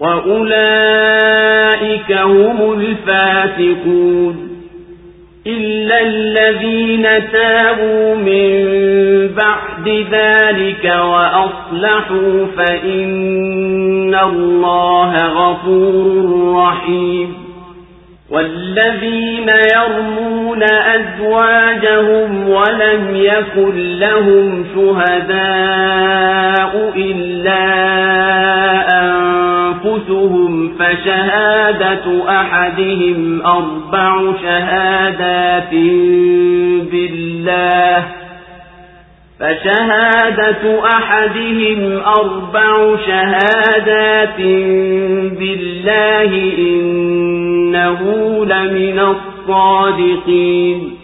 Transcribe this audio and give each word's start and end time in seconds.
وأولئك 0.00 1.72
هم 2.12 2.72
الفاسقون 2.72 4.54
إلا 5.46 6.00
الذين 6.00 7.02
تابوا 7.32 8.14
من 8.14 8.64
بعد 9.36 9.88
ذلك 10.10 10.84
وأصلحوا 10.84 12.46
فإن 12.56 14.14
الله 14.14 15.16
غفور 15.16 16.54
رحيم 16.56 17.34
والذين 18.30 19.48
يرمون 19.76 20.62
أزواجهم 20.62 22.48
ولم 22.48 23.16
يكن 23.16 23.98
لهم 23.98 24.64
شهداء 24.74 25.42
إلا 26.96 27.64
أنفسهم 29.74 30.72
فشهادة 30.78 32.30
أحدهم 32.40 33.42
أربع 33.46 34.32
شهادات 34.42 35.70
بالله. 36.90 38.04
فشهادة 39.40 40.80
أحدهم 40.84 42.00
أربع 42.06 42.96
شهادات 43.06 44.40
بالله 45.38 46.52
إنه 46.58 48.00
لمن 48.44 48.98
الصادقين. 49.48 51.03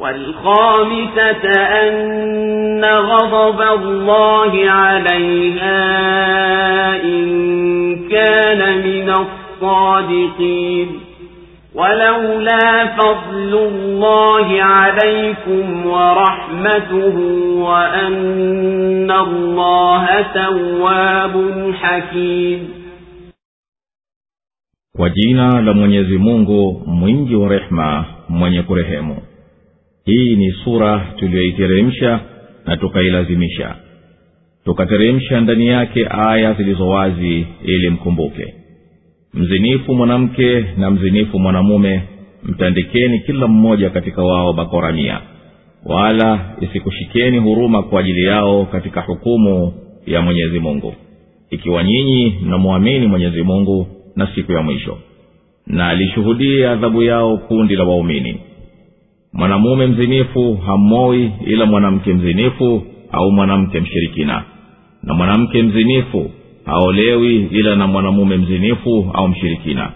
والخامسة 0.00 1.44
أن 1.60 2.84
غضب 2.84 3.60
الله 3.60 4.70
عليها 4.70 5.82
إن 7.04 7.26
كان 8.08 8.78
من 8.78 9.10
الصادقين. 9.10 10.88
ولولا 11.74 12.86
فضل 12.86 13.52
الله 13.54 14.62
عليكم 14.62 15.86
ورحمته 15.86 17.16
وأن 17.58 19.10
الله 19.10 20.06
تواب 20.34 21.34
حكيم. 21.82 22.68
Kwa 24.96 25.10
jina 25.10 25.60
la 25.60 25.72
mwenyezi 25.72 26.18
mungu 26.18 26.82
mwingi 26.86 27.36
wa 27.36 27.48
rehema 27.48 28.04
mwenye 28.28 28.62
kurehemu. 28.62 29.16
Hii 30.06 30.36
ni 30.36 30.52
sura 30.64 31.06
tuliyoiteremsha 31.16 32.20
na 32.66 32.76
tukailazimisha. 32.76 33.76
Tukateremsha 34.64 35.40
ndani 35.40 35.66
yake 35.66 36.06
aya 36.10 36.52
zilizo 36.52 36.88
wazi 36.88 37.46
ili 37.64 37.90
mkumbuke. 37.90 38.54
Mzinifu 39.34 39.94
mwanamke 39.94 40.64
na 40.78 40.90
mzinifu 40.90 41.38
mwanamume 41.38 42.02
mtandikeni 42.42 43.20
kila 43.20 43.46
mmoja 43.48 43.90
katika 43.90 44.22
wao 44.24 44.52
bakora 44.52 44.92
mia 44.92 45.20
wala 45.84 46.56
isikushikeni 46.60 47.38
huruma 47.38 47.82
kwa 47.82 48.00
ajili 48.00 48.24
yao 48.24 48.64
katika 48.64 49.00
hukumu 49.00 49.72
ya 50.06 50.22
mwenyezi 50.22 50.58
mungu. 50.58 50.94
Ikiwa 51.50 51.84
nyinyi 51.84 52.34
mnamwamini 52.42 53.06
mwenyezi 53.06 53.42
mungu 53.42 53.86
na 54.16 54.28
siku 54.34 54.52
ya 54.52 54.62
mwisho. 54.62 54.98
Na 55.66 55.88
alishuhudia 55.88 56.72
adhabu 56.72 57.02
yao 57.02 57.36
kundi 57.38 57.76
la 57.76 57.84
waumini 57.84 58.40
mwanamume 59.36 59.86
mzinifu 59.86 60.54
hammoi 60.66 61.32
ila 61.46 61.66
mwanamke 61.66 62.14
mzinifu 62.14 62.82
au 63.12 63.32
mwanamke 63.32 63.80
mshirikina. 63.80 64.44
Na 65.02 65.14
mwanamke 65.14 65.62
mzinifu 65.62 66.30
haolewi 66.64 67.36
ila 67.50 67.76
na 67.76 67.86
mwanamume 67.86 68.36
mzinifu 68.36 69.10
au 69.14 69.28
mshirikina. 69.28 69.90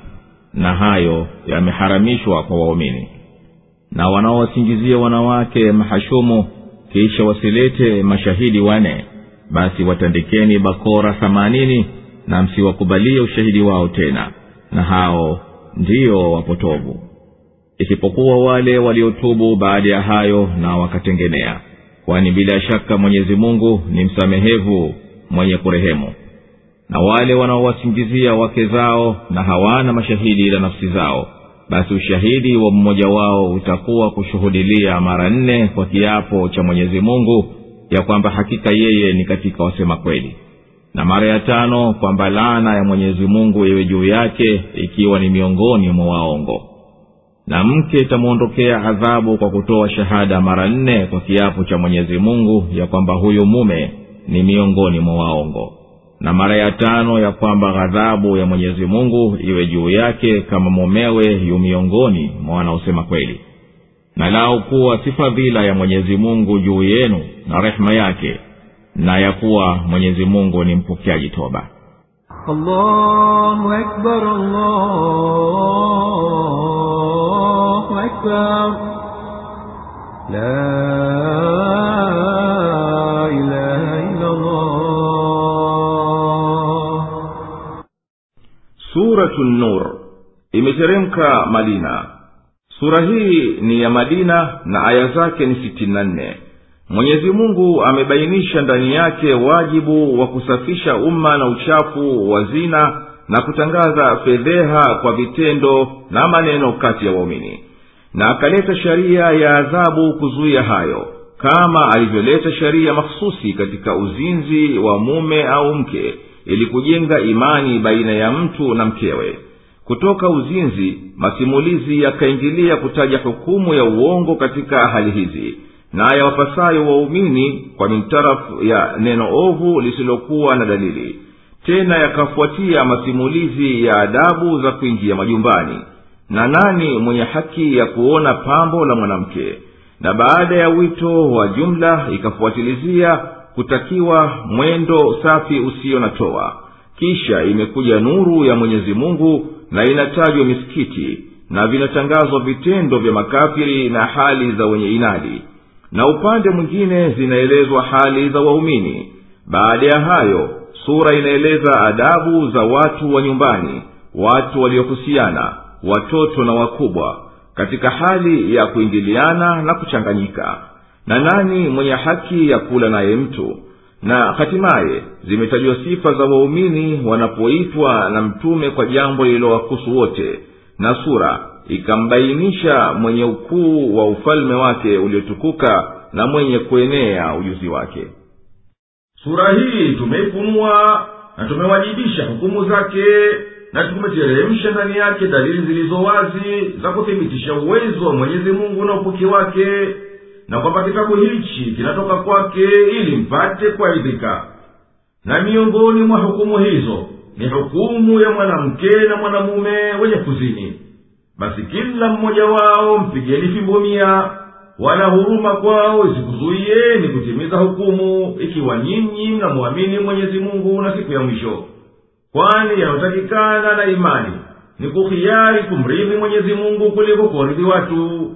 Na 0.54 0.75
hayo 0.75 1.26
yameharamishwa 1.46 2.42
kwa 2.42 2.56
waumini. 2.60 3.08
Na 3.92 4.08
wanaowasingizia 4.08 4.98
wanawake 4.98 5.72
mahashumu 5.72 6.44
kisha 6.93 7.25
wasilete 7.25 8.02
mashahidi 8.02 8.60
wane 8.60 9.04
basi 9.50 9.82
watandikeni 9.82 10.58
bakora 10.58 11.12
thamanini 11.12 11.86
na 12.26 12.43
msiwakubalie 12.43 13.20
ushahidi 13.20 13.60
wao 13.60 13.88
tena. 13.88 14.32
Na 14.72 14.82
hao 14.82 15.40
ndiyo 15.76 16.32
wapotovu 16.32 17.09
isipokuwa 17.81 18.38
wale 18.44 18.79
waliotubu 18.79 19.56
baada 19.56 19.91
ya 19.91 20.03
hayo 20.03 20.49
na 20.61 20.77
wakatengenea. 20.77 21.61
Kwani 22.05 22.31
bila 22.32 22.61
shaka 22.61 22.99
mwenyezi 22.99 23.35
mungu 23.37 23.82
ni 23.93 24.05
msamehevu 24.05 24.94
mwenye 25.31 25.56
kurehemu. 25.56 26.12
Na 26.88 27.00
wale 27.00 27.35
wanaowasingizia 27.35 28.35
wake 28.35 28.67
zao 28.67 29.17
na 29.31 29.43
hawana 29.43 29.93
mashahidi 29.93 30.47
ila 30.47 30.61
nafsi 30.61 30.88
zao 30.88 31.29
basi 31.71 31.94
ushahidi 31.94 32.56
wa 32.56 32.71
mmoja 32.71 33.09
wao 33.09 33.53
utakuwa 33.53 34.11
kushuhudilia 34.11 35.00
mara 35.00 35.31
nne 35.31 35.67
kwa 35.75 35.87
kiapo 35.87 36.49
cha 36.49 36.62
mwenyezi 36.62 37.00
mungu 37.00 37.55
ya 37.91 38.03
kwamba 38.03 38.31
hakika 38.31 38.75
yeye 38.75 39.12
ni 39.12 39.25
katika 39.25 39.65
wasema 39.65 39.97
kweli. 39.97 40.37
Na 40.94 41.05
mara 41.05 41.27
ya 41.27 41.41
tano 41.41 41.93
kwamba 41.94 42.31
laana 42.31 42.77
ya 42.77 42.85
mwenyezi 42.85 43.27
mungu 43.27 43.67
iwe 43.67 43.85
juu 43.85 44.05
yake 44.05 44.61
ikiwa 44.75 45.19
ni 45.21 45.29
miongoni 45.31 45.88
mwa 45.88 46.06
waongo 46.06 46.69
na 47.50 47.64
mke 47.64 47.97
itamwondokea 47.97 48.85
adhabu 48.85 49.38
kwa 49.38 49.50
kutoa 49.50 49.88
shahada 49.91 50.41
mara 50.41 50.69
nne 50.69 51.06
kwa 51.06 51.20
kiapo 51.20 51.64
cha 51.64 51.79
mwenyezi 51.79 52.19
mungu 52.19 52.67
ya 52.73 52.87
kwamba 52.87 53.14
huyu 53.14 53.47
mume 53.47 53.91
ni 54.29 54.43
miongoni 54.43 55.00
mwa 55.00 55.14
waongo. 55.14 55.73
Na 56.20 56.32
mara 56.32 56.56
ya 56.56 56.70
tano 56.73 57.19
ya 57.20 57.32
kwamba 57.32 57.73
ghadhabu 57.73 58.37
ya 58.37 58.47
mwenyezi 58.47 58.87
mungu 58.87 59.37
iwe 59.41 59.67
juu 59.67 59.91
yake 59.91 60.41
kama 60.41 60.70
mumewe 60.70 61.32
yu 61.32 61.58
miongoni 61.58 62.32
mwa 62.43 62.56
wanaosema 62.56 63.02
kweli. 63.02 63.41
Na 64.17 64.31
lau 64.31 64.61
kuwa 64.62 64.99
si 65.05 65.12
fadhila 65.12 65.64
ya 65.64 65.75
mwenyezi 65.75 66.17
mungu 66.17 66.58
juu 66.58 66.82
yenu 66.82 67.20
na 67.49 67.61
rehema 67.61 67.94
yake 67.94 68.37
na 68.96 69.19
ya 69.19 69.32
kuwa 69.32 69.76
mwenyezi 69.76 70.25
mungu 70.25 70.64
ni 70.64 70.75
mpokeaji 70.75 71.29
toba. 71.29 71.67
Allahu 72.49 73.73
akbar, 73.73 74.23
allahu 74.25 75.81
أكبر 78.00 78.68
لا 80.30 80.65
إله 83.39 83.81
إلا 84.12 84.27
الله 84.27 84.75
suratu 88.95 89.44
nur 89.44 89.83
imeteremka 90.51 91.45
madina 91.51 92.06
sura 92.80 93.01
hii 93.06 93.57
ni 93.62 93.81
ya 93.81 93.89
madina 93.89 94.59
na 94.65 94.83
aya 94.88 95.07
zake 95.07 95.45
ni 95.45 95.56
sitini 95.56 95.94
na 95.94 96.03
nne 96.03 96.38
mwenyezi 96.89 97.31
mungu 97.31 97.83
amebainisha 97.86 98.62
ndani 98.62 98.94
yake 98.95 99.33
wajibu 99.33 100.19
wa 100.19 100.27
kusafisha 100.27 100.95
umma 100.95 101.38
na 101.38 101.45
uchafu 101.47 102.31
wa 102.31 102.44
zina 102.44 103.01
na 103.30 103.42
kutangaza 103.42 104.15
fedheha 104.15 104.95
kwa 105.01 105.12
vitendo 105.15 105.88
na 106.12 106.27
maneno 106.27 106.71
kati 106.74 107.06
ya 107.06 107.12
waumini 107.12 107.63
na 108.14 108.28
akaleta 108.30 108.76
sharia 108.76 109.24
ya 109.30 109.56
adhabu 109.56 110.12
kuzuia 110.14 110.62
hayo 110.62 111.06
kama 111.38 111.92
alivyoleta 111.92 112.52
sheria 112.52 112.94
makhususi 112.94 113.52
katika 113.52 113.94
uzinzi 113.96 114.78
wa 114.78 114.98
mume 114.98 115.44
au 115.44 115.74
mke 115.74 116.14
ili 116.46 116.66
kujenga 116.66 117.20
imani 117.20 117.78
baina 117.78 118.12
ya 118.12 118.32
mtu 118.32 118.74
na 118.74 118.84
mkewe. 118.84 119.38
Kutoka 119.84 120.28
uzinzi 120.28 120.98
masimulizi 121.16 122.02
yakaingilia 122.02 122.76
kutaja 122.76 123.18
hukumu 123.18 123.74
ya 123.74 123.84
uongo 123.84 124.34
katika 124.34 124.88
hali 124.88 125.10
hizi 125.10 125.58
na 125.92 126.16
yawapasayo 126.16 126.86
waumini 126.86 127.70
kwa 127.76 127.88
mintarafu 127.88 128.64
ya 128.64 128.94
neno 128.98 129.28
ovu 129.36 129.80
lisilokuwa 129.80 130.56
na 130.56 130.64
dalili. 130.64 131.16
Tena 131.66 131.96
yakafuatia 131.98 132.84
masimulizi 132.84 133.84
ya 133.84 133.96
adabu 134.00 134.62
za 134.62 134.72
kuingia 134.72 135.14
majumbani 135.14 135.78
na 136.31 136.49
nani 136.49 136.99
mwenye 136.99 137.23
haki 137.23 137.77
ya 137.77 137.87
kuona 137.87 138.35
pambo 138.35 138.85
la 138.87 138.94
mwanamke? 138.94 139.59
Na 140.00 140.15
baada 140.15 140.56
ya 140.56 140.69
wito 140.69 141.31
wa 141.31 141.49
jumla 141.49 142.06
ikafuatilizia 142.12 143.17
kutakiwa 143.55 144.32
mwendo 144.47 145.17
safi 145.23 145.61
usio 145.61 146.00
na 146.00 146.09
toa 146.09 146.56
kisha 146.99 147.43
imekuja 147.44 148.00
nuru 148.00 148.44
ya 148.44 148.56
mwenyezi 148.56 148.94
mungu 148.94 149.47
na 149.71 149.85
inatajwa 149.85 150.44
misikiti 150.44 151.25
na 151.50 151.67
vinatangazwa 151.67 152.41
vitendo 152.41 152.99
vya 152.99 153.12
makafiri 153.12 153.88
na 153.91 154.06
hali 154.06 154.53
za 154.53 154.67
wenye 154.67 154.93
inadi. 154.93 155.43
Na 155.93 156.06
upande 156.06 156.50
mwingine 156.50 157.11
zinaelezwa 157.11 157.82
hali 157.82 158.29
za 158.29 158.41
waumini. 158.41 159.12
Baada 159.47 159.87
ya 159.87 160.00
hayo 160.00 160.50
sura 160.87 161.19
inaeleza 161.19 161.81
adabu 161.81 162.50
za 162.50 162.61
watu 162.62 163.15
wa 163.15 163.23
nyumbani 163.23 163.82
watu 164.15 164.62
waliohusiana 164.62 165.55
watoto 165.82 166.44
na 166.44 166.53
wakubwa 166.53 167.31
katika 167.55 167.91
hali 167.91 168.55
ya 168.55 168.67
kuingiliana 168.67 169.62
na 169.62 169.75
kuchanganyika. 169.75 170.59
Na 171.06 171.19
nani 171.21 171.69
mwenye 171.69 171.91
haki 171.93 172.50
ya 172.50 172.59
kula 172.59 172.88
naye 172.88 173.17
mtu? 173.17 173.59
Na 174.03 174.32
hatimaye 174.32 175.03
zimetajwa 175.25 175.77
sifa 175.85 176.15
za 176.15 176.25
waumini 176.25 177.00
wanapoitwa 177.09 178.11
na 178.11 178.23
mtume 178.23 178.71
kwa 178.71 178.87
jambo 178.87 179.25
lililowakusu 179.25 179.97
wote. 179.97 180.41
Na 180.79 180.94
sura 181.05 181.47
ikambainisha 181.69 182.93
mwenye 182.93 183.25
ukuu 183.25 183.97
wa 183.97 184.09
ufalme 184.09 184.55
wake 184.55 184.99
uliotukuka 184.99 185.93
na 186.12 186.27
mwenye 186.27 186.59
kuenea 186.59 187.35
ujuzi 187.35 187.69
wake. 187.69 188.06
Sura 189.25 189.53
hii 189.53 189.93
tumeifunua 189.93 191.06
na 191.37 191.49
tumewajibisha 191.49 192.27
hukumu 192.27 192.65
zake 192.65 193.05
na 193.72 193.84
tumeteremsha 193.88 194.70
ndani 194.70 194.96
yake 194.96 195.26
dalili 195.26 195.67
zilizo 195.67 196.02
wazi 196.02 196.69
za 196.82 196.90
kuthibitisha 196.93 197.55
uwezo 197.55 198.06
wa 198.06 198.14
mwenyezi 198.14 198.52
mungu 198.52 198.84
na 198.84 199.00
upuki 199.00 199.25
wake. 199.26 199.67
Na 200.49 200.61
kwamba 200.61 200.84
kitabu 200.84 201.17
hichi 201.17 201.64
kinatoka 201.76 202.17
kwake 202.17 202.62
ili 203.00 203.17
mpate 203.17 203.70
kuaidhika 203.70 204.44
na 205.25 205.43
miongoni 205.43 206.00
mwa 206.02 206.19
hukumu 206.20 206.58
hizo 206.58 207.06
ni 207.38 207.49
hukumu 207.49 208.20
ya 208.20 208.31
mwanamke 208.31 208.90
na 209.08 209.17
mwanamume 209.17 209.93
wenye 210.02 210.17
kuzini. 210.17 210.81
Basi 211.38 211.62
kila 211.62 212.08
mmoja 212.08 212.44
wao 212.44 212.99
mpigeni 212.99 213.49
fimbo 213.49 213.81
mia 213.81 214.31
wala 214.78 215.06
huruma 215.06 215.56
kwao 215.56 216.06
isikuzuiyeni 216.12 217.08
kutimiza 217.08 217.56
hukumu 217.56 218.37
ikiwa 218.40 218.78
nyinyi 218.78 219.28
mnamwamini 219.28 219.99
mwenyezi 219.99 220.38
mungu 220.38 220.82
na 220.82 220.96
siku 220.96 221.12
ya 221.12 221.20
mwisho 221.20 221.64
kwani 222.32 222.81
yanayotakikana 222.81 223.77
na 223.77 223.85
imani. 223.85 224.32
Ni 224.79 224.88
kuhiari 224.88 225.62
kumridhi 225.62 226.17
mwenyezi 226.17 226.55
mungu 226.55 226.93
kuliko 226.93 227.29
kuwaridhi 227.29 227.62
watu. 227.62 228.35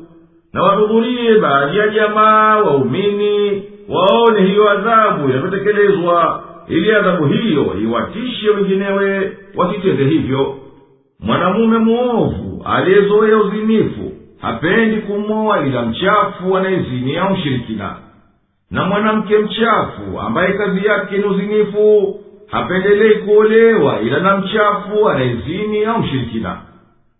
Na 0.52 0.62
wahudhurie 0.62 1.38
baadhi 1.38 1.78
ya 1.78 1.88
jamaa 1.88 2.56
waumini 2.58 3.62
waone 3.88 4.42
hiyo 4.46 4.70
adhabu 4.70 5.28
inavyotekelezwa 5.30 6.44
ili 6.68 6.94
adhabu 6.94 7.26
hiyo 7.26 7.74
iwatishe 7.82 8.50
wenginewe 8.50 9.32
wasitende 9.56 10.04
hivyo. 10.04 10.54
Mwanamume 11.20 11.78
mwovu 11.78 12.62
aliyezoea 12.64 13.36
uzinifu 13.38 14.12
hapendi 14.40 14.96
kumwoa 15.00 15.66
ila 15.66 15.82
mchafu 15.82 16.56
anayezini 16.56 17.16
au 17.16 17.30
mshirikina 17.34 17.96
na 18.70 18.84
mwanamke 18.84 19.38
mchafu 19.38 20.20
ambaye 20.26 20.52
kazi 20.52 20.86
yake 20.86 21.18
ni 21.18 21.24
uzinifu 21.24 22.20
hapendelei 22.50 23.14
kuolewa 23.14 24.00
ila 24.00 24.20
na 24.20 24.36
mchafu 24.36 25.08
anayezini 25.08 25.84
au 25.84 25.98
mshirikina. 25.98 26.56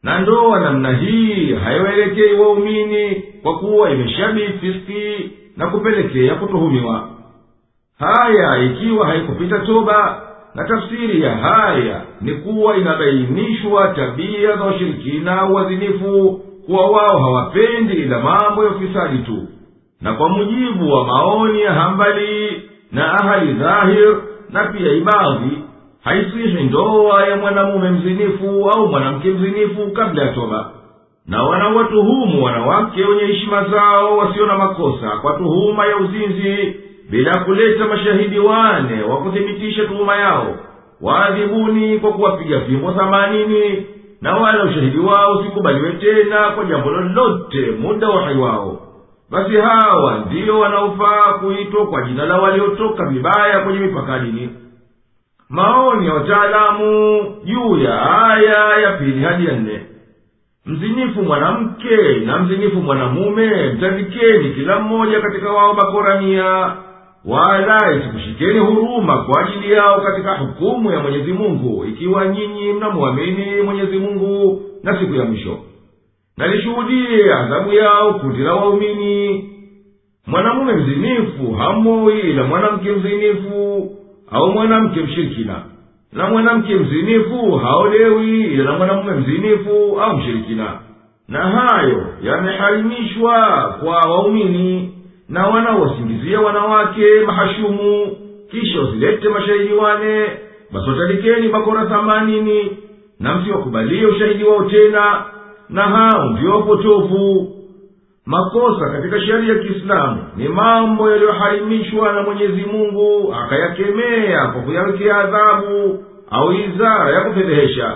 Na 0.02 0.18
ndoa 0.18 0.60
namna 0.60 0.92
hii 0.92 1.54
haiwaelekei 1.54 2.34
waumini 2.34 3.14
kwa 3.42 3.58
kuwa 3.58 3.90
imeshabii 3.90 4.48
fiski 4.60 5.30
na 5.56 5.66
kupelekea 5.66 6.34
kutuhumiwa. 6.34 7.08
Haya 7.98 8.58
ikiwa 8.64 9.06
haikupita 9.06 9.58
toba 9.58 10.22
na 10.54 10.64
tafsiri 10.64 11.22
ya 11.22 11.36
haya 11.36 12.02
ni 12.20 12.32
kuwa 12.32 12.76
inabainishwa 12.76 13.88
tabia 13.88 14.56
za 14.56 14.64
washirikina 14.64 15.40
au 15.40 15.54
kuwa 16.66 16.90
wao 16.90 17.18
hawapendi 17.18 17.92
ila 17.94 18.18
mambo 18.20 18.64
ya 18.64 18.70
ufisadi 18.70 19.18
tu. 19.18 19.48
Na 20.00 20.12
kwa 20.12 20.28
mujibu 20.28 20.92
wa 20.92 21.04
maoni 21.06 21.60
ya 21.60 21.72
hambali 21.72 22.62
na 22.92 23.12
ahali 23.12 23.52
dhahir 23.52 24.16
na 24.54 24.64
pia 24.64 24.92
ibadhi 24.92 25.58
haisihi 26.04 26.62
ndoa 26.64 27.26
ya 27.28 27.36
mwanamume 27.36 27.90
mzinifu 27.90 28.70
au 28.70 28.88
mwanamke 28.88 29.28
mzinifu 29.30 29.90
kabla 29.92 30.22
ya 30.22 30.32
toba. 30.32 30.70
Na 31.26 31.42
wanawatuhumu 31.42 32.44
wanawake 32.44 33.04
wenye 33.04 33.22
heshima 33.24 33.64
zao 33.64 34.16
wasio 34.16 34.46
na 34.46 34.58
makosa 34.58 35.08
kwa 35.10 35.32
tuhuma 35.32 35.86
ya 35.86 35.96
uzinzi 35.96 36.76
bila 37.10 37.38
kuleta 37.44 37.84
mashahidi 37.86 38.38
wane 38.38 39.02
wa 39.02 39.16
kuthibitisha 39.16 39.84
tuhuma 39.84 40.16
yao. 40.16 40.54
Waadhibuni 41.00 41.98
kwa 41.98 42.12
kuwapiga 42.12 42.60
fimbo 42.60 42.92
thamanini 42.92 43.86
na 44.20 44.36
wala 44.36 44.64
ushahidi 44.64 44.98
wao 44.98 45.38
usikubaliwe 45.38 45.92
tena 45.92 46.50
kwa 46.50 46.64
jambo 46.64 46.90
lolote 46.90 47.70
muda 47.80 48.08
wa 48.08 48.22
hai 48.22 48.36
wao 48.38 48.78
basi 49.34 49.56
hawa 49.56 50.18
ndiyo 50.26 50.58
wanaofaa 50.60 51.32
kuitwa 51.32 51.86
kwa 51.86 52.02
jina 52.02 52.26
la 52.26 52.36
waliotoka 52.36 53.06
vibaya 53.06 53.60
kwenye 53.60 53.78
mipaka 53.78 54.18
dini 54.18 54.50
maoni 55.48 56.06
ya 56.06 56.14
wataalamu 56.14 57.22
juu 57.44 57.76
ya 57.78 58.24
aya 58.26 58.78
ya 58.82 58.92
pili 58.92 59.24
hadi 59.24 59.46
ya 59.46 59.52
nne. 59.56 59.80
Mzinifu 60.66 61.22
mwanamke 61.22 61.96
na 62.26 62.38
mzinifu 62.38 62.76
mwanamume 62.76 63.72
mtandikeni 63.72 64.50
kila 64.50 64.78
mmoja 64.78 65.20
katika 65.20 65.52
wao 65.52 65.74
makorania 65.74 66.72
wala 67.24 67.78
isikushikeni 67.98 68.58
huruma 68.58 69.18
kwa 69.24 69.40
ajili 69.46 69.72
yao 69.72 70.00
katika 70.00 70.34
hukumu 70.38 70.92
ya 70.92 71.00
mwenyezi 71.00 71.32
mungu 71.32 71.84
ikiwa 71.84 72.26
nyinyi 72.28 72.72
mnamwamini 72.72 73.62
mwenyezi 73.62 73.98
mungu 73.98 74.62
na 74.82 74.98
siku 75.00 75.14
ya 75.14 75.24
mwisho 75.24 75.58
nalishuhudie 76.36 77.32
adhabu 77.34 77.72
yao 77.72 78.14
kundi 78.14 78.42
la 78.42 78.54
waumini. 78.54 79.50
Mwanamume 80.26 80.72
mzinifu 80.72 81.52
hamoi 81.52 82.20
ila 82.20 82.44
mwanamke 82.44 82.92
mzinifu 82.92 83.90
au 84.30 84.50
mwanamke 84.52 85.00
mshirikina. 85.00 85.62
Na 86.12 86.28
mwanamke 86.28 86.74
mzinifu 86.76 87.50
haolewi 87.52 88.56
na 88.56 88.72
mwanamume 88.72 89.12
mzinifu 89.14 90.00
au 90.00 90.16
mshirikina. 90.16 90.78
Na 91.28 91.38
hayo 91.38 92.06
yameharimishwa 92.22 93.34
kwa 93.80 93.96
waumini 93.96 94.94
na 95.28 95.46
wanaowasingizia 95.46 96.40
wanawake 96.40 97.20
mahashumu. 97.26 98.16
Kisha 98.50 98.80
wasilete 98.80 99.28
mashahidi 99.28 99.72
wane 99.74 100.26
basi 100.72 100.90
watalikeni 100.90 101.48
bakora 101.48 101.86
thamanini 101.86 102.78
na 103.20 103.34
msiwakubalie 103.34 104.06
ushahidi 104.06 104.44
wao 104.44 104.64
tena 104.64 105.24
na 105.68 105.82
hao 105.82 106.24
ndio 106.30 106.58
upotovu 106.58 107.50
makosa 108.26 108.90
katika 108.90 109.20
sheria 109.20 109.52
ya 109.54 109.58
kiislamu 109.58 110.24
ni 110.36 110.48
mambo 110.48 111.10
yaliyoharimishwa 111.10 112.12
na 112.12 112.22
mwenyezi 112.22 112.62
mungu 112.72 113.34
akayakemea 113.34 114.46
kwa 114.46 114.62
kuyawekea 114.62 115.16
adhabu 115.16 116.04
au 116.30 116.52
izara 116.52 117.10
ya 117.14 117.20
kufedhehesha. 117.20 117.92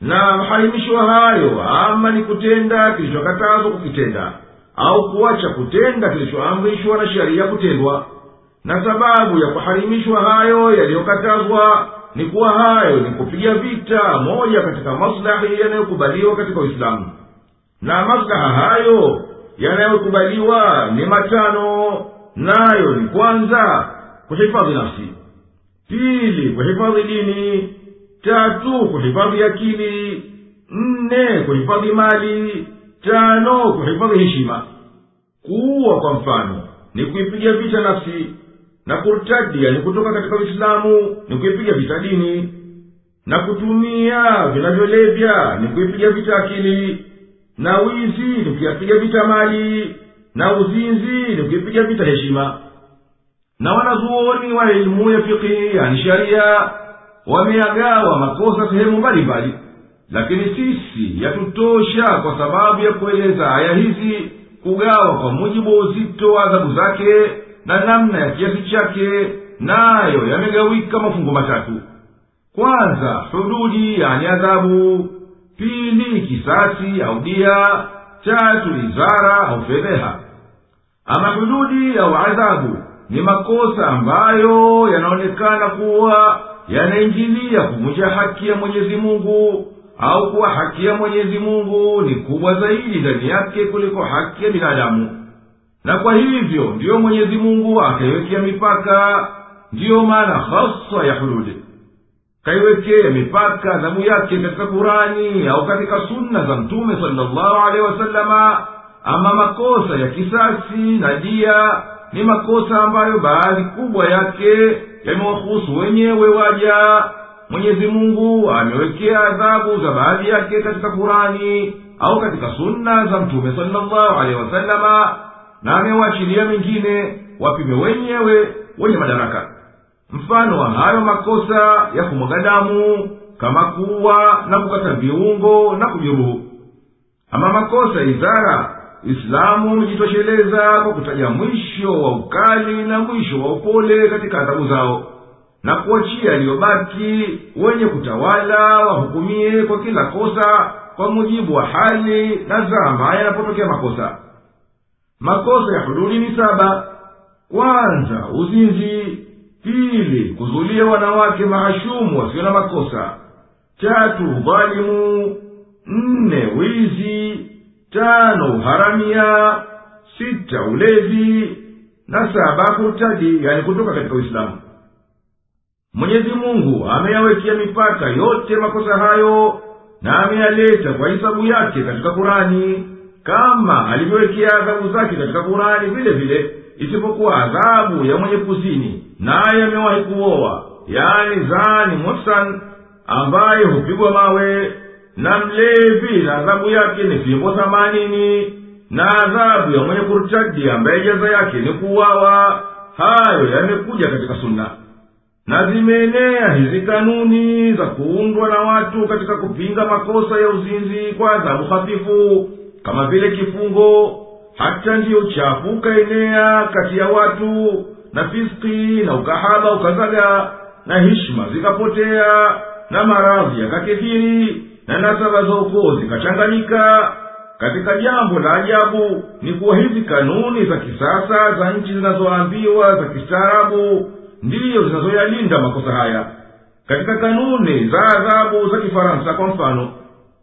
Na 0.00 0.36
maharimisho 0.36 0.96
hayo 0.98 1.62
ama 1.62 2.10
ni 2.10 2.22
kutenda 2.22 2.92
kilichokatazwa 2.92 3.70
kukitenda 3.70 4.32
au 4.76 5.10
kuacha 5.10 5.48
kutenda 5.48 6.08
kilichoamrishwa 6.08 6.96
na 6.98 7.08
sheria 7.08 7.44
kutendwa. 7.44 8.06
Na 8.64 8.84
sababu 8.84 9.38
ya 9.38 9.46
kuharimishwa 9.46 10.20
hayo 10.22 10.74
yaliyokatazwa 10.76 11.88
ni 12.16 12.24
kuwa 12.24 12.52
hayo 12.52 12.96
ni 13.00 13.10
kupiga 13.10 13.54
vita 13.54 14.18
moja 14.18 14.62
katika 14.62 14.94
maslahi 14.96 15.60
yanayokubaliwa 15.60 16.36
katika 16.36 16.60
uislamu. 16.60 17.10
Na 17.82 18.06
maslaha 18.06 18.48
hayo 18.48 19.24
yanayokubaliwa 19.58 20.90
ni 20.94 21.06
matano 21.06 21.86
nayo 22.36 22.94
ni 22.96 23.08
kwanza 23.08 23.90
kuhifadhi 24.28 24.74
nafsi 24.74 25.08
pili 25.88 26.50
kuhifadhi 26.50 27.02
dini 27.02 27.74
tatu 28.22 28.88
kuhifadhi 28.90 29.42
akili 29.44 30.22
nne 30.70 31.40
kuhifadhi 31.40 31.92
mali 31.92 32.68
tano 33.02 33.72
kuhifadhi 33.72 34.18
heshima. 34.18 34.62
Kuua 35.42 36.00
kwa 36.00 36.12
mfano 36.14 36.62
ni 36.94 37.04
kuipiga 37.06 37.52
vita 37.52 37.80
nafsi 37.80 38.26
na 38.86 38.96
kurtadi 38.96 39.64
yani 39.64 39.78
kutoka 39.78 40.12
katika 40.12 40.36
uislamu 40.36 41.16
ni 41.28 41.36
kuipiga 41.36 41.72
vita 41.72 41.98
dini. 41.98 42.52
Na 43.26 43.38
kutumia 43.38 44.46
vinavyolevya 44.54 45.58
ni 45.60 45.68
kuipiga 45.68 46.10
vita 46.10 46.36
akili. 46.36 47.06
Na 47.58 47.78
wizi 47.80 48.22
ni 48.44 48.56
kuyapiga 48.58 48.96
vita 48.98 49.24
mali. 49.26 49.96
Na 50.34 50.56
uzinzi 50.56 51.34
ni 51.36 51.42
kuipiga 51.42 51.82
vita 51.82 52.04
heshima. 52.04 52.58
Na 53.60 53.72
wanazuoni 53.72 54.52
wa 54.52 54.70
elimu 54.72 55.10
ya 55.10 55.22
fikihi 55.22 55.76
yani 55.76 55.98
sharia 56.02 56.70
wameagawa 57.26 58.18
makosa 58.18 58.70
sehemu 58.70 58.98
mbalimbali. 58.98 59.54
Lakini 60.10 60.44
sisi 60.44 61.24
yatutosha 61.24 62.04
kwa 62.04 62.38
sababu 62.38 62.84
ya 62.84 62.92
kueleza 62.92 63.54
aya 63.54 63.74
hizi 63.74 64.30
kugawa 64.62 65.18
kwa 65.20 65.32
mujibu 65.32 65.78
wa 65.78 65.86
uzito 65.86 66.32
wa 66.32 66.44
adhabu 66.44 66.74
zake 66.74 67.12
na 67.66 67.84
namna 67.84 68.18
ya 68.18 68.30
kiasi 68.30 68.62
chake 68.70 69.32
nayo 69.60 70.26
yamegawika 70.28 70.98
mafungo 70.98 71.32
matatu. 71.32 71.72
Kwanza 72.54 73.14
hududi 73.32 74.00
yani 74.00 74.26
adhabu. 74.26 75.08
Pili 75.58 76.20
kisasi 76.20 77.02
au 77.02 77.20
dia. 77.20 77.66
Tatu 78.24 78.68
izara 78.88 79.36
au 79.48 79.62
fedheha. 79.64 80.18
Ama 81.06 81.28
hududi 81.28 81.98
au 81.98 82.16
adhabu 82.16 82.76
ni 83.10 83.20
makosa 83.20 83.86
ambayo 83.86 84.88
yanaonekana 84.92 85.68
kuwa 85.68 86.40
yanaingilia 86.68 87.62
kuvunja 87.62 88.06
haki 88.06 88.48
ya 88.48 88.54
mwenyezi 88.54 88.96
mungu 88.96 89.66
au 89.98 90.32
kuwa 90.32 90.50
haki 90.50 90.86
ya 90.86 90.94
mwenyezi 90.94 91.38
mungu 91.38 92.02
ni 92.02 92.14
kubwa 92.14 92.54
zaidi 92.60 92.98
ndani 92.98 93.28
yake 93.28 93.64
kuliko 93.64 94.02
haki 94.04 94.44
ya 94.44 94.50
binadamu 94.50 95.25
na 95.86 95.98
kwa 95.98 96.14
hivyo 96.14 96.64
ndiyo 96.64 96.98
mwenyezi 96.98 97.36
mungu 97.36 97.80
akaiwekea 97.82 98.38
mipaka 98.38 99.28
ndiyo 99.72 100.02
maana 100.04 100.34
haswa 100.34 101.06
ya 101.06 101.14
hududi 101.20 101.56
kaiwekea 102.44 103.10
mipaka 103.10 103.74
adhabu 103.74 104.00
yake 104.00 104.38
katika 104.38 104.66
kurani 104.66 105.48
au 105.48 105.66
katika 105.66 106.00
sunna 106.08 106.44
za 106.46 106.56
mtume 106.56 106.94
salllahu 106.94 107.56
alehi 107.66 107.80
wasalama 107.84 108.66
ama 109.04 109.34
makosa 109.34 109.96
ya 109.96 110.08
kisasi 110.08 110.98
na 111.00 111.14
dia 111.16 111.82
ni 112.12 112.22
makosa 112.24 112.82
ambayo 112.82 113.18
baadhi 113.18 113.64
kubwa 113.64 114.06
yake 114.10 114.82
yamewahusu 115.04 115.76
wenyewe 115.76 116.28
waja. 116.28 117.04
Mwenyezi 117.50 117.86
mungu 117.86 118.50
amewekea 118.50 119.20
adhabu 119.20 119.76
za 119.82 119.92
baadhi 119.92 120.28
yake 120.28 120.62
katika 120.62 120.90
kurani 120.90 121.76
au 121.98 122.20
katika 122.20 122.50
sunna 122.56 123.06
za 123.06 123.20
mtume 123.20 123.56
salllahu 123.56 124.20
alehi 124.20 124.34
wasalama 124.42 125.14
na 125.62 125.76
amewaachilia 125.76 126.44
mengine 126.44 127.18
wapime 127.40 127.74
wenyewe 127.82 128.54
wenye 128.78 128.96
madaraka. 128.96 129.50
Mfano 130.10 130.58
wa 130.60 130.70
hayo 130.70 131.00
makosa 131.00 131.88
ya 131.94 132.04
kumwaga 132.04 132.42
damu 132.42 133.10
kama 133.38 133.64
kuwa 133.64 134.44
na 134.48 134.58
kukata 134.60 134.92
viungo 134.94 135.76
na 135.76 135.86
kujeruhu 135.86 136.40
ama 137.30 137.52
makosa 137.52 138.00
ya 138.00 138.06
izara 138.06 138.76
islamu 139.04 139.72
umejitosheleza 139.72 140.80
kwa 140.84 140.92
kutaja 140.94 141.30
mwisho 141.30 142.02
wa 142.02 142.16
ukali 142.16 142.82
na 142.82 142.98
mwisho 142.98 143.42
wa 143.42 143.52
upole 143.52 144.08
katika 144.08 144.38
adhabu 144.40 144.68
zao 144.68 145.12
na 145.62 145.76
kuachia 145.76 146.32
yaliyobaki 146.32 147.38
wenye 147.56 147.86
kutawala 147.86 148.78
wahukumie 148.78 149.62
kwa 149.62 149.78
kila 149.78 150.04
kosa 150.04 150.70
kwa 150.96 151.10
mujibu 151.10 151.54
wa 151.54 151.66
hali 151.66 152.36
na 152.48 152.70
zama 152.70 153.14
yanapotokea 153.14 153.66
makosa 153.66 154.18
makosa 155.20 155.76
ya 155.76 155.80
hududi 155.84 156.18
ni 156.18 156.36
saba. 156.36 156.86
Kwanza 157.48 158.26
uzinzi. 158.32 159.18
Pili 159.62 160.34
kuzulia 160.34 160.84
wanawake 160.84 161.44
mahashumu 161.46 162.18
wasio 162.18 162.42
na 162.42 162.50
makosa. 162.50 163.14
Tatu 163.80 164.24
udhalimu. 164.24 165.36
Nne 165.86 166.46
wizi. 166.56 167.50
Tano 167.90 168.54
uharamia. 168.56 169.54
Sita 170.18 170.62
ulevi. 170.62 171.56
Na 172.08 172.32
saba 172.32 172.74
kurtadi 172.76 173.44
yani 173.44 173.62
kutoka 173.62 173.94
katika 173.94 174.14
uislamu. 174.14 174.58
Mwenyezi 175.94 176.28
mungu 176.30 176.88
ameyawekea 176.90 177.54
mipaka 177.54 178.06
yote 178.10 178.56
makosa 178.56 178.98
hayo 178.98 179.60
na 180.02 180.18
ameyaleta 180.18 180.92
kwa 180.92 181.08
hisabu 181.08 181.46
yake 181.46 181.82
katika 181.82 182.10
kurani 182.10 182.88
kama 183.26 183.88
alivyowekea 183.88 184.48
adhabu 184.62 184.88
zake 184.92 185.16
katika 185.16 185.42
kurani 185.42 185.90
vile 185.90 186.10
vile 186.10 186.50
isipokuwa 186.78 187.44
adhabu 187.44 188.04
ya 188.04 188.16
mwenye 188.16 188.36
kuzini 188.36 189.04
naye 189.20 189.62
amewahi 189.64 190.04
kuoa 190.04 190.64
yaani 190.86 191.46
zani 191.48 191.96
muhsan 191.96 192.60
ambaye 193.06 193.64
hupigwa 193.64 194.10
mawe 194.10 194.72
na 195.16 195.38
mlevi 195.38 196.22
na 196.22 196.36
adhabu 196.38 196.70
yake 196.70 197.02
ni 197.02 197.18
fimbo 197.18 197.52
themanini 197.52 198.52
na 198.90 199.08
adhabu 199.24 199.72
ya 199.72 199.82
mwenye 199.82 200.00
kurtadi 200.00 200.70
ambaye 200.70 201.00
jaza 201.00 201.28
yake 201.30 201.56
ni 201.56 201.72
kuwawa 201.72 202.62
hayo 202.96 203.48
yamekuja 203.50 204.10
katika 204.10 204.34
sunna. 204.34 204.70
Na 205.46 205.72
zimeenea 205.72 206.54
hizi 206.54 206.80
kanuni 206.80 207.72
za 207.72 207.86
kuundwa 207.86 208.48
na 208.48 208.58
watu 208.58 209.08
katika 209.08 209.36
kupinga 209.36 209.84
makosa 209.84 210.40
ya 210.40 210.48
uzinzi 210.48 211.12
kwa 211.18 211.32
adhabu 211.32 211.64
hafifu 211.64 212.48
kama 212.86 213.06
vile 213.06 213.30
kifungo 213.30 214.16
hata 214.56 214.96
ndiyo 214.96 215.18
uchafu 215.18 215.68
ukaenea 215.70 216.68
kati 216.72 216.98
ya 216.98 217.08
watu 217.08 217.84
na 218.12 218.24
fiski 218.28 219.02
na 219.06 219.14
ukahaba 219.14 219.72
ukazaga 219.72 220.50
na 220.86 220.98
hishma 221.00 221.46
zikapotea 221.52 222.24
na 222.90 223.04
maradhi 223.04 223.60
yakakithiri 223.60 224.62
na 224.86 224.98
nasaba 224.98 225.42
za 225.42 225.54
ukoo 225.54 225.96
zikachanganyika. 226.00 227.12
Katika 227.58 227.96
jambo 227.98 228.38
la 228.40 228.50
ajabu 228.52 229.24
ni 229.42 229.52
kuwa 229.52 229.76
hizi 229.76 230.00
kanuni 230.00 230.64
za 230.66 230.76
kisasa 230.76 231.54
za 231.58 231.70
nchi 231.72 231.92
zinazoambiwa 231.94 232.96
za 232.96 233.04
kistaarabu 233.04 234.10
ndiyo 234.42 234.88
zinazoyalinda 234.88 235.58
makosa 235.58 235.92
haya. 235.92 236.26
Katika 236.88 237.16
kanuni 237.16 237.88
za 237.88 237.98
adhabu 238.02 238.68
za 238.68 238.78
kifaransa 238.80 239.32
kwa 239.34 239.46
mfano 239.46 239.88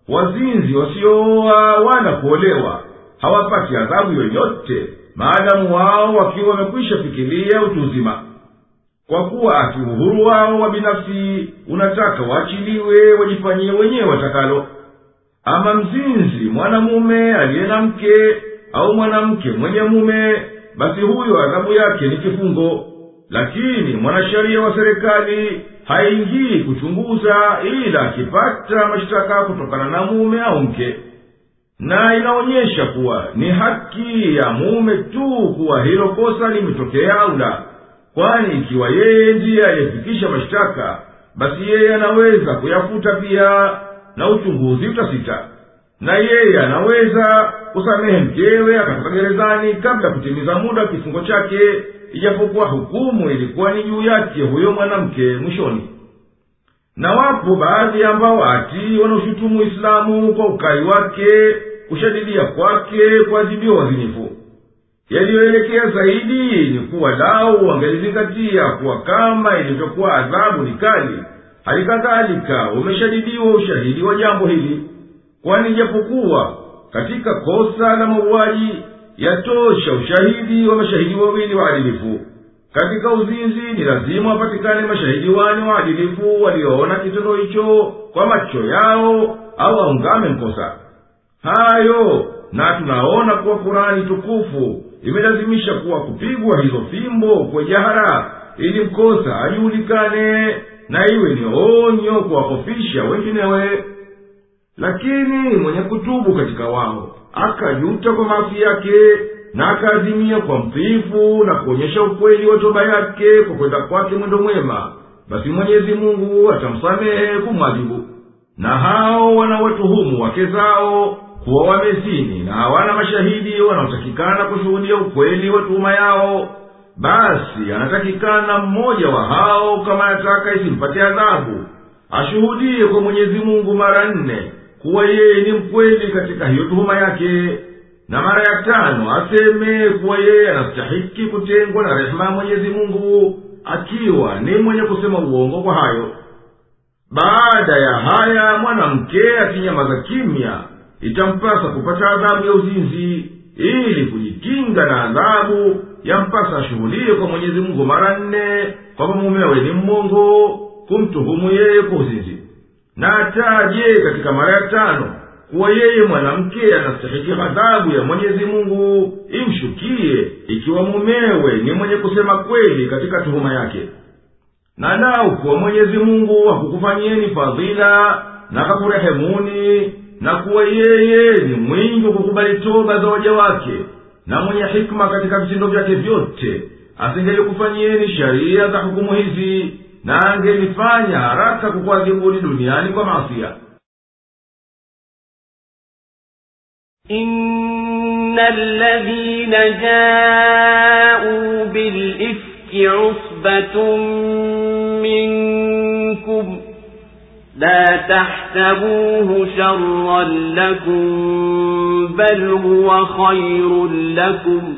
wazinzi 0.10 0.76
wasiooa 0.76 1.80
wala 1.80 2.12
kuolewa 2.12 2.84
hawapati 3.22 3.78
adhabu 3.78 4.12
yoyote 4.22 4.88
maadamu 5.16 5.76
wao 5.76 6.16
wakiwa 6.16 6.50
wamekwisha 6.50 6.98
fikiria 6.98 7.62
utu 7.62 7.80
kwa 9.08 9.30
kuwa 9.30 9.60
ati 9.60 9.80
uhuru 9.80 10.26
wao 10.26 10.60
wa 10.60 10.70
binafsi 10.70 11.54
unataka 11.70 12.24
waachiliwe 12.24 13.14
wajifanyie 13.14 13.72
wenyewe 13.72 14.06
watakalo. 14.06 14.66
Ama 15.44 15.74
mzinzi 15.74 16.46
mwanamume 16.50 17.36
aliye 17.36 17.68
na 17.68 17.82
mke 17.82 18.14
au 18.74 18.94
mwanamke 18.94 19.52
mwenye 19.52 19.82
mume 19.82 20.42
basi 20.78 21.02
huyo 21.02 21.40
adhabu 21.40 21.74
yake 21.74 22.08
ni 22.08 22.18
kifungo. 22.18 22.86
Lakini 23.30 23.94
mwanasheria 23.94 24.62
wa 24.62 24.76
serikali 24.76 25.62
haingii 25.86 26.60
kuchunguza 26.64 27.36
ila 27.64 28.02
akipata 28.02 28.88
mashtaka 28.88 29.44
kutokana 29.44 29.86
na 29.90 30.02
mume 30.06 30.42
au 30.42 30.62
mke. 30.62 30.96
Na 31.80 32.16
inaonyesha 32.16 32.86
kuwa 32.86 33.28
ni 33.36 33.50
haki 33.50 34.36
ya 34.36 34.50
mume 34.50 34.98
tu 34.98 35.54
kuwa 35.58 35.84
hilo 35.84 36.10
kosa 36.10 36.48
limetokea 36.50 37.20
au 37.20 37.38
la. 37.38 37.64
Kwani 38.14 38.58
ikiwa 38.60 38.90
yeye 38.90 39.34
ndiye 39.34 39.64
aliyefikisha 39.64 40.30
mashtaka 40.30 41.00
basi 41.36 41.70
yeye 41.70 41.96
anaweza 41.96 42.56
kuyafuta 42.56 43.16
pia 43.16 43.72
na 44.16 44.30
uchunguzi 44.30 44.88
utasita. 44.88 45.40
Na 46.02 46.18
yeye 46.18 46.60
anaweza 46.60 47.54
kusamehe 47.74 48.18
mkewe 48.20 48.80
akatoka 48.80 49.10
gerezani 49.10 49.74
kabla 49.74 50.08
ya 50.08 50.14
kutimiza 50.14 50.56
muda 50.56 50.82
wa 50.82 50.88
kifungo 50.88 51.22
chake 51.22 51.60
ijapokuwa 52.14 52.68
hukumu 52.68 53.30
ilikuwa 53.32 53.74
ni 53.74 53.84
juu 53.84 54.02
yake 54.02 54.42
huyo 54.42 54.72
mwanamke 54.72 55.38
mwishoni. 55.38 55.90
Na 56.98 57.12
wapo 57.12 57.56
baadhi 57.56 58.04
ambao 58.04 58.46
ati 58.46 58.98
wanaoshutumu 59.02 59.60
uislamu 59.60 60.34
kwa 60.36 60.46
ukai 60.48 60.82
wake 60.84 61.28
kushadidia 61.90 62.46
kwake 62.46 63.20
kuadhibiwa 63.30 63.78
wazinifu 63.84 64.30
yaliyoelekea 65.10 65.90
zaidi 65.90 66.70
ni 66.70 66.80
kuwa 66.80 67.12
lau 67.16 67.68
wangelizingatia 67.68 68.70
kuwa 68.70 69.02
kama 69.02 69.60
ilivyokuwa 69.60 70.14
adhabu 70.14 70.64
ni 70.64 70.72
kali 70.72 71.24
hali 71.66 71.86
kadhalika 71.86 72.72
umeshadidiwa 72.72 73.46
ushahidi 73.46 74.04
wa 74.04 74.16
jambo 74.16 74.48
hili. 74.48 74.84
Kwani 75.44 75.76
japokuwa 75.76 76.58
katika 76.92 77.34
kosa 77.36 77.96
la 77.98 78.08
mauaji 78.08 78.84
yatosha 79.18 79.94
ushahidi 79.94 80.68
wa 80.68 80.76
mashahidi 80.76 81.16
wawili 81.16 81.56
waadilifu. 81.56 82.20
Katika 82.74 83.14
uzinzi 83.14 83.62
ni 83.74 83.84
lazima 83.84 84.30
wapatikane 84.34 84.88
mashahidi 84.88 85.30
wane 85.30 85.72
waadilifu 85.72 86.44
walioona 86.44 86.96
kitendo 86.96 87.36
hicho 87.36 87.94
kwa 88.14 88.26
macho 88.28 88.66
yao 88.66 89.38
au 89.58 89.80
aungame 89.80 90.30
mkosa. 90.30 90.76
Hayo 91.44 92.26
na 92.52 92.74
tunaona 92.80 93.36
kuwa 93.36 93.58
kurani 93.58 94.06
tukufu 94.06 94.84
imelazimisha 95.04 95.74
kuwa 95.74 96.00
kupigwa 96.02 96.62
hizo 96.62 96.82
fimbo 96.92 97.36
kwa 97.46 97.64
jahara 97.64 98.32
ili 98.58 98.84
mkosa 98.84 99.42
ajulikane 99.42 100.56
na 100.90 101.12
iwe 101.14 101.36
ni 101.36 101.46
onyo 101.46 102.22
kuwakofisha 102.22 103.04
wenginewe 103.04 103.84
lakini 104.78 105.58
mwenye 105.58 105.82
kutubu 105.82 106.36
katika 106.36 106.68
wao 106.68 107.16
akajuta 107.34 108.12
kwa 108.14 108.26
maasi 108.26 108.62
yake 108.62 108.92
na 109.54 109.70
akaazimia 109.70 110.40
kwa 110.42 110.60
mtiifu 110.60 111.44
na 111.44 111.56
kuonyesha 111.56 112.04
ukweli 112.04 112.48
wa 112.48 112.58
toba 112.58 112.84
yake 112.84 113.42
kwa 113.42 113.56
kwenda 113.56 113.82
kwake 113.82 114.16
mwendo 114.16 114.38
mwema 114.38 114.92
basi 115.30 115.50
mwenyezi 115.50 115.94
mungu 115.94 116.52
atamsamehe 116.52 117.38
kumwadhibu. 117.40 118.04
Na 118.58 118.70
hao 118.70 119.36
wanawatuhumu 119.36 120.22
wake 120.24 120.46
zao 120.46 121.18
kuwa 121.44 121.64
wamezini 121.68 122.40
na 122.40 122.54
hawana 122.54 122.94
mashahidi 122.94 123.62
wanaotakikana 123.62 124.46
kushuhudia 124.46 124.96
ukweli 124.96 125.50
wa 125.50 125.62
tuhuma 125.62 125.94
yao 125.94 126.48
basi 126.98 127.72
anatakikana 127.76 128.58
mmoja 128.60 129.10
wa 129.10 129.24
hao 129.24 129.82
kama 129.86 130.10
yataka 130.12 130.54
isimpate 130.56 131.02
adhabu 131.04 131.66
ashuhudie 132.12 132.86
kwa 132.88 133.02
mwenyezi 133.02 133.40
mungu 133.40 133.74
mara 133.74 134.06
nne 134.14 134.52
kuwa 134.84 135.06
yeye 135.06 135.42
ni 135.44 135.52
mkweli 135.52 136.08
katika 136.12 136.48
hiyo 136.48 136.64
tuhuma 136.64 136.98
yake. 136.98 137.60
Na 138.10 138.22
mara 138.22 138.42
ya 138.44 138.64
tano 138.64 139.12
aseme 139.16 139.90
kuwa 139.90 140.18
yeye 140.18 140.50
anastahiki 140.52 141.26
kutengwa 141.26 141.84
na 141.84 141.94
rehema 141.98 142.24
ya 142.26 142.32
mwenyezi 142.32 142.70
mungu 142.70 143.40
akiwa 143.66 144.40
ni 144.40 144.56
mwenye 144.56 144.82
kusema 144.82 145.20
uongo 145.20 145.62
kwa 145.64 145.74
hayo. 145.74 146.12
Baada 147.12 147.78
ya 147.78 147.94
haya 147.94 148.58
mwanamke 148.58 149.40
akinyamaza 149.40 150.02
kimya 150.02 150.60
itampasa 151.02 151.68
kupata 151.70 152.10
adhabu 152.10 152.46
ya 152.46 152.54
uzinzi 152.54 153.32
ili 153.58 154.06
kujikinga 154.06 154.86
na 154.86 155.04
adhabu 155.04 155.84
yampasa 156.04 156.58
ashuhudie 156.58 157.16
kwa 157.16 157.28
mwenyezi 157.28 157.60
mungu 157.60 157.86
mara 157.86 158.20
nne 158.20 158.74
kwamba 158.98 159.16
mumewe 159.16 159.62
ni 159.62 159.72
mmongo 159.72 160.48
kumtuhumu 160.88 161.52
yeye 161.52 161.82
kwa 161.82 161.98
uzinzi 161.98 162.43
na 162.98 163.18
ataje 163.28 164.02
katika 164.04 164.32
mara 164.32 164.54
ya 164.54 164.62
tano 164.62 165.16
kuwa 165.52 165.70
yeye 165.70 166.04
mwanamke 166.04 166.76
anastahiki 166.76 167.32
ghadhabu 167.32 167.92
ya 167.92 168.04
mwenyezi 168.04 168.46
mungu 168.46 169.14
imshukie 169.30 170.32
ikiwa 170.48 170.84
mumewe 170.84 171.54
ni 171.64 171.72
mwenye 171.72 171.96
kusema 171.96 172.38
kweli 172.38 172.86
katika 172.88 173.22
tuhuma 173.22 173.54
yake. 173.54 173.80
Na 174.78 174.98
lau 174.98 175.38
kuwa 175.38 175.56
mwenyezi 175.58 175.98
mungu 175.98 176.48
hakukufanyieni 176.50 177.28
fadhila 177.36 178.24
na 178.52 178.66
kakurehemuni 178.66 179.94
na 180.22 180.36
kuwa 180.36 180.64
yeye 180.64 181.38
ni 181.38 181.56
mwingi 181.56 182.06
wa 182.08 182.14
kukubali 182.14 182.60
toba 182.60 183.00
za 183.00 183.08
waja 183.08 183.32
wake 183.34 183.72
na 184.28 184.42
mwenye 184.42 184.64
hikma 184.66 185.10
katika 185.10 185.40
vitendo 185.40 185.68
vyake 185.68 185.96
vyote 185.96 186.62
asingelikufanyieni 186.98 188.08
sheria 188.08 188.68
za 188.68 188.78
hukumu 188.78 189.14
hizi 189.14 189.74
na 190.04 190.20
angelifanya 190.34 191.20
haraka 191.20 191.72
kukuadhibuni 191.72 192.42
duniani 192.42 192.94
kwa 192.94 193.06
maasia 193.06 193.56
إن 197.12 198.40
الذين 198.40 199.52
جاءوا 199.82 201.64
بالإفك 201.66 202.72
عصبة 202.76 203.98
منكم 205.04 206.62
لا 207.58 207.86
تحسبوه 208.10 209.48
شرا 209.58 210.24
لكم 210.56 211.08
بل 212.16 212.50
هو 212.52 213.06
خير 213.06 213.86
لكم 213.92 214.78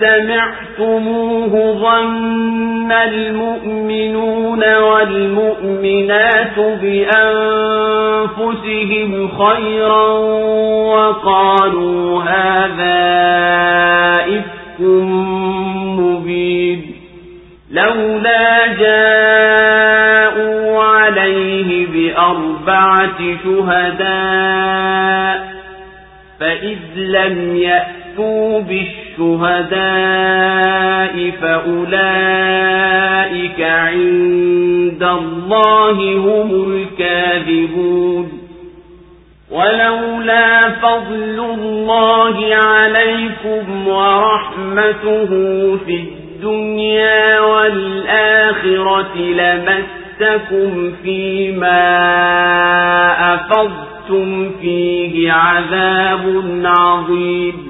سمعتموه 0.00 1.52
ظن 1.80 2.92
المؤمنون 2.92 4.74
والمؤمنات 4.74 6.58
بأنفسهم 8.00 9.28
خيرا 9.28 10.08
وقالوا 10.94 12.22
هذا 12.22 13.00
إفك 14.38 14.80
مبين 16.00 16.94
لولا 17.70 18.66
جاءوا 18.66 20.60
عليه 20.84 21.86
بأربعة 21.86 23.18
شهداء 23.44 24.80
فإذ 26.40 26.78
لم 26.96 27.56
يأتوا 27.56 27.99
بالشهداء 28.68 29.70
فأولئك 31.42 32.80
عند 33.60 35.02
الله 35.02 36.16
هم 36.16 36.72
الكاذبون 36.72 38.40
ولولا 39.50 40.60
فضل 40.60 41.40
الله 41.40 42.54
عليكم 42.54 43.88
ورحمته 43.88 45.28
في 45.86 45.96
الدنيا 45.96 47.40
والآخرة 47.40 49.16
لمسكم 49.16 50.92
فيما 51.02 51.80
أفضتم 53.34 54.50
فيه 54.60 55.32
عذاب 55.32 56.62
عظيم 56.64 57.69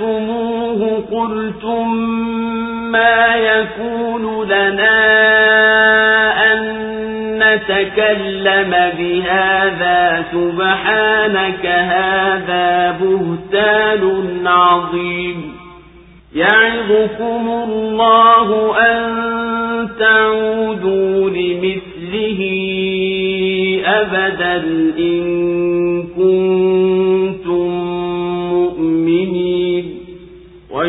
سمعتموه 0.00 1.04
قلتم 1.12 1.94
ما 2.90 3.36
يكون 3.36 4.48
لنا 4.48 4.96
أن 6.52 6.60
نتكلم 7.38 8.70
بهذا. 8.98 10.24
سبحانك 10.32 11.66
هذا 11.66 12.98
بهتان 13.00 14.46
عظيم. 14.46 15.52
يعظكم 16.34 17.48
الله 17.68 18.76
أن 18.78 19.00
تعودوا 19.98 21.30
لمثله 21.30 22.40
أبدا 23.86 24.56
إن 24.98 25.59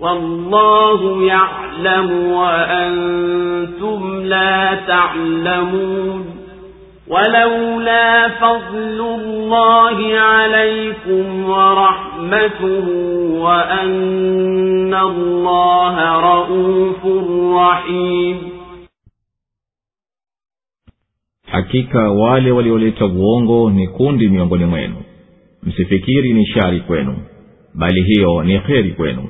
والله 0.00 1.22
يعلم 1.22 2.10
وأنتم 2.32 4.20
لا 4.24 4.74
تعلمون 4.86 6.24
ولولا 7.08 8.28
فضل 8.28 9.00
الله 9.00 10.18
عليكم 10.18 11.44
ورحمته 11.50 12.86
وأن 13.40 14.94
الله 14.94 15.96
رؤوف 16.20 17.06
رحيم 17.58 18.36
hakika 21.52 22.10
wale 22.10 22.50
walioleta 22.50 23.06
uongo 23.06 23.70
ni 23.70 23.88
kundi 23.88 24.28
miongoni 24.28 24.64
mwenu 24.64 24.96
msifikiri 25.62 26.32
ni 26.32 26.46
shari 26.46 26.80
kwenu 26.80 27.16
bali 27.74 28.02
hiyo 28.02 28.42
ni 28.44 28.58
kheri 28.60 28.90
kwenu 28.90 29.28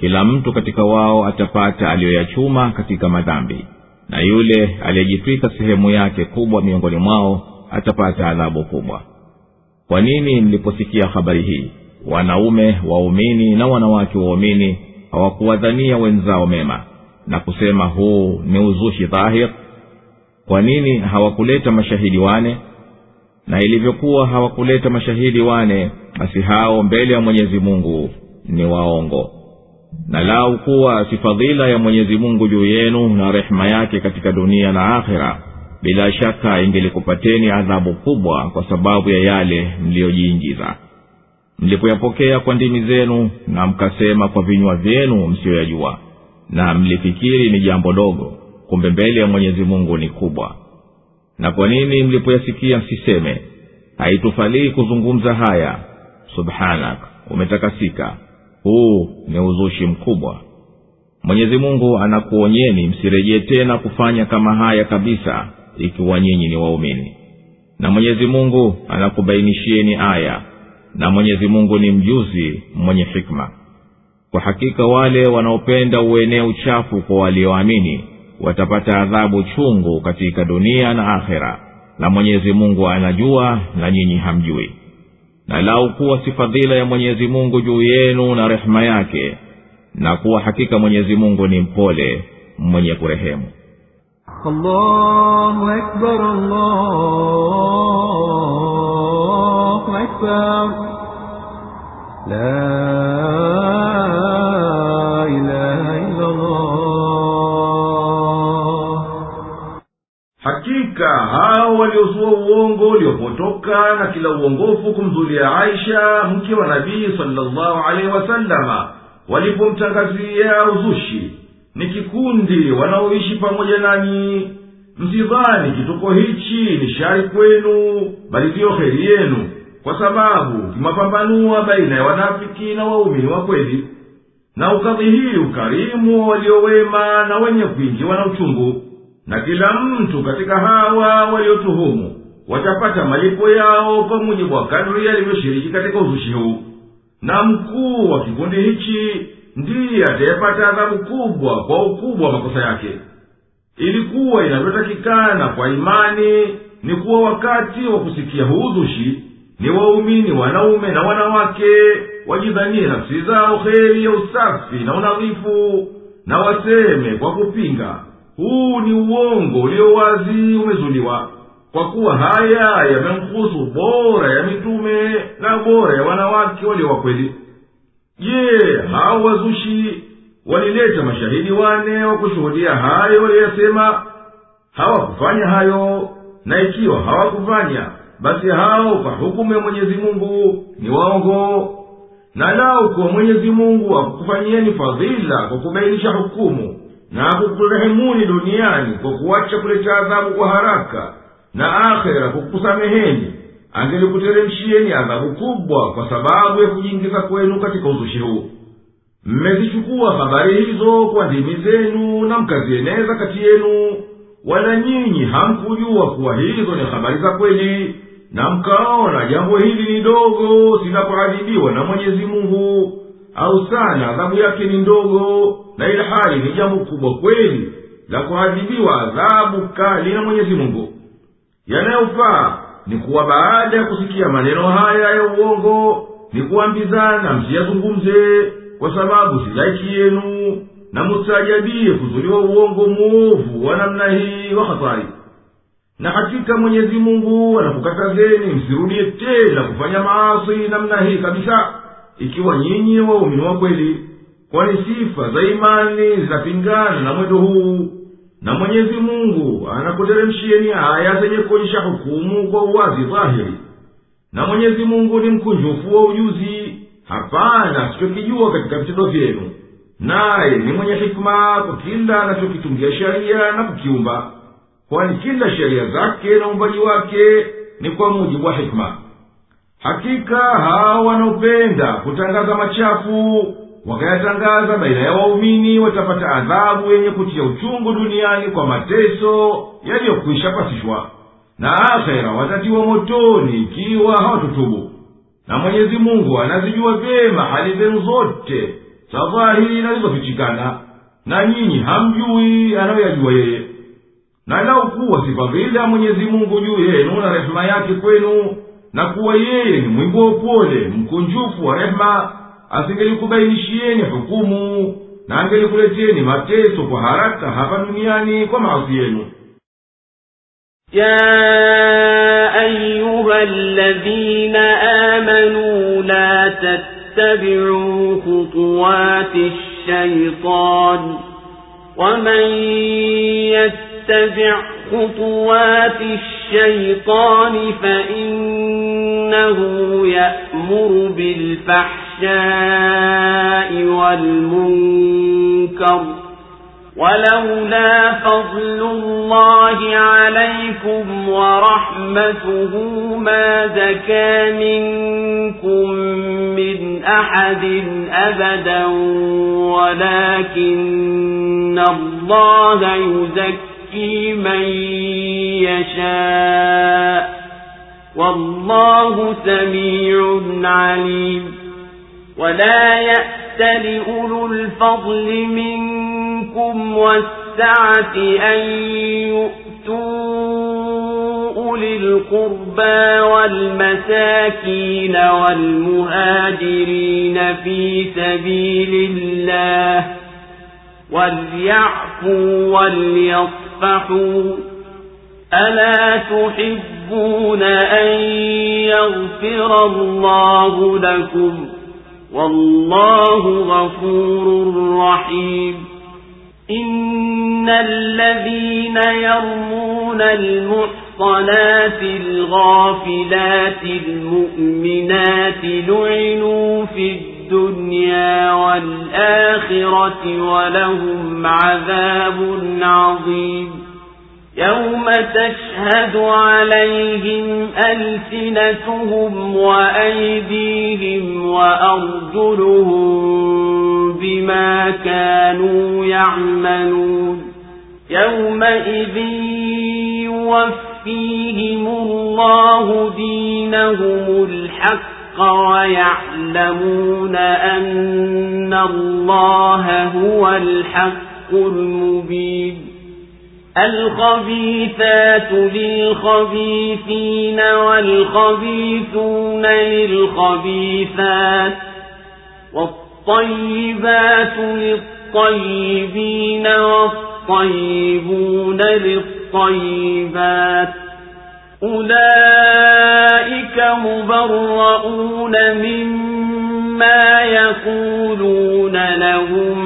kila 0.00 0.24
mtu 0.24 0.52
katika 0.52 0.84
wao 0.84 1.26
atapata 1.26 1.90
aliyoyachuma 1.90 2.70
katika 2.70 3.08
madhambi. 3.08 3.64
Na 4.08 4.20
yule 4.20 4.78
aliyejitwika 4.84 5.50
sehemu 5.58 5.90
yake 5.90 6.24
kubwa 6.24 6.62
miongoni 6.62 6.96
mwao 6.96 7.48
atapata 7.70 8.26
adhabu 8.28 8.64
kubwa. 8.64 9.02
Kwa 9.88 10.00
nini 10.00 10.40
mliposikia 10.40 11.06
habari 11.06 11.42
hii? 11.42 11.70
Wanaume 12.06 12.78
waumini 12.86 13.54
na 13.56 13.66
wanawake 13.66 14.18
waumini 14.18 14.78
hawakuwadhania 15.12 15.98
wenzao 15.98 16.46
mema 16.46 16.80
na 17.26 17.40
kusema 17.40 17.86
huu 17.86 18.40
ni 18.46 18.58
uzushi 18.58 19.06
dhahir. 19.06 19.48
Kwa 20.46 20.62
nini 20.62 20.98
hawakuleta 20.98 21.70
mashahidi 21.70 22.18
wane? 22.18 22.56
Na 23.46 23.60
ilivyokuwa 23.60 24.26
hawakuleta 24.26 24.90
mashahidi 24.90 25.40
wane 25.40 25.90
basi 26.18 26.40
hao 26.40 26.82
mbele 26.82 27.14
ya 27.14 27.20
mwenyezi 27.20 27.58
mungu 27.58 28.10
ni 28.48 28.64
waongo 28.64 29.30
na 30.08 30.20
lau 30.20 30.58
kuwa 30.58 31.06
si 31.10 31.16
fadhila 31.16 31.68
ya 31.68 31.78
mwenyezi 31.78 32.16
mungu 32.16 32.48
juu 32.48 32.64
yenu 32.64 33.08
na 33.08 33.32
rehema 33.32 33.66
yake 33.66 34.00
katika 34.00 34.32
dunia 34.32 34.72
na 34.72 34.96
akhira 34.96 35.42
bila 35.82 36.12
shaka 36.12 36.62
ingelikupateni 36.62 37.50
adhabu 37.50 37.94
kubwa 37.94 38.50
kwa 38.50 38.64
sababu 38.68 39.10
ya 39.10 39.18
yale 39.18 39.74
mliyojiingiza. 39.84 40.76
Mlipoyapokea 41.58 42.40
kwa 42.40 42.54
ndimi 42.54 42.80
zenu 42.80 43.30
na 43.48 43.66
mkasema 43.66 44.28
kwa 44.28 44.42
vinywa 44.42 44.76
vyenu 44.76 45.26
msiyoyajua 45.26 45.98
na 46.50 46.74
mlifikiri 46.74 47.50
ni 47.50 47.60
jambo 47.60 47.92
dogo 47.92 48.32
kumbe 48.68 48.90
mbele 48.90 49.20
ya 49.20 49.26
mwenyezi 49.26 49.64
mungu 49.64 49.96
ni 49.98 50.08
kubwa. 50.08 50.56
Na 51.38 51.50
kwa 51.52 51.68
nini 51.68 52.02
mlipoyasikia 52.02 52.78
msiseme 52.78 53.40
haitufalii 53.98 54.70
kuzungumza 54.70 55.34
haya. 55.34 55.78
Subhanak 56.34 56.98
umetakasika 57.30 58.16
huu 58.70 59.08
ni 59.28 59.38
uzushi 59.40 59.86
mkubwa. 59.86 60.40
Mwenyezi 61.22 61.56
mungu 61.56 61.98
anakuonyeni 61.98 62.86
msirejee 62.86 63.40
tena 63.40 63.78
kufanya 63.78 64.26
kama 64.26 64.54
haya 64.54 64.84
kabisa 64.84 65.48
ikiwa 65.78 66.20
nyinyi 66.20 66.48
ni 66.48 66.56
waumini. 66.56 67.12
Na 67.78 67.90
mwenyezi 67.90 68.26
mungu 68.26 68.76
anakubainishieni 68.88 69.94
aya 69.94 70.42
na 70.94 71.10
mwenyezi 71.10 71.46
mungu 71.46 71.78
ni 71.78 71.90
mjuzi 71.90 72.62
mwenye 72.74 73.04
hikma. 73.04 73.50
Kwa 74.30 74.40
hakika 74.40 74.86
wale 74.86 75.22
wanaopenda 75.28 76.00
uenee 76.00 76.40
uchafu 76.40 77.02
kwa 77.02 77.16
walioamini 77.18 78.04
watapata 78.40 79.00
adhabu 79.00 79.42
chungu 79.42 80.00
katika 80.00 80.44
dunia 80.44 80.94
na 80.94 81.14
akhera. 81.14 81.60
Na 81.98 82.10
mwenyezi 82.10 82.52
mungu 82.52 82.88
anajua 82.88 83.60
na 83.80 83.90
nyinyi 83.90 84.16
hamjui 84.16 84.70
na 85.48 85.62
lau 85.62 85.90
kuwa 85.94 86.20
si 86.24 86.32
fadhila 86.32 86.74
ya 86.74 86.84
mwenyezi 86.84 87.28
mungu 87.28 87.60
juu 87.60 87.82
yenu 87.82 88.34
na 88.34 88.48
rehema 88.48 88.84
yake 88.84 89.36
na 89.94 90.16
kuwa 90.16 90.40
hakika 90.40 90.78
mwenyezi 90.78 91.16
mungu 91.16 91.46
ni 91.46 91.60
mpole 91.60 92.24
mwenye 92.58 92.94
kurehemu 92.94 93.44
allahu 94.44 95.66
akbar, 95.70 96.20
allahu 96.20 97.16
akbar. 99.96 100.68
La 102.26 103.97
hao 111.28 111.74
waliozua 111.74 112.30
uongo 112.30 112.88
uliopotoka 112.88 113.94
na 113.94 114.06
kila 114.06 114.28
uongofu 114.30 114.92
kumzulia 114.94 115.56
aisha 115.56 116.24
mke 116.24 116.54
wa 116.54 116.66
nabii 116.66 117.08
salllahu 117.18 117.88
alaihi 117.88 118.08
wasalama 118.08 118.88
walipomtangazia 119.28 120.64
uzushi. 120.72 121.30
Ni 121.74 121.86
kikundi 121.88 122.70
wanaoishi 122.72 123.34
pamoja 123.36 123.78
nanyi. 123.78 124.50
Msidhani 124.98 125.72
kituko 125.72 126.12
hichi 126.12 126.78
ni 126.82 126.90
shari 126.90 127.22
kwenu 127.22 128.12
bali 128.30 128.48
ndiyo 128.50 128.70
heri 128.70 129.04
yenu 129.06 129.50
kwa 129.82 129.98
sababu 129.98 130.72
kimapambanua 130.72 131.62
baina 131.62 131.94
ya 131.96 132.04
wanafiki 132.04 132.74
na 132.74 132.84
waumini 132.84 133.26
wa 133.32 133.44
kweli. 133.44 133.84
Na 134.56 134.74
ukadhihiri 134.74 135.38
ukarimu 135.38 136.28
waliowema 136.28 137.26
na 137.28 137.36
wenye 137.38 137.64
kwingi 137.64 138.02
na 138.02 138.26
uchungu 138.26 138.82
na 139.28 139.40
kila 139.40 139.80
mtu 139.80 140.22
katika 140.24 140.56
hawa 140.58 141.24
waliotuhumu 141.24 142.14
watapata 142.48 143.04
malipo 143.04 143.50
yao 143.50 144.04
kwa 144.04 144.22
mujibu 144.22 144.54
wa 144.54 144.66
kadri 144.66 145.08
alivyoshiriki 145.08 145.68
katika 145.68 145.98
uzushi 146.00 146.32
huu. 146.32 146.62
Na 147.22 147.42
mkuu 147.42 148.10
wa 148.10 148.24
kikundi 148.24 148.56
hichi 148.56 149.26
ndiye 149.56 150.04
atayepata 150.04 150.68
adhabu 150.68 150.98
kubwa 150.98 151.64
kwa 151.64 151.86
ukubwa 151.86 152.26
wa 152.28 152.32
makosa 152.32 152.60
yake. 152.60 152.88
Ilikuwa 153.76 154.46
inavyotakikana 154.46 155.48
kwa 155.48 155.68
imani 155.68 156.46
ni 156.82 156.96
kuwa 156.96 157.20
wakati 157.30 157.86
wa 157.86 158.00
kusikia 158.00 158.44
huuzushi 158.44 159.22
ni 159.60 159.70
waumini 159.70 160.32
wanaume 160.32 160.88
na 160.88 161.02
wanawake 161.02 161.66
wajidhanie 162.26 162.86
nafsi 162.86 163.20
zao 163.20 163.58
heri 163.58 164.04
ya 164.04 164.10
usafi 164.10 164.76
na 164.84 164.94
unadhifu 164.94 165.88
na 166.26 166.38
waseme 166.38 167.10
kwa 167.18 167.34
kupinga 167.34 168.04
huu 168.38 168.80
ni 168.80 168.92
uongo 168.92 169.60
ulio 169.62 169.94
wazi 169.94 170.54
umezuliwa. 170.64 171.28
Kwa 171.72 171.90
kuwa 171.90 172.16
haya 172.16 172.84
yamemhusu 172.92 173.66
bora 173.74 174.34
ya 174.34 174.42
mitume 174.42 175.14
na 175.40 175.58
bora 175.58 175.94
ya 175.96 176.02
wanawake 176.02 176.66
walio 176.66 176.88
wakweli 176.88 177.34
je 178.18 178.82
hao 178.92 179.24
wazushi 179.24 180.04
walileta 180.46 181.02
mashahidi 181.02 181.50
wane 181.52 182.04
wa 182.04 182.18
kushuhudia 182.18 182.74
hayo 182.76 183.22
waliyasema 183.22 184.02
hawakufanya 184.72 185.46
hayo 185.46 186.08
na 186.44 186.60
ikiwa 186.60 187.00
hawakufanya 187.02 187.86
basi 188.20 188.48
hao 188.48 188.98
kwa 188.98 189.10
hukumu 189.12 189.54
ya 189.54 189.60
mwenyezi 189.60 189.94
mungu 189.94 190.64
ni 190.78 190.90
waongo. 190.90 191.74
Na 192.34 192.54
lau 192.54 192.94
kuwa 192.94 193.08
mwenyezi 193.08 193.50
mungu 193.50 193.98
akukufanyieni 193.98 194.72
fadhila 194.72 195.48
kwa 195.48 195.58
kubainisha 195.58 196.10
hukumu 196.10 196.80
na 197.12 197.28
akukurehemuni 197.28 198.26
duniani 198.26 198.92
kwa 199.02 199.12
kuwacha 199.12 199.58
kuleta 199.58 199.96
adhabu 199.96 200.30
kwa 200.34 200.48
haraka 200.48 201.14
na 201.54 201.76
akhera 201.76 202.28
kukusameheni 202.28 203.32
angelikuteremshieni 203.72 204.92
adhabu 204.92 205.34
kubwa 205.34 205.92
kwa 205.92 206.08
sababu 206.10 206.62
ya 206.62 206.68
kujiingiza 206.68 207.20
kwenu 207.22 207.60
katika 207.60 207.88
uzushi 207.88 208.18
huu. 208.18 208.50
Mmezichukua 209.24 210.16
habari 210.16 210.64
hizo 210.64 211.06
kwa 211.06 211.26
ndimi 211.28 211.54
zenu 211.64 212.24
na 212.26 212.38
mkazieneza 212.38 213.14
kati 213.14 213.42
yenu 213.44 213.96
wala 214.44 214.76
nyinyi 214.80 215.24
hamkujua 215.24 216.10
kuwa 216.14 216.36
hizo 216.36 216.74
ni 216.76 216.84
habari 216.84 217.18
za 217.18 217.30
kweli 217.30 217.94
na 218.32 218.50
mkaona 218.50 219.26
jambo 219.26 219.58
hili 219.58 219.92
ni 219.92 220.00
dogo 220.00 220.80
sinapoadhibiwa 220.84 221.72
na 221.72 221.84
mwenyezi 221.84 222.26
mungu 222.26 222.92
au 223.38 223.66
sana 223.66 224.08
adhabu 224.08 224.36
yake 224.36 224.64
ni 224.64 224.78
ndogo 224.78 225.58
na 225.78 225.88
ili 225.88 226.02
hali 226.02 226.40
ni 226.42 226.52
jambo 226.52 226.84
kubwa 226.84 227.14
kweli 227.14 227.72
la 228.08 228.22
kuadhibiwa 228.22 229.02
adhabu 229.02 229.68
kali 229.68 230.12
na 230.12 230.22
mwenyezi 230.22 230.54
mungu. 230.54 230.92
Yanayofaa 231.66 232.58
ni 232.86 232.96
kuwa 232.98 233.26
baada 233.26 233.76
ya 233.76 233.84
kusikia 233.84 234.28
maneno 234.28 234.68
haya 234.68 235.10
ya 235.10 235.22
uongo 235.22 236.08
ni 236.32 236.42
kuambizana 236.42 237.32
msiyazungumze 237.32 238.52
kwa 238.78 238.94
sababu 238.94 239.40
si 239.80 239.94
yenu 239.94 240.66
na 240.92 241.04
mustaajabie 241.04 241.90
kuzuliwa 241.92 242.38
uongo 242.38 242.86
mwovu 242.86 243.66
wa 243.66 243.76
namna 243.76 244.08
hii 244.08 244.54
wa 244.54 244.64
hatari 244.64 245.06
na 245.98 246.10
hakika 246.10 246.56
mwenyezi 246.56 246.98
mungu 246.98 247.60
anakukatazeni 247.60 248.46
msirudie 248.54 249.04
tena 249.04 249.62
kufanya 249.62 250.00
maasi 250.02 250.68
namna 250.70 250.96
hii 251.00 251.18
kabisa 251.18 251.74
ikiwa 252.18 252.58
nyinyi 252.58 253.00
waumini 253.00 253.42
wa 253.42 253.58
kweli 253.58 254.08
kwani 254.50 254.78
sifa 254.84 255.30
za 255.30 255.42
imani 255.42 256.16
zinapingana 256.16 257.00
na 257.00 257.14
mwendo 257.14 257.36
huu 257.38 257.88
na 258.42 258.54
mwenyezi 258.54 258.94
mungu 258.96 259.68
anakuteremshieni 259.70 260.72
aya 260.72 261.20
zenye 261.20 261.36
kuonyesha 261.36 261.80
hukumu 261.80 262.50
kwa 262.50 262.62
uwazi 262.64 263.02
dhahiri. 263.02 263.52
Na 264.32 264.46
mwenyezi 264.46 264.84
mungu 264.84 265.20
ni 265.20 265.30
mkunjufu 265.30 265.94
wa 265.94 266.04
ujuzi 266.04 266.78
hapana 267.04 267.92
sichokijua 267.92 268.52
katika 268.52 268.78
vitendo 268.78 269.04
vyenu 269.06 269.50
naye 270.00 270.58
ni 270.58 270.72
mwenye 270.72 270.94
hikima 270.94 271.62
kwa 271.66 271.76
kila 271.76 272.22
anachokitungia 272.22 272.92
sheria 272.92 273.52
na 273.52 273.64
kukiumba 273.64 274.32
kwani 274.88 275.16
kila 275.18 275.56
sheria 275.56 275.86
zake 275.86 276.34
na 276.38 276.48
uumbaji 276.48 276.78
wake 276.78 277.46
ni 277.80 277.90
kwa 277.90 278.10
mujibu 278.10 278.46
wa 278.46 278.52
hikma 278.56 278.96
hakika 279.82 280.38
hawa 280.38 281.00
wanaopenda 281.00 281.92
kutangaza 281.92 282.54
machafu 282.54 283.46
wakayatangaza 283.86 284.76
baina 284.78 285.00
ya 285.00 285.12
waumini 285.12 285.78
watapata 285.78 286.28
adhabu 286.28 286.92
yenye 286.92 287.10
kutia 287.10 287.42
uchungu 287.42 287.92
duniani 287.92 288.46
kwa 288.46 288.66
mateso 288.66 289.66
yaliyokwisha 289.84 290.50
pasishwa. 290.50 291.10
Na 291.58 291.76
akhera 291.92 292.32
watatiwa 292.32 292.86
motoni 292.86 293.62
ikiwa 293.62 294.16
hawatutubu. 294.22 294.90
Na 295.48 295.58
mwenyezi 295.58 295.96
mungu 295.98 296.38
anazijua 296.38 296.96
vyema 296.96 297.42
hali 297.42 297.72
zenu 297.78 298.00
zote 298.00 298.74
za 299.12 299.18
dhahiri 299.36 299.82
nalizofichikana 299.82 300.78
na 301.26 301.46
nyinyi 301.46 301.78
hamjui 301.78 302.76
anayoyajua 302.76 303.32
yeye. 303.32 303.62
Na 304.46 304.62
lau 304.62 304.90
kuwa 304.90 305.26
si 305.26 305.34
fadhila 305.34 305.86
mwenyezi 305.86 306.24
mungu 306.24 306.60
juu 306.60 306.84
yenu 306.84 307.20
na 307.20 307.32
rehema 307.32 307.64
yake 307.64 307.94
kwenu 307.94 308.56
na 308.93 309.05
kuwa 309.05 309.35
yeye 309.35 309.81
ni 309.81 309.87
mwingi 309.87 310.17
wa 310.17 310.25
upole 310.27 310.87
mkunjufu 310.87 311.65
wa 311.67 311.77
rehema 311.77 312.31
asingelikubainishieni 312.69 314.01
hukumu 314.03 314.95
na 315.27 315.39
angelikuleteni 315.39 316.21
mateso 316.21 316.83
kwa 316.83 317.01
haraka 317.01 317.51
hapa 317.51 317.77
duniani 317.85 318.47
kwa 318.47 318.59
maasi 318.59 318.97
yenu 318.97 319.25
يا 320.93 321.17
أيها 322.65 323.43
الذين 323.43 324.55
آمنوا 325.15 326.01
لا 326.01 326.53
تتبعوا 326.63 328.21
خطوات 328.21 329.35
الشيطان 329.35 331.17
ومن 331.97 332.43
يتبع 333.57 334.61
خطوات 334.91 336.01
الشيطان 336.01 336.36
فإنه 337.82 339.58
يأمر 340.06 341.10
بالفحشاء 341.16 342.28
والمنكر 343.84 345.08
ولولا 346.96 348.12
فضل 348.12 348.80
الله 348.80 349.96
عليكم 349.96 351.28
ورحمته 351.28 352.76
ما 353.16 353.66
زكى 353.66 354.52
منكم 354.52 355.90
من 356.56 357.04
أحد 357.04 357.84
أبدا 358.12 358.86
ولكن 359.76 360.98
الله 361.90 362.94
يزكي 362.94 363.77
من 364.34 364.62
يشاء 365.62 367.38
والله 368.16 369.36
سميع 369.44 370.40
عليم 370.68 371.54
ولا 372.38 373.00
يأت 373.00 373.60
لأولو 373.84 374.46
الفضل 374.46 375.46
منكم 375.46 376.96
والسعة 376.96 378.16
أن 378.54 378.58
يؤتوا 379.28 380.68
أولي 381.56 381.96
القربى 381.96 383.20
والمساكين 383.20 385.16
والمهاجرين 386.28 386.76
في 387.64 388.06
سبيل 388.16 389.10
الله 389.10 390.06
وليعفوا 391.10 392.74
وليصفحوا 393.82 394.56
ألا 395.54 396.16
تحبون 396.16 397.62
أن 397.62 398.20
يغفر 398.88 399.86
الله 399.86 400.98
لكم 400.98 401.68
والله 402.32 403.48
غفور 403.48 404.74
رحيم 404.98 405.84
إن 406.70 407.68
الذين 407.68 408.96
يرمون 409.22 410.20
المحصنات 410.20 412.02
الغافلات 412.02 413.82
المؤمنات 413.82 415.64
لعنوا 415.64 416.86
في 416.86 417.10
الدنيا 417.10 417.37
والآخرة 418.52 420.42
ولهم 420.52 421.46
عذاب 421.46 422.60
عظيم. 422.82 423.70
يوم 424.56 425.04
تشهد 425.34 426.16
عليهم 426.16 427.68
ألسنتهم 427.90 429.56
وأيديهم 429.56 431.46
وأرجلهم 431.46 433.08
بما 434.12 434.90
كانوا 434.90 436.04
يعملون. 436.04 437.52
يومئذ 438.10 439.16
يوفيهم 440.24 441.86
الله 441.86 443.12
دينهم 443.16 444.44
الحق 444.44 445.17
ويعلمون 445.40 447.36
أن 447.36 448.74
الله 448.74 450.04
هو 450.04 450.48
الحق 450.48 451.52
المبين. 451.52 452.88
الخبيثات 453.78 455.52
للخبيثين 455.52 457.60
والخبيثون 457.60 459.66
للخبيثات 459.66 461.72
والطيبات 462.74 464.58
للطيبين 465.34 466.66
والطيبون 466.66 468.80
للطيبات. 469.52 471.07
أولئك 472.53 473.77
مبرؤون 474.05 475.55
مما 475.73 477.41
يقولون 477.41 478.95
لهم 479.15 479.77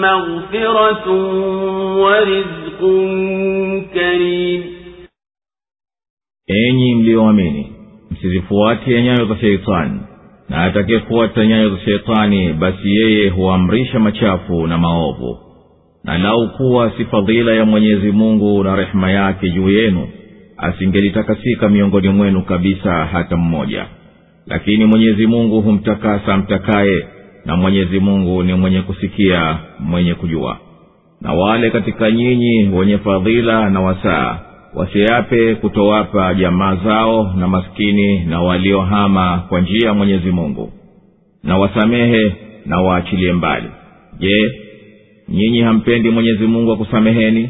مغفرة 0.00 1.06
ورزق 2.02 2.80
كريم 3.94 4.62
enyi 6.48 6.94
mliyoamini 6.94 7.72
msizifuate 8.10 9.02
nyayo 9.02 9.24
za 9.24 9.36
sheitani 9.36 10.00
na 10.48 10.64
atakayefuata 10.64 11.46
nyayo 11.46 11.68
za 11.70 11.78
sheitani 11.80 12.52
basi 12.52 12.94
yeye 12.94 13.28
huamrisha 13.28 13.98
machafu 13.98 14.66
na 14.66 14.78
maovu 14.78 15.38
na 16.04 16.18
lau 16.18 16.48
kuwa 16.56 16.90
si 16.96 17.04
fadhila 17.04 17.52
ya 17.54 17.64
mwenyezi 17.64 18.12
mungu 18.12 18.64
na 18.64 18.76
rehema 18.76 19.10
yake 19.10 19.50
juu 19.50 19.70
yenu 19.70 20.08
asingelitakasika 20.61 21.69
miongoni 21.69 22.09
mwenu 22.09 22.41
kabisa 22.41 23.05
hata 23.05 23.37
mmoja. 23.37 23.85
Lakini 24.47 24.85
mwenyezi 24.85 25.27
mungu 25.27 25.61
humtakasa 25.61 26.37
mtakaye 26.37 27.05
na 27.45 27.55
mwenyezi 27.57 27.99
mungu 27.99 28.43
ni 28.43 28.53
mwenye 28.53 28.81
kusikia 28.81 29.57
mwenye 29.79 30.13
kujua. 30.13 30.57
Na 31.21 31.33
wale 31.33 31.69
katika 31.69 32.11
nyinyi 32.11 32.69
wenye 32.69 32.97
fadhila 32.97 33.69
na 33.69 33.81
wasaa 33.81 34.39
wasiape 34.73 35.55
kutowapa 35.55 36.33
jamaa 36.33 36.75
zao 36.75 37.33
na 37.37 37.47
maskini 37.47 38.19
na 38.25 38.41
waliohama 38.41 39.43
kwa 39.49 39.61
njia 39.61 39.87
ya 39.87 39.93
mwenyezi 39.93 40.31
mungu. 40.31 40.71
Na 41.43 41.57
wasamehe 41.57 42.35
na 42.65 42.81
waachilie 42.81 43.33
mbali. 43.33 43.67
Je 44.19 44.51
nyinyi 45.29 45.61
hampendi 45.61 46.09
mwenyezi 46.09 46.47
mungu 46.47 46.71
akusameheni 46.71 47.49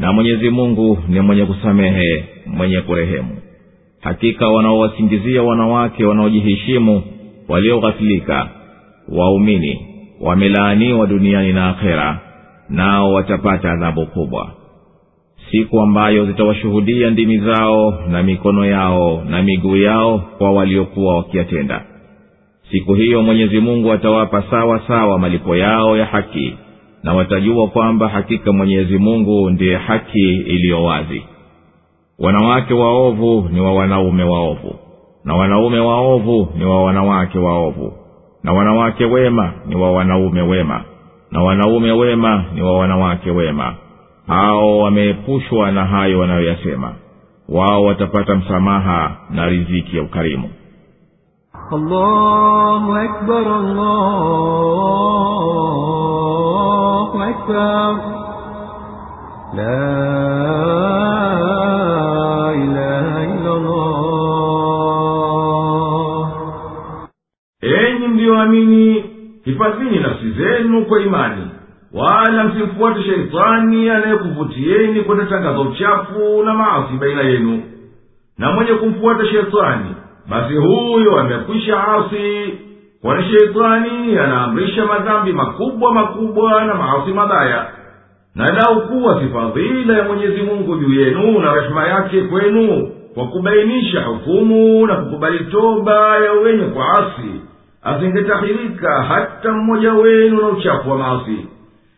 na 0.00 0.12
mwenyezi 0.12 0.50
mungu 0.50 0.98
ni 1.08 1.20
mwenye 1.20 1.44
kusamehe 1.44 2.24
mwenye 2.46 2.80
kurehemu. 2.80 3.36
Hakika 4.00 4.48
wanaowasingizia 4.48 5.42
wanawake 5.42 6.04
wanaojiheshimu 6.04 7.02
walioghafilika 7.48 8.48
waumini 9.08 9.86
wamelaaniwa 10.20 11.06
duniani 11.06 11.52
na 11.52 11.68
akhera 11.68 12.20
nao 12.68 13.12
watapata 13.12 13.72
adhabu 13.72 14.06
kubwa. 14.06 14.50
Siku 15.50 15.80
ambayo 15.80 16.26
zitawashuhudia 16.26 17.10
ndimi 17.10 17.38
zao 17.38 17.98
na 18.10 18.22
mikono 18.22 18.66
yao 18.66 19.24
na 19.30 19.42
miguu 19.42 19.76
yao 19.76 20.18
kwa 20.38 20.52
waliokuwa 20.52 21.16
wakiyatenda. 21.16 21.84
Siku 22.70 22.94
hiyo 22.94 23.22
mwenyezi 23.22 23.60
mungu 23.60 23.92
atawapa 23.92 24.42
sawa 24.50 24.80
sawa 24.88 25.18
malipo 25.18 25.56
yao 25.56 25.96
ya 25.96 26.04
haki 26.06 26.54
na 27.02 27.14
watajua 27.14 27.68
kwamba 27.68 28.08
hakika 28.08 28.52
mwenyezi 28.52 28.98
mungu 28.98 29.50
ndiye 29.50 29.76
haki 29.76 30.34
iliyo 30.34 30.84
wazi. 30.84 31.22
Wanawake 32.18 32.74
waovu 32.74 33.48
ni 33.52 33.60
wa 33.60 33.74
wanaume 33.74 34.24
waovu 34.24 34.74
na 35.24 35.34
wanaume 35.34 35.78
waovu 35.78 36.48
ni 36.58 36.64
wa 36.64 36.82
wanawake 36.84 37.38
waovu 37.38 37.92
na 38.42 38.52
wanawake 38.52 39.04
wema 39.04 39.52
ni 39.66 39.76
wa 39.76 39.92
wanaume 39.92 40.42
wema 40.42 40.84
na 41.30 41.42
wanaume 41.42 41.92
wema 41.92 42.44
ni 42.54 42.62
wa 42.62 42.78
wanawake 42.78 43.30
wema. 43.30 43.74
Hao 44.26 44.78
wameepushwa 44.78 45.70
na 45.72 45.84
hayo 45.84 46.18
wanayoyasema. 46.18 46.94
Wao 47.48 47.84
watapata 47.84 48.34
msamaha 48.34 49.16
na 49.30 49.46
riziki 49.48 49.96
ya 49.96 50.02
ukarimu. 50.02 50.50
Allahu 51.72 52.94
akbar, 52.94 53.46
allahu 53.48 54.80
الله 57.09 57.29
أكبر 57.29 57.91
لا 59.57 59.89
إله 62.63 63.09
إلا 63.33 63.51
الله 63.57 63.85
enyi 67.61 68.07
mliyoamini 68.07 69.03
hifadhini 69.45 69.99
nafsi 69.99 70.31
zenu 70.31 70.85
kwa 70.85 71.01
imani 71.01 71.47
wala 71.93 72.43
msimfuate 72.43 73.03
sheitani 73.03 73.89
anayekuvutieni 73.89 75.01
kwenda 75.01 75.25
tangaza 75.25 75.59
uchafu 75.59 76.43
na 76.43 76.53
maasi 76.53 76.93
baina 76.93 77.21
yenu 77.21 77.63
na 78.37 78.51
mwenye 78.51 78.71
kumfuata 78.73 79.25
sheitani 79.27 79.95
basi 80.29 80.53
huyo 80.55 81.19
amekwisha 81.19 81.87
asi 81.87 82.53
kwani 83.02 83.24
sheitani 83.30 84.18
anaamrisha 84.18 84.86
madhambi 84.86 85.32
makubwa 85.32 85.94
makubwa 85.94 86.64
na 86.64 86.74
maasi 86.74 87.12
mabaya. 87.12 87.66
Na 88.34 88.52
lau 88.52 88.88
kuwa 88.88 89.20
si 89.20 89.90
ya 89.92 90.02
mwenyezi 90.04 90.42
mungu 90.42 90.76
juu 90.76 91.00
yenu 91.00 91.38
na 91.40 91.54
rehema 91.54 91.86
yake 91.88 92.20
kwenu 92.20 92.90
kwa 93.14 93.26
kubainisha 93.26 94.02
hukumu 94.04 94.86
na 94.86 94.96
kukubali 94.96 95.38
toba 95.44 96.16
ya 96.18 96.32
wenye 96.32 96.64
kwa 96.64 96.90
asi 96.92 97.40
asingetahirika 97.82 99.02
hata 99.02 99.52
mmoja 99.52 99.92
wenu 99.94 100.40
na 100.40 100.48
uchafu 100.48 100.90
wa 100.90 100.98
maasi. 100.98 101.46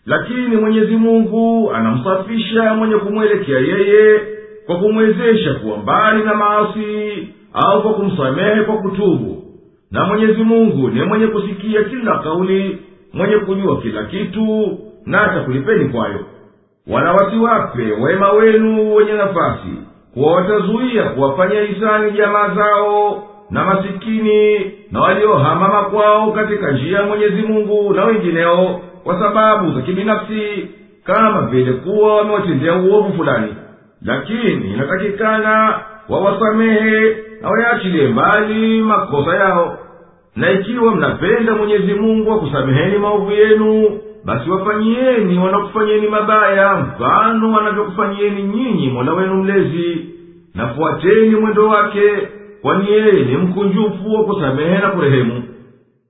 Lakini 0.07 0.57
mwenyezi 0.57 0.97
mungu 0.97 1.73
anamsafisha 1.75 2.75
mwenye 2.75 2.95
kumwelekea 2.95 3.59
yeye 3.59 4.21
kwa 4.67 4.77
kumwezesha 4.77 5.55
kuwa 5.55 5.77
mbali 5.79 6.25
na 6.25 6.35
maasi 6.35 7.29
au 7.55 7.83
kwa 7.83 7.95
kumsamehe 7.95 8.61
kwa 8.63 8.77
kutubu 8.77 9.42
na 9.93 10.05
mwenyezi 10.05 10.43
mungu 10.43 10.89
ni 10.91 11.03
mwenye 11.03 11.27
kusikia 11.27 11.83
kila 11.85 12.19
kauli 12.19 12.79
mwenye 13.13 13.37
kujua 13.37 13.81
kila 13.81 14.05
kitu 14.05 14.79
na 15.07 15.23
atakulipeni 15.23 15.85
kwayo. 15.89 16.21
Wala 16.87 17.13
wasiwape 17.13 17.83
wema 18.01 18.33
wenu 18.33 18.95
wenye 18.95 19.13
nafasi 19.13 19.69
kuwa 20.15 20.33
watazuia 20.33 21.03
kuwafanya 21.03 21.61
hisani 21.61 22.11
jamaa 22.11 22.49
zao 22.55 23.29
na 23.51 23.65
masikini 23.65 24.73
na 24.91 25.01
waliohama 25.01 25.69
makwao 25.69 26.33
katika 26.33 26.71
njia 26.71 26.99
ya 26.99 27.07
mwenyezi 27.07 27.43
mungu 27.43 27.95
na 27.95 28.05
wengineo 28.05 28.81
kwa 29.05 29.19
sababu 29.19 29.73
za 29.75 29.81
kibinafsi 29.83 30.69
kama 31.05 31.41
vile 31.47 31.73
kuwa 31.73 32.17
wamewatendea 32.17 32.75
uovu 32.75 33.13
fulani. 33.13 33.55
Lakini 34.05 34.73
inatakikana 34.75 35.81
wawasamehe 36.09 37.17
na 37.43 37.49
wayaachilie 37.51 38.09
mbali 38.09 38.81
makosa 38.83 39.37
yao 39.37 39.79
na 40.37 40.51
ikiwa 40.53 40.95
mnapenda 40.97 41.55
mwenyezi 41.55 41.95
mungu 41.95 42.33
akusameheni 42.33 42.99
maovu 42.99 43.31
yenu 43.33 44.01
basi 44.25 44.51
wafanyieni 44.51 45.39
wanakufanyeni 45.39 46.09
mabaya 46.09 46.75
mfano 46.77 47.53
wanavyokufanyieni 47.53 48.43
nyinyi 48.43 48.91
mola 48.91 49.13
wenu 49.13 49.35
mlezi. 49.35 50.07
Na 50.55 50.69
fuateni 50.69 51.37
mwendo 51.37 51.69
wake 51.69 52.29
kwani 52.63 52.91
yeye 52.93 53.13
ni 53.25 53.37
mkunjufu 53.37 54.15
wa 54.15 54.25
kusamehe 54.25 54.79
na 54.79 54.91
kurehemu. 54.91 55.43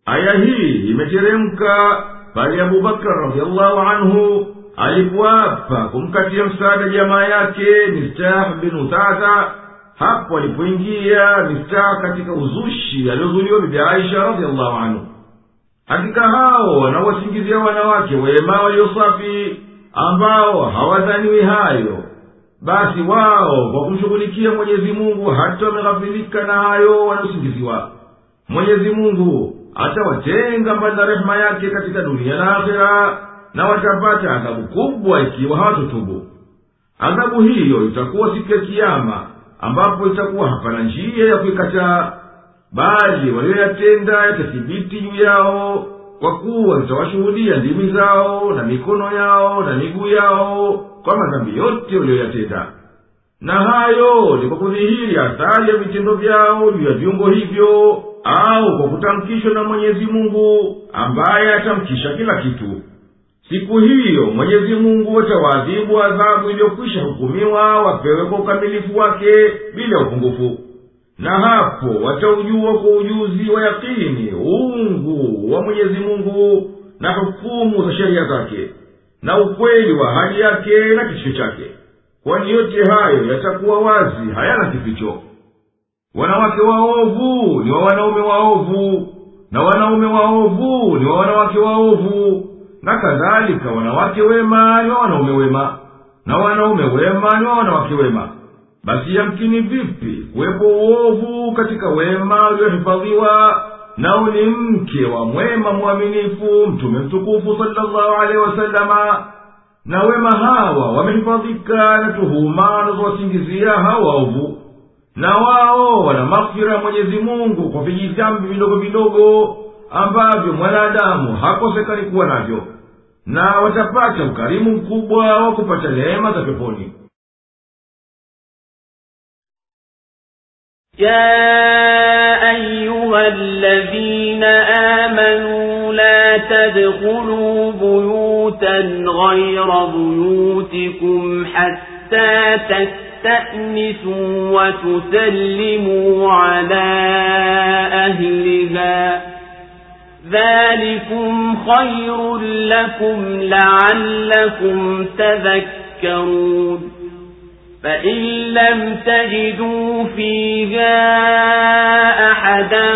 Aya 0.06 0.32
hii 0.32 0.72
imeteremka 0.90 2.04
pale 2.34 2.62
abubakar 2.62 3.12
radiallahu 3.20 3.78
anhu 3.80 4.46
alipoapa 4.76 5.88
kumkatia 5.88 6.44
msaada 6.44 6.88
jamaa 6.88 7.24
yake 7.24 7.66
mistah 7.92 8.54
bin 8.60 8.74
utata 8.80 9.54
hapo 9.98 10.38
alipoingia 10.38 11.36
mistah 11.50 12.00
katika 12.02 12.32
uzushi 12.32 13.10
aliozuliwa 13.10 13.60
bibi 13.60 13.78
aisha 13.78 14.24
radiallahu 14.24 14.76
anhu. 14.76 15.06
Hakika 15.88 16.20
hao 16.28 16.78
wanawasingizia 16.80 17.58
wanawake 17.58 18.14
wema 18.16 18.62
waliosafi 18.62 19.56
ambao 19.92 20.64
hawadhaniwi 20.70 21.40
hayo. 21.42 22.04
Basi 22.62 23.00
wao 23.00 23.70
kwa 23.72 23.84
kumshughulikia 23.84 24.50
mwenyezi 24.50 24.92
mungu 24.92 25.30
hata 25.30 25.66
wameghafilika 25.66 26.44
na 26.44 26.52
hayo 26.52 27.06
wanaosingiziwa. 27.06 27.90
Mwenyezi 28.48 28.90
mungu 28.90 29.56
atawatenga 29.74 30.74
mbali 30.74 30.96
na 30.96 31.04
rehema 31.06 31.36
yake 31.36 31.70
katika 31.70 32.02
dunia 32.02 32.36
na 32.36 32.56
akhera 32.56 33.18
na 33.54 33.66
watapata 33.68 34.30
adhabu 34.30 34.62
kubwa 34.68 35.20
ikiwa 35.20 35.56
hawatotubu 35.58 36.26
adhabu 36.98 37.40
hiyo 37.42 37.84
itakuwa 37.84 38.34
siku 38.34 38.52
ya 38.52 38.58
kiama 38.60 39.26
ambapo 39.62 40.06
itakuwa 40.06 40.48
hapana 40.50 40.82
njia 40.82 41.28
ya 41.28 41.36
kuikataa 41.36 42.12
bali 42.72 43.30
walioyatenda 43.30 44.26
yatathibiti 44.26 45.00
juu 45.00 45.22
yao 45.24 45.86
kwa 46.20 46.38
kuwa 46.38 46.80
zitawashuhudia 46.80 47.56
ndimi 47.56 47.92
zao 47.92 48.52
na 48.52 48.62
mikono 48.62 49.12
yao 49.16 49.62
na 49.64 49.74
miguu 49.76 50.06
yao 50.06 50.72
kwa 51.04 51.16
madhambi 51.16 51.56
yote 51.56 51.98
walioyatenda. 51.98 52.66
Na 53.40 53.52
hayo 53.52 54.36
ni 54.36 54.48
kwa 54.48 54.58
kudhihiri 54.58 55.18
athari 55.18 55.68
ya 55.70 55.76
vitendo 55.76 56.14
vyao 56.14 56.70
juu 56.70 56.88
ya 56.88 56.92
viungo 56.94 57.30
hivyo 57.30 58.02
au 58.24 58.78
kwa 58.78 58.88
kutamkishwa 58.88 59.50
na 59.54 59.64
mwenyezi 59.64 60.06
mungu 60.06 60.76
ambaye 60.92 61.54
atamkisha 61.54 62.14
kila 62.16 62.42
kitu 62.42 62.80
siku 63.48 63.78
hiyo 63.78 64.26
mwenyezi 64.26 64.74
mungu 64.74 65.20
atawaadhibu 65.20 66.02
adhabu 66.02 66.50
iliyokwisha 66.50 67.02
hukumiwa 67.02 67.82
wapewe 67.82 68.24
kwa 68.26 68.38
ukamilifu 68.38 68.98
wake 68.98 69.32
bila 69.74 70.00
upungufu. 70.00 70.58
Na 71.18 71.30
hapo 71.30 71.86
wataujua 72.04 72.78
kwa 72.78 72.90
ujuzi 72.96 73.50
wa 73.50 73.62
yakini 73.64 74.32
uungu 74.34 75.52
wa 75.52 75.62
mwenyezi 75.62 75.98
mungu 75.98 76.70
na 77.00 77.12
hukumu 77.14 77.84
za 77.86 77.92
sheria 77.94 78.24
zake 78.24 78.70
na 79.22 79.40
ukweli 79.40 79.92
wa 79.92 80.12
hali 80.14 80.40
yake 80.40 80.76
na 80.96 81.04
kitisho 81.04 81.32
chake. 81.32 81.62
Kwani 82.24 82.50
yote 82.50 82.84
hayo 82.92 83.24
yatakuwa 83.32 83.78
wazi 83.80 84.30
hayana 84.34 84.70
kificho. 84.70 85.22
Wanawake 86.14 86.60
waovu 86.60 87.62
ni 87.64 87.70
wa 87.70 87.82
wanaume 87.82 88.20
waovu 88.20 89.08
na 89.50 89.62
wanaume 89.62 90.06
waovu 90.06 90.96
ni 90.98 91.06
wa 91.06 91.16
wanawake 91.18 91.58
waovu 91.58 92.48
na 92.82 92.98
kadhalika 92.98 93.70
wanawake 93.70 94.22
wema 94.22 94.82
ni 94.82 94.90
wa 94.90 94.98
wanaume 94.98 95.32
wema 95.32 95.78
na 96.26 96.38
wanaume 96.38 96.84
wema 96.84 97.40
ni 97.40 97.46
wa 97.46 97.52
wanawake 97.58 97.94
wema. 97.94 98.28
Basi 98.84 99.14
yamkini 99.16 99.60
vipi 99.60 100.26
kuwepo 100.32 100.64
uovu 100.64 101.52
katika 101.52 101.88
wema 101.88 102.50
uliohifadhiwa 102.50 103.62
nao 103.96 104.28
ni 104.30 104.42
mke 104.46 105.04
wa 105.04 105.24
mwema 105.24 105.72
mwaminifu 105.72 106.66
mtume 106.66 106.98
mtukufu 106.98 107.56
salllahu 107.58 108.14
alehi 108.22 108.38
wasalama 108.38 109.24
na 109.86 110.02
wema 110.02 110.30
hawa 110.30 110.92
wamehifadhika 110.92 111.98
na 111.98 112.12
tuhuma 112.12 112.78
anazowasingizia 112.82 113.70
hawa 113.72 113.98
waovu. 114.14 114.58
Na 115.16 115.34
wao 115.36 116.04
wana 116.04 116.26
maghfira 116.26 116.74
ya 116.74 116.80
mwenyezi 116.80 117.18
mungu 117.18 117.70
kwa 117.70 117.82
vijidhambi 117.82 118.48
vidogo 118.48 118.76
vidogo 118.76 119.56
ambavyo 119.92 120.52
mwanadamu 120.52 121.36
hakosekani 121.36 122.02
kuwa 122.02 122.26
navyo 122.26 122.66
na 123.26 123.60
watapata 123.60 124.24
ukarimu 124.24 124.70
mkubwa 124.76 125.36
wa 125.36 125.52
kupata 125.54 125.88
neema 125.90 126.32
za 126.32 126.42
peponi 126.42 126.92
يا 130.98 132.50
أيها 132.50 133.28
الذين 133.28 134.44
آمنوا 135.04 135.92
لا 135.92 136.36
تدخلوا 136.38 137.72
بيوتا 137.72 138.78
غير 139.06 139.86
بيوتكم 139.86 141.46
حتى 141.54 142.58
تستأنسوا 142.68 144.50
وتسلموا 144.60 146.28
على 146.32 146.84
أهلها 147.92 148.41
ذلكم 150.32 151.56
خير 151.70 152.36
لكم 152.42 153.40
لعلكم 153.40 155.06
تذكرون 155.18 156.92
فإن 157.82 158.16
لم 158.54 158.96
تجدوا 159.06 160.04
فيها 160.16 160.92
أحدا 162.32 162.92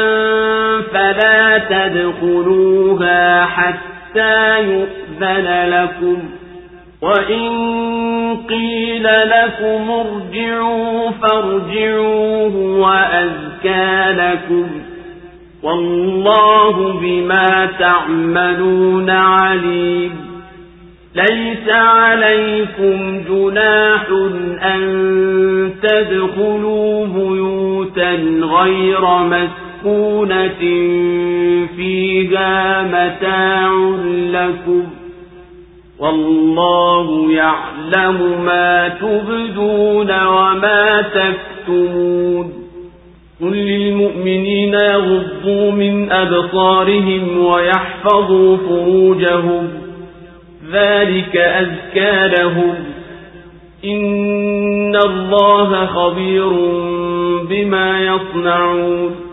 فلا 0.93 1.59
تدخلوها 1.59 3.45
حتى 3.45 4.63
يؤذن 4.63 5.69
لكم 5.71 6.19
وإن 7.03 7.47
قيل 8.49 9.05
لكم 9.05 9.91
ارجعوا 9.91 11.11
فارجعوا 11.11 12.49
وأزكى 12.79 14.13
لكم 14.13 14.86
والله 15.63 16.93
بما 17.01 17.69
تعملون 17.79 19.11
عليم. 19.11 20.13
ليس 21.15 21.77
عليكم 21.77 23.21
جناح 23.29 24.07
أن 24.63 24.81
تدخلوا 25.83 27.07
بيوتا 27.07 28.13
غير 28.43 29.01
مسكونة 29.19 30.59
فيها 31.77 32.83
متاع 32.83 33.97
لكم. 34.33 34.83
والله 35.99 37.33
يعلم 37.33 38.45
ما 38.45 38.89
تبدون 38.89 40.27
وما 40.27 41.03
تكتمون. 41.03 42.53
قل 43.41 43.53
للمؤمنين 43.57 44.75
يغضوا 44.75 45.71
من 45.71 46.13
أبصارهم 46.13 47.39
ويحفظوا 47.45 48.57
فروجهم 48.57 49.69
ذلك 50.73 51.37
أزكى 51.37 52.29
لهم 52.39 52.75
إن 53.85 54.97
الله 54.97 55.87
خبير 55.87 56.51
بما 57.49 58.01
يصنعون 58.01 59.26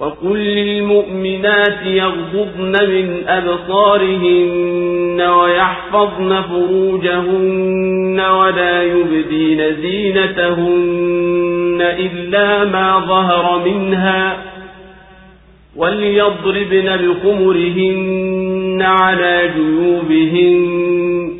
وقل 0.00 0.36
للمؤمنات 0.38 1.86
يغضضن 1.86 2.72
من 2.88 3.28
أبصارهن 3.28 5.20
ويحفظن 5.20 6.42
فروجهن 6.42 8.20
ولا 8.20 8.82
يبدين 8.82 9.76
زينتهن 9.82 11.78
إلا 11.80 12.64
ما 12.64 13.04
ظهر 13.08 13.64
منها 13.68 14.42
وليضربن 15.76 16.96
بخمرهن 16.96 18.82
على 18.82 19.50
جيوبهن 19.56 21.39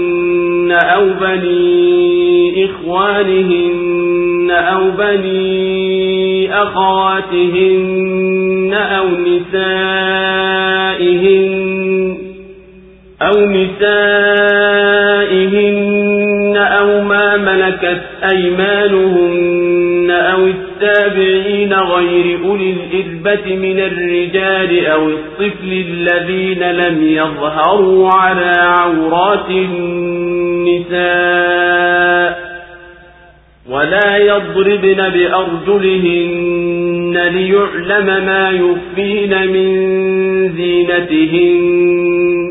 أو 0.81 1.09
بني 1.21 2.65
إخوانهن 2.65 4.51
أو 4.51 4.91
بني 4.91 6.53
أخواتهن 6.53 8.11
أو 8.73 9.07
نسائهن 9.17 10.61
أو 13.21 13.45
نسائهن 13.45 14.71
أو 16.57 17.01
ما 17.01 17.37
ملكت 17.37 18.01
أيمانهن 18.33 20.11
أو 20.11 20.47
التابعين 20.81 21.73
غير 21.73 22.39
أولي 22.45 22.73
الإذبة 22.73 23.55
من 23.55 23.79
الرجال 23.79 24.85
أو 24.85 25.09
الطفل 25.09 25.71
الذين 25.71 26.71
لم 26.71 27.03
يظهروا 27.03 28.09
على 28.09 28.53
عورات 28.57 29.49
النساء 29.49 31.01
ولا 33.69 34.17
يضربن 34.17 35.09
بأرجلهن 35.09 36.41
ليعلم 37.29 38.05
ما 38.05 38.51
يخفين 38.51 39.47
من 39.47 39.67
زينتهن 40.57 42.50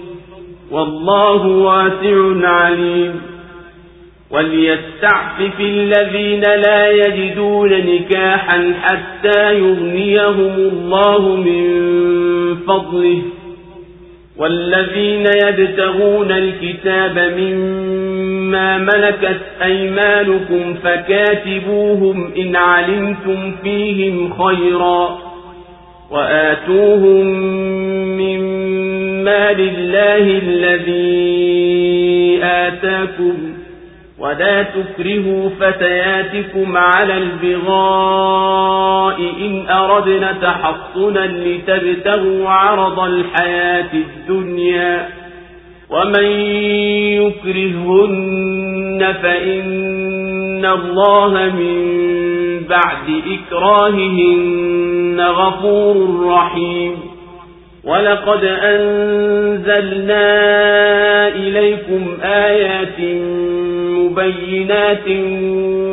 والله 0.71 1.47
واسع 1.47 2.47
عليم. 2.47 3.21
وليستعفف 4.31 5.59
الذين 5.59 6.41
لا 6.41 6.91
يجدون 6.91 7.69
نكاحا 7.69 8.73
حتى 8.81 9.59
يغنيهم 9.59 10.55
الله 10.55 11.35
من 11.35 11.65
فضله. 12.67 13.21
والذين 14.37 15.25
يبتغون 15.47 16.31
الكتاب 16.31 17.33
مما 17.37 18.77
ملكت 18.77 19.41
أيمانكم 19.63 20.73
فكاتبوهم 20.83 22.31
إن 22.37 22.55
علمتم 22.55 23.51
فيهم 23.63 24.33
خيرا. 24.33 25.17
وآتوهم 26.11 27.25
مما 28.17 29.10
لله 29.29 30.39
الذي 30.43 32.39
آتاكم 32.43 33.33
ولا 34.19 34.63
تكرهوا 34.63 35.49
فتياتكم 35.59 36.77
على 36.77 37.17
البغاء 37.17 39.19
إن 39.41 39.67
أردنا 39.69 40.31
تحصنا 40.41 41.27
لتبتغوا 41.27 42.49
عرض 42.49 42.99
الحياة 42.99 43.89
الدنيا 43.93 45.07
ومن 45.89 46.23
يكرهن 47.21 49.15
فإن 49.23 50.65
الله 50.65 51.33
من 51.33 52.01
بعد 52.69 53.21
إكراههن 53.27 55.21
غفور 55.21 56.25
رحيم 56.25 57.10
ولقد 57.84 58.44
أنزلنا 58.44 60.24
إليكم 61.28 62.02
آيات 62.22 63.00
مبينات 63.98 65.08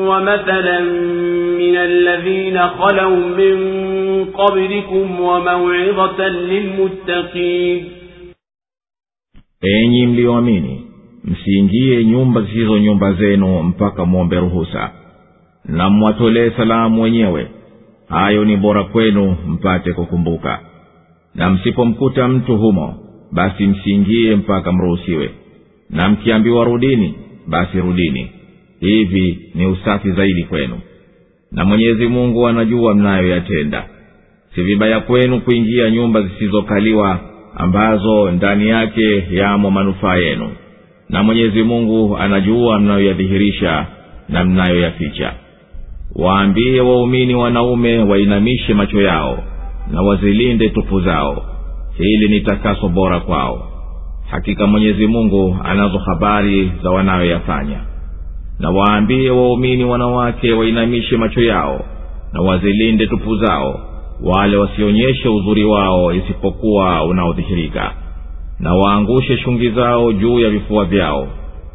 ومثلا 0.09 0.79
من 1.59 1.75
الذين 1.75 2.59
خلوا 2.67 3.15
من 3.15 3.55
قبلكم 4.25 5.19
وموعظة 5.21 6.27
للمتقين 6.27 7.85
enyi 9.61 10.07
mlioamini 10.07 10.85
msiingie 11.23 12.03
nyumba 12.05 12.41
zisizo 12.41 12.77
nyumba 12.77 13.13
zenu 13.13 13.63
mpaka 13.63 14.05
mwombe 14.05 14.35
ruhusa 14.39 14.91
na 15.65 15.89
mwatolee 15.89 16.49
salamu 16.49 17.01
wenyewe 17.03 17.47
hayo 18.09 18.45
ni 18.45 18.57
bora 18.57 18.83
kwenu 18.83 19.35
mpate 19.47 19.93
kukumbuka 19.93 20.59
na 21.38 21.50
msipomkuta 21.50 22.28
mtu 22.28 22.56
humo 22.58 22.94
basi 23.32 23.66
msiingie 23.66 24.36
mpaka 24.36 24.72
mruhusiwe. 24.72 25.30
Na 25.90 26.08
mkiambiwa 26.08 26.64
rudini 26.64 27.14
basi 27.46 27.80
rudini. 27.80 28.30
Hivi 28.80 29.38
ni 29.54 29.66
usafi 29.66 30.10
zaidi 30.12 30.42
kwenu. 30.44 30.80
Na 31.52 31.64
mwenyezi 31.64 32.06
mungu 32.06 32.46
anajua 32.48 32.94
mnayoyatenda. 32.94 33.84
Si 34.54 34.62
vibaya 34.62 35.00
kwenu 35.00 35.40
kuingia 35.40 35.90
nyumba 35.90 36.22
zisizokaliwa 36.22 37.20
ambazo 37.56 38.30
ndani 38.30 38.68
yake 38.68 39.24
yamo 39.30 39.70
manufaa 39.70 40.16
yenu. 40.16 40.50
Na 41.08 41.22
mwenyezi 41.22 41.62
mungu 41.62 42.16
anajua 42.16 42.80
mnayoyadhihirisha 42.80 43.86
na 44.28 44.44
mnayoyaficha. 44.44 45.32
Waambie 46.14 46.80
waumini 46.80 47.34
wanaume 47.34 47.98
wainamishe 47.98 48.74
macho 48.74 49.02
yao 49.02 49.44
na 49.90 50.02
wazilinde 50.02 50.68
tupu 50.68 51.00
zao. 51.00 51.42
Hili 51.98 52.28
ni 52.28 52.40
takaso 52.40 52.88
bora 52.88 53.20
kwao. 53.20 53.68
Hakika 54.30 54.66
mwenyezi 54.66 55.06
mungu 55.06 55.56
anazo 55.64 55.98
habari 55.98 56.72
za 56.82 56.90
wanayoyafanya. 56.90 57.80
Na 58.58 58.70
waambie 58.70 59.30
waumini 59.30 59.84
wanawake 59.84 60.52
wainamishe 60.52 61.16
macho 61.16 61.40
yao 61.40 61.84
na 62.32 62.40
wazilinde 62.40 63.06
tupu 63.06 63.36
zao 63.36 63.80
wale 64.22 64.56
wasionyeshe 64.56 65.28
uzuri 65.28 65.64
wao 65.64 66.12
isipokuwa 66.14 67.04
unaodhihirika. 67.04 67.92
Na 68.60 68.74
waangushe 68.74 69.36
shungi 69.38 69.70
zao 69.70 70.12
juu 70.12 70.40
ya 70.40 70.50
vifua 70.50 70.84
vyao 70.84 71.28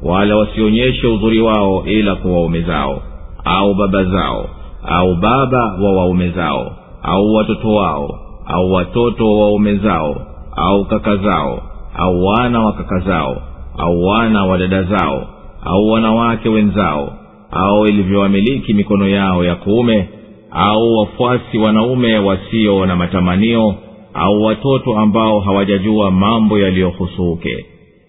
wala 0.04 0.36
wasionyeshe 0.36 1.08
uzuri 1.08 1.42
wao 1.42 1.86
ila 1.86 2.16
kwa 2.16 2.32
waume 2.32 2.62
zao 2.62 3.02
au 3.46 3.76
baba 3.76 4.04
zao 4.04 4.50
au 4.84 5.16
baba 5.16 5.66
wa 5.82 5.94
waume 5.96 6.30
zao 6.30 6.76
au 7.04 7.34
watoto 7.34 7.70
wao 7.74 8.20
au 8.46 8.72
watoto 8.72 9.26
wa 9.34 9.40
waume 9.42 9.76
zao 9.76 10.22
au 10.56 10.86
kaka 10.86 11.16
zao 11.16 11.62
au 11.96 12.26
wana 12.26 12.60
wa 12.60 12.74
kaka 12.74 13.00
zao 13.00 13.42
au 13.78 14.04
wana 14.04 14.46
wa 14.46 14.58
dada 14.58 14.84
zao 14.84 15.28
au 15.66 15.88
wanawake 15.90 16.50
wenzao 16.50 17.14
au 17.52 17.88
ilivyowamiliki 17.88 18.74
mikono 18.74 19.08
yao 19.08 19.44
ya 19.46 19.56
kuume 19.56 20.10
au 20.52 20.94
wafuasi 20.98 21.58
wanaume 21.58 22.18
wasio 22.18 22.86
na 22.86 22.96
matamanio 22.96 23.76
au 24.14 24.44
watoto 24.44 25.00
ambao 25.00 25.40
hawajajua 25.40 26.12
mambo 26.12 26.60
yaliyohusuke 26.60 27.66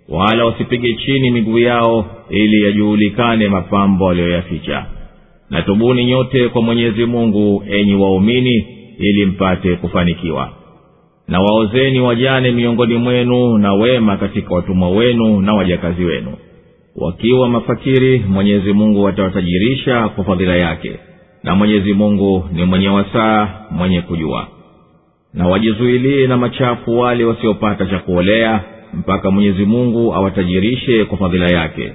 wala 0.08 0.44
wasipige 0.44 0.94
chini 0.94 1.30
miguu 1.30 1.58
yao 1.58 2.04
ili 2.30 2.62
yajuhulikane 2.64 3.48
mapambo 3.48 4.10
aliyoyaficha 4.10 4.86
na 5.50 5.62
tubuni 5.62 6.04
nyote 6.04 6.48
kwa 6.48 6.62
mwenyezi 6.62 7.04
mungu 7.06 7.62
enyi 7.70 7.94
waumini 7.94 8.66
ili 8.98 9.26
mpate 9.26 9.76
kufanikiwa. 9.76 10.50
Na 11.28 11.40
waozeni 11.40 12.00
wajane 12.00 12.50
miongoni 12.52 12.94
mwenu 12.96 13.58
na 13.58 13.74
wema 13.74 14.16
katika 14.16 14.54
watumwa 14.54 14.90
wenu 14.90 15.40
na 15.40 15.54
wajakazi 15.54 16.04
wenu. 16.04 16.32
Wakiwa 16.96 17.48
mafakiri 17.48 18.18
mwenyezi 18.28 18.72
mungu 18.72 19.08
atawatajirisha 19.08 20.08
kwa 20.08 20.24
fadhila 20.24 20.56
yake. 20.56 20.96
Na 21.42 21.54
mwenyezi 21.54 21.92
mungu 21.92 22.44
ni 22.52 22.64
mwenye 22.64 22.88
wasaa 22.88 23.48
mwenye 23.70 24.00
kujua. 24.00 24.46
Na 25.34 25.46
wajizuilie 25.48 26.26
na 26.26 26.36
machafu 26.36 26.98
wale 26.98 27.24
wasiopata 27.24 27.86
cha 27.86 27.98
kuolea 27.98 28.60
mpaka 28.94 29.30
mwenyezi 29.30 29.64
mungu 29.64 30.14
awatajirishe 30.14 31.04
kwa 31.04 31.18
fadhila 31.18 31.46
yake. 31.46 31.92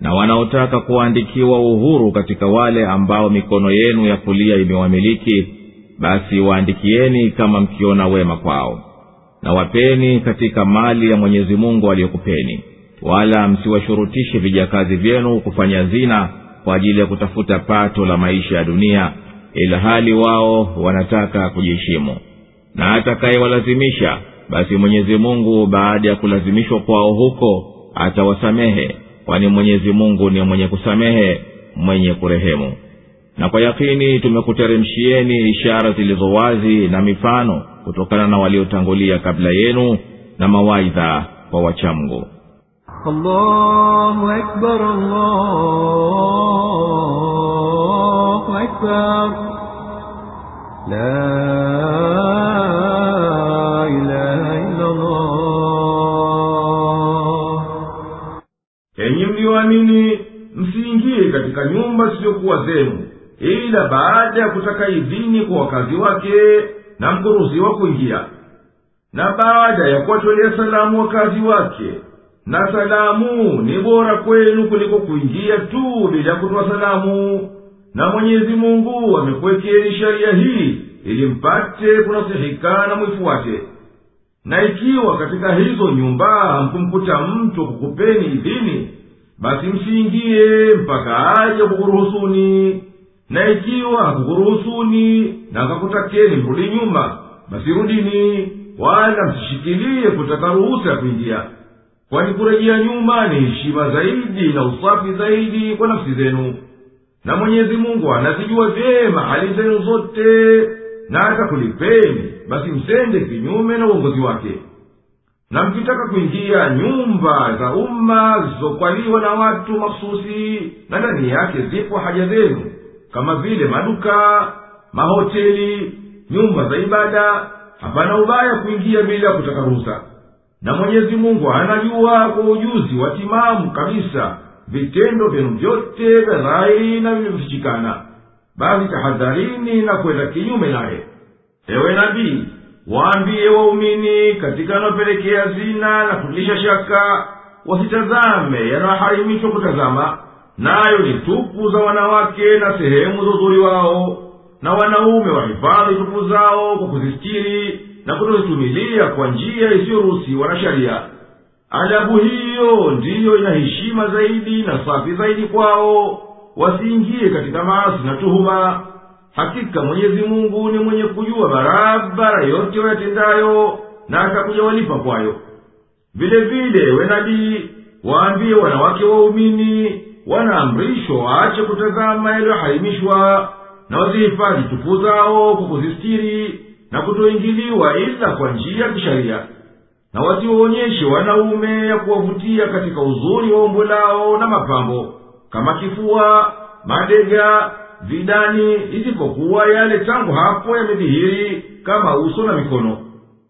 Na 0.00 0.14
wanaotaka 0.14 0.80
kuwaandikiwa 0.80 1.58
uhuru 1.60 2.12
katika 2.12 2.46
wale 2.46 2.86
ambao 2.86 3.30
mikono 3.30 3.70
yenu 3.70 4.06
ya 4.06 4.16
kulia 4.16 4.56
imewamiliki 4.56 5.46
basi 5.98 6.40
waandikieni 6.40 7.30
kama 7.30 7.60
mkiona 7.60 8.08
wema 8.08 8.36
kwao 8.36 8.80
na 9.42 9.52
wapeni 9.52 10.20
katika 10.20 10.64
mali 10.64 11.10
ya 11.10 11.16
mwenyezi 11.16 11.56
mungu 11.56 11.90
aliyokupeni 11.90 12.60
wala 13.02 13.48
msiwashurutishe 13.48 14.38
vijakazi 14.38 14.96
vyenu 14.96 15.40
kufanya 15.40 15.84
zina 15.84 16.28
kwa 16.64 16.76
ajili 16.76 17.00
ya 17.00 17.06
kutafuta 17.06 17.58
pato 17.58 18.06
la 18.06 18.16
maisha 18.16 18.56
ya 18.56 18.64
dunia 18.64 19.12
ila 19.54 19.78
hali 19.78 20.12
wao 20.12 20.74
wanataka 20.82 21.50
kujiheshimu. 21.50 22.16
Na 22.74 22.94
atakayewalazimisha 22.94 24.18
basi 24.48 24.76
mwenyezi 24.76 25.16
mungu 25.16 25.66
baada 25.66 26.08
ya 26.08 26.16
kulazimishwa 26.16 26.80
kwao 26.80 27.12
huko 27.12 27.72
atawasamehe 27.94 28.96
kwani 29.24 29.46
mwenyezi 29.48 29.92
mungu 29.92 30.30
ni 30.30 30.42
mwenye 30.42 30.68
kusamehe 30.68 31.40
mwenye 31.76 32.14
kurehemu 32.14 32.72
na 33.38 33.48
kwa 33.48 33.60
yakini 33.60 34.20
tumekuteremshieni 34.20 35.48
ishara 35.50 35.92
zilizo 35.92 36.32
wazi 36.32 36.88
na 36.88 37.02
mifano 37.02 37.62
kutokana 37.84 38.26
na 38.26 38.38
waliotangulia 38.38 39.18
kabla 39.18 39.50
yenu 39.50 39.98
na 40.38 40.48
mawaidha 40.48 41.26
kwa 41.50 41.62
wachamgo 41.62 42.26
Enyi 58.98 59.26
mliyoamini 59.26 60.18
msiingie 60.56 61.32
katika 61.32 61.64
nyumba 61.64 62.08
zisizokuwa 62.08 62.66
zenu 62.66 63.05
ila 63.40 63.88
baada 63.88 64.40
ya 64.40 64.48
kutaka 64.48 64.88
idhini 64.88 65.40
kwa 65.40 65.60
wakazi 65.60 65.94
wake 65.96 66.32
na 66.98 67.12
mkuruhusiwa 67.12 67.76
kuingia. 67.78 68.20
Na 69.12 69.32
baada 69.42 69.88
ya 69.88 70.00
kuwatolea 70.00 70.56
salamu 70.56 71.00
wakazi 71.00 71.40
wake. 71.40 71.90
Na 72.46 72.72
salamu 72.72 73.62
ni 73.62 73.78
bora 73.78 74.16
kwenu 74.16 74.68
kuliko 74.68 74.98
kuingia 74.98 75.58
tu 75.58 76.08
bila 76.12 76.34
kutoa 76.34 76.68
salamu. 76.68 77.48
Na 77.94 78.08
mwenyezi 78.10 78.52
mungu 78.54 79.18
amekuwekeni 79.18 79.94
sharia 79.98 80.32
hii 80.32 80.80
ili 81.04 81.26
mpate 81.26 82.02
kunasihika 82.02 82.86
na 82.86 82.94
mwifuate. 82.96 83.60
Na 84.44 84.64
ikiwa 84.64 85.18
katika 85.18 85.54
hizo 85.54 85.90
nyumba 85.90 86.28
hamkumkuta 86.40 87.20
mtu 87.20 87.66
kukupeni 87.66 88.26
idhini 88.26 88.90
basi 89.38 89.66
msiingie 89.66 90.74
mpaka 90.74 91.34
aje 91.42 91.62
kukuruhusuni 91.62 92.82
na 93.30 93.50
ikiwa 93.50 94.04
hakukuruhusuni 94.04 95.34
na 95.52 95.62
akakutakeni 95.62 96.36
mrudi 96.36 96.68
nyuma 96.70 97.18
basi 97.50 97.70
rudini 97.72 98.48
wala 98.78 99.26
msishikilie 99.34 100.10
kutaka 100.10 100.46
ruhusa 100.52 100.90
ya 100.90 100.96
kuingia. 100.96 101.42
Kwani 102.08 102.34
kurejea 102.34 102.82
nyuma 102.84 103.28
ni 103.28 103.40
heshima 103.46 103.90
zaidi 103.90 104.52
na 104.52 104.64
usafi 104.64 105.12
zaidi 105.12 105.76
kwa 105.76 105.88
nafsi 105.88 106.14
zenu. 106.14 106.54
Na 107.24 107.36
mwenyezi 107.36 107.76
mungu 107.76 108.12
anazijua 108.14 108.70
vyema 108.70 109.20
hali 109.20 109.54
zenu 109.54 109.78
zote 109.78 110.60
na 111.08 111.20
atakulipeni 111.28 112.32
basi 112.48 112.70
msende 112.70 113.20
kinyume 113.20 113.78
na 113.78 113.86
uongozi 113.86 114.20
wake. 114.20 114.58
Na 115.50 115.62
mkitaka 115.64 116.08
kuingia 116.08 116.70
nyumba 116.70 117.56
za 117.58 117.74
umma 117.74 118.48
zizokwaliwa 118.54 119.20
na 119.20 119.30
watu 119.30 119.72
makhususi 119.72 120.72
na 120.88 120.98
ndani 120.98 121.28
yake 121.30 121.58
zipo 121.70 121.98
haja 121.98 122.26
zenu 122.26 122.60
kama 123.12 123.34
vile 123.36 123.64
maduka 123.68 124.46
mahoteli 124.92 125.92
nyumba 126.30 126.68
za 126.68 126.76
ibada 126.76 127.50
hapana 127.80 128.16
ubaya 128.18 128.54
kuingia 128.54 129.02
bila 129.02 129.32
kutaka 129.32 129.60
ruhusa. 129.60 130.00
Na 130.62 130.72
mwenyezi 130.76 131.16
mungu 131.16 131.50
anajua 131.52 132.28
kwa 132.28 132.44
ujuzi 132.50 132.98
wa 132.98 133.10
timamu 133.10 133.70
kabisa 133.70 134.36
vitendo 134.68 135.28
vyenu 135.28 135.48
vyote 135.50 136.20
vya 136.20 136.38
dhahiri 136.38 137.00
na 137.00 137.14
vilivyofichikana 137.14 138.02
basi 138.56 138.88
tahadharini 138.88 139.82
na 139.82 139.96
kwenda 139.96 140.26
kinyume 140.26 140.68
naye. 140.72 141.06
Ewe 141.68 141.94
nabii 141.94 142.44
waambiye 142.86 143.48
waumini 143.48 144.34
katika 144.34 144.74
yanayopelekea 144.74 145.52
zina 145.52 146.06
na 146.06 146.14
kutilisha 146.16 146.56
shaka 146.62 147.28
wasitazame 147.66 148.68
yanayoharimishwa 148.68 149.50
kutazama 149.50 150.18
nayo 150.58 150.98
ni 150.98 151.14
tupu 151.14 151.70
za 151.70 151.78
wanawake 151.78 152.58
na 152.58 152.78
sehemu 152.78 153.24
za 153.24 153.30
uzuri 153.30 153.58
wao 153.58 154.18
na 154.62 154.72
wanaume 154.72 155.30
wahifadhi 155.30 155.94
tupu 155.94 156.28
zao 156.28 156.76
kwa 156.78 156.88
kuzistiri 156.88 157.80
na 158.06 158.14
kutozitumilia 158.14 159.06
kwa 159.06 159.28
njia 159.28 159.72
isiyoruhusiwa 159.72 160.48
na 160.48 160.60
sharia. 160.60 161.02
Adabu 161.70 162.18
hiyo 162.18 162.90
ndiyo 162.90 163.36
ina 163.36 163.50
heshima 163.50 164.08
zaidi 164.08 164.62
na 164.62 164.84
safi 164.86 165.14
zaidi 165.14 165.42
kwao 165.42 166.22
wasiingie 166.56 167.28
katika 167.30 167.64
maasi 167.64 168.06
na 168.06 168.16
tuhuma. 168.16 168.80
Hakika 169.36 169.82
mwenyezi 169.82 170.22
mungu 170.22 170.70
ni 170.70 170.78
mwenye 170.78 171.02
kujua 171.04 171.48
barabara 171.48 172.44
yote 172.44 172.78
wayatendayo 172.80 173.78
na 174.08 174.20
atakuja 174.20 174.62
walipa 174.62 174.94
kwayo. 174.98 175.34
Vile 176.14 176.40
vile 176.40 176.90
we 176.92 177.06
nabii 177.06 177.60
waambie 178.04 178.54
wanawake 178.54 179.04
waumini 179.04 180.02
wanaamrishwa 180.26 181.24
waache 181.24 181.62
kutazama 181.62 182.32
yaliyoharimishwa 182.32 183.48
na 183.88 183.98
wazihifadhi 183.98 184.62
tupu 184.68 185.02
zao 185.02 185.56
kwa 185.56 185.66
kuzistiri 185.66 186.60
na 186.90 187.02
kutoingiliwa 187.02 187.98
ila 187.98 188.30
kwa 188.30 188.50
njia 188.50 188.86
ya 188.86 188.92
kisharia 188.92 189.38
na 190.14 190.20
wasiwaonyeshe 190.22 191.04
wanaume 191.04 191.86
ya 191.86 191.96
kuwavutia 191.98 192.66
katika 192.68 193.00
uzuri 193.02 193.52
wa 193.52 193.64
umbo 193.64 193.84
lao 193.84 194.38
na 194.38 194.46
mapambo 194.46 195.14
kama 195.50 195.74
kifua 195.78 196.52
madega 196.84 197.70
vidani 198.02 198.74
isipokuwa 198.92 199.66
yale 199.66 199.98
tangu 199.98 200.32
hapo 200.32 200.76
yamedhihiri 200.76 201.62
kama 201.84 202.16
uso 202.16 202.42
na 202.42 202.52
mikono. 202.52 202.98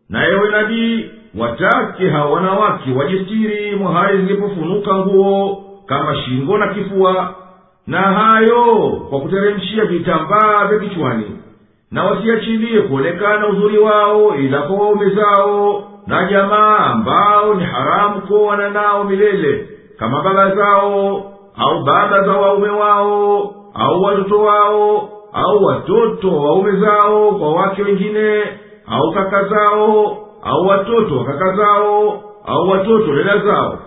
Na 0.09 0.29
ewe 0.29 0.51
nabii 0.51 1.11
watake 1.39 2.11
hawa 2.11 2.31
wanawake 2.31 2.93
wajistiri 2.93 3.77
mwahali 3.77 4.18
zilipofunuka 4.27 4.95
nguo 4.97 5.62
kama 5.87 6.16
shingo 6.16 6.59
na 6.59 6.66
kifua. 6.74 7.34
Na 7.87 7.99
hayo 8.01 8.76
kwa 9.11 9.20
kuteremshia 9.20 9.84
vitambaa 9.84 10.66
vya 10.66 10.78
kichwani 10.78 11.24
na 11.91 12.05
wasiachilie 12.05 12.80
kuonekana 12.82 13.47
uzuri 13.49 13.78
wao 13.78 14.37
ila 14.37 14.62
kwa 14.62 14.76
waume 14.76 15.11
zao 15.11 15.84
na 16.07 16.30
jamaa 16.30 16.76
ambao 16.78 17.55
ni 17.55 17.64
haramu 17.64 18.20
kuoana 18.20 18.70
nao 18.70 19.05
milele 19.05 19.68
kama 19.99 20.22
baba 20.22 20.55
zao 20.55 21.22
au 21.57 21.84
baba 21.84 22.22
za 22.22 22.32
waume 22.32 22.68
wao 22.68 23.55
au 23.74 24.03
watoto 24.03 24.39
wao 24.43 25.09
au 25.32 25.64
watoto 25.64 26.28
wa 26.37 26.45
waume 26.45 26.72
zao 26.80 27.32
kwa 27.32 27.53
wake 27.53 27.82
wengine 27.82 28.43
au 28.87 29.12
kaka 29.14 29.45
zao 29.45 30.16
au 30.43 30.66
watoto 30.66 31.18
wa 31.18 31.24
kaka 31.24 31.57
zao 31.57 32.22
au 32.47 32.68
watoto 32.68 33.14
dada 33.14 33.39
zao 33.39 33.78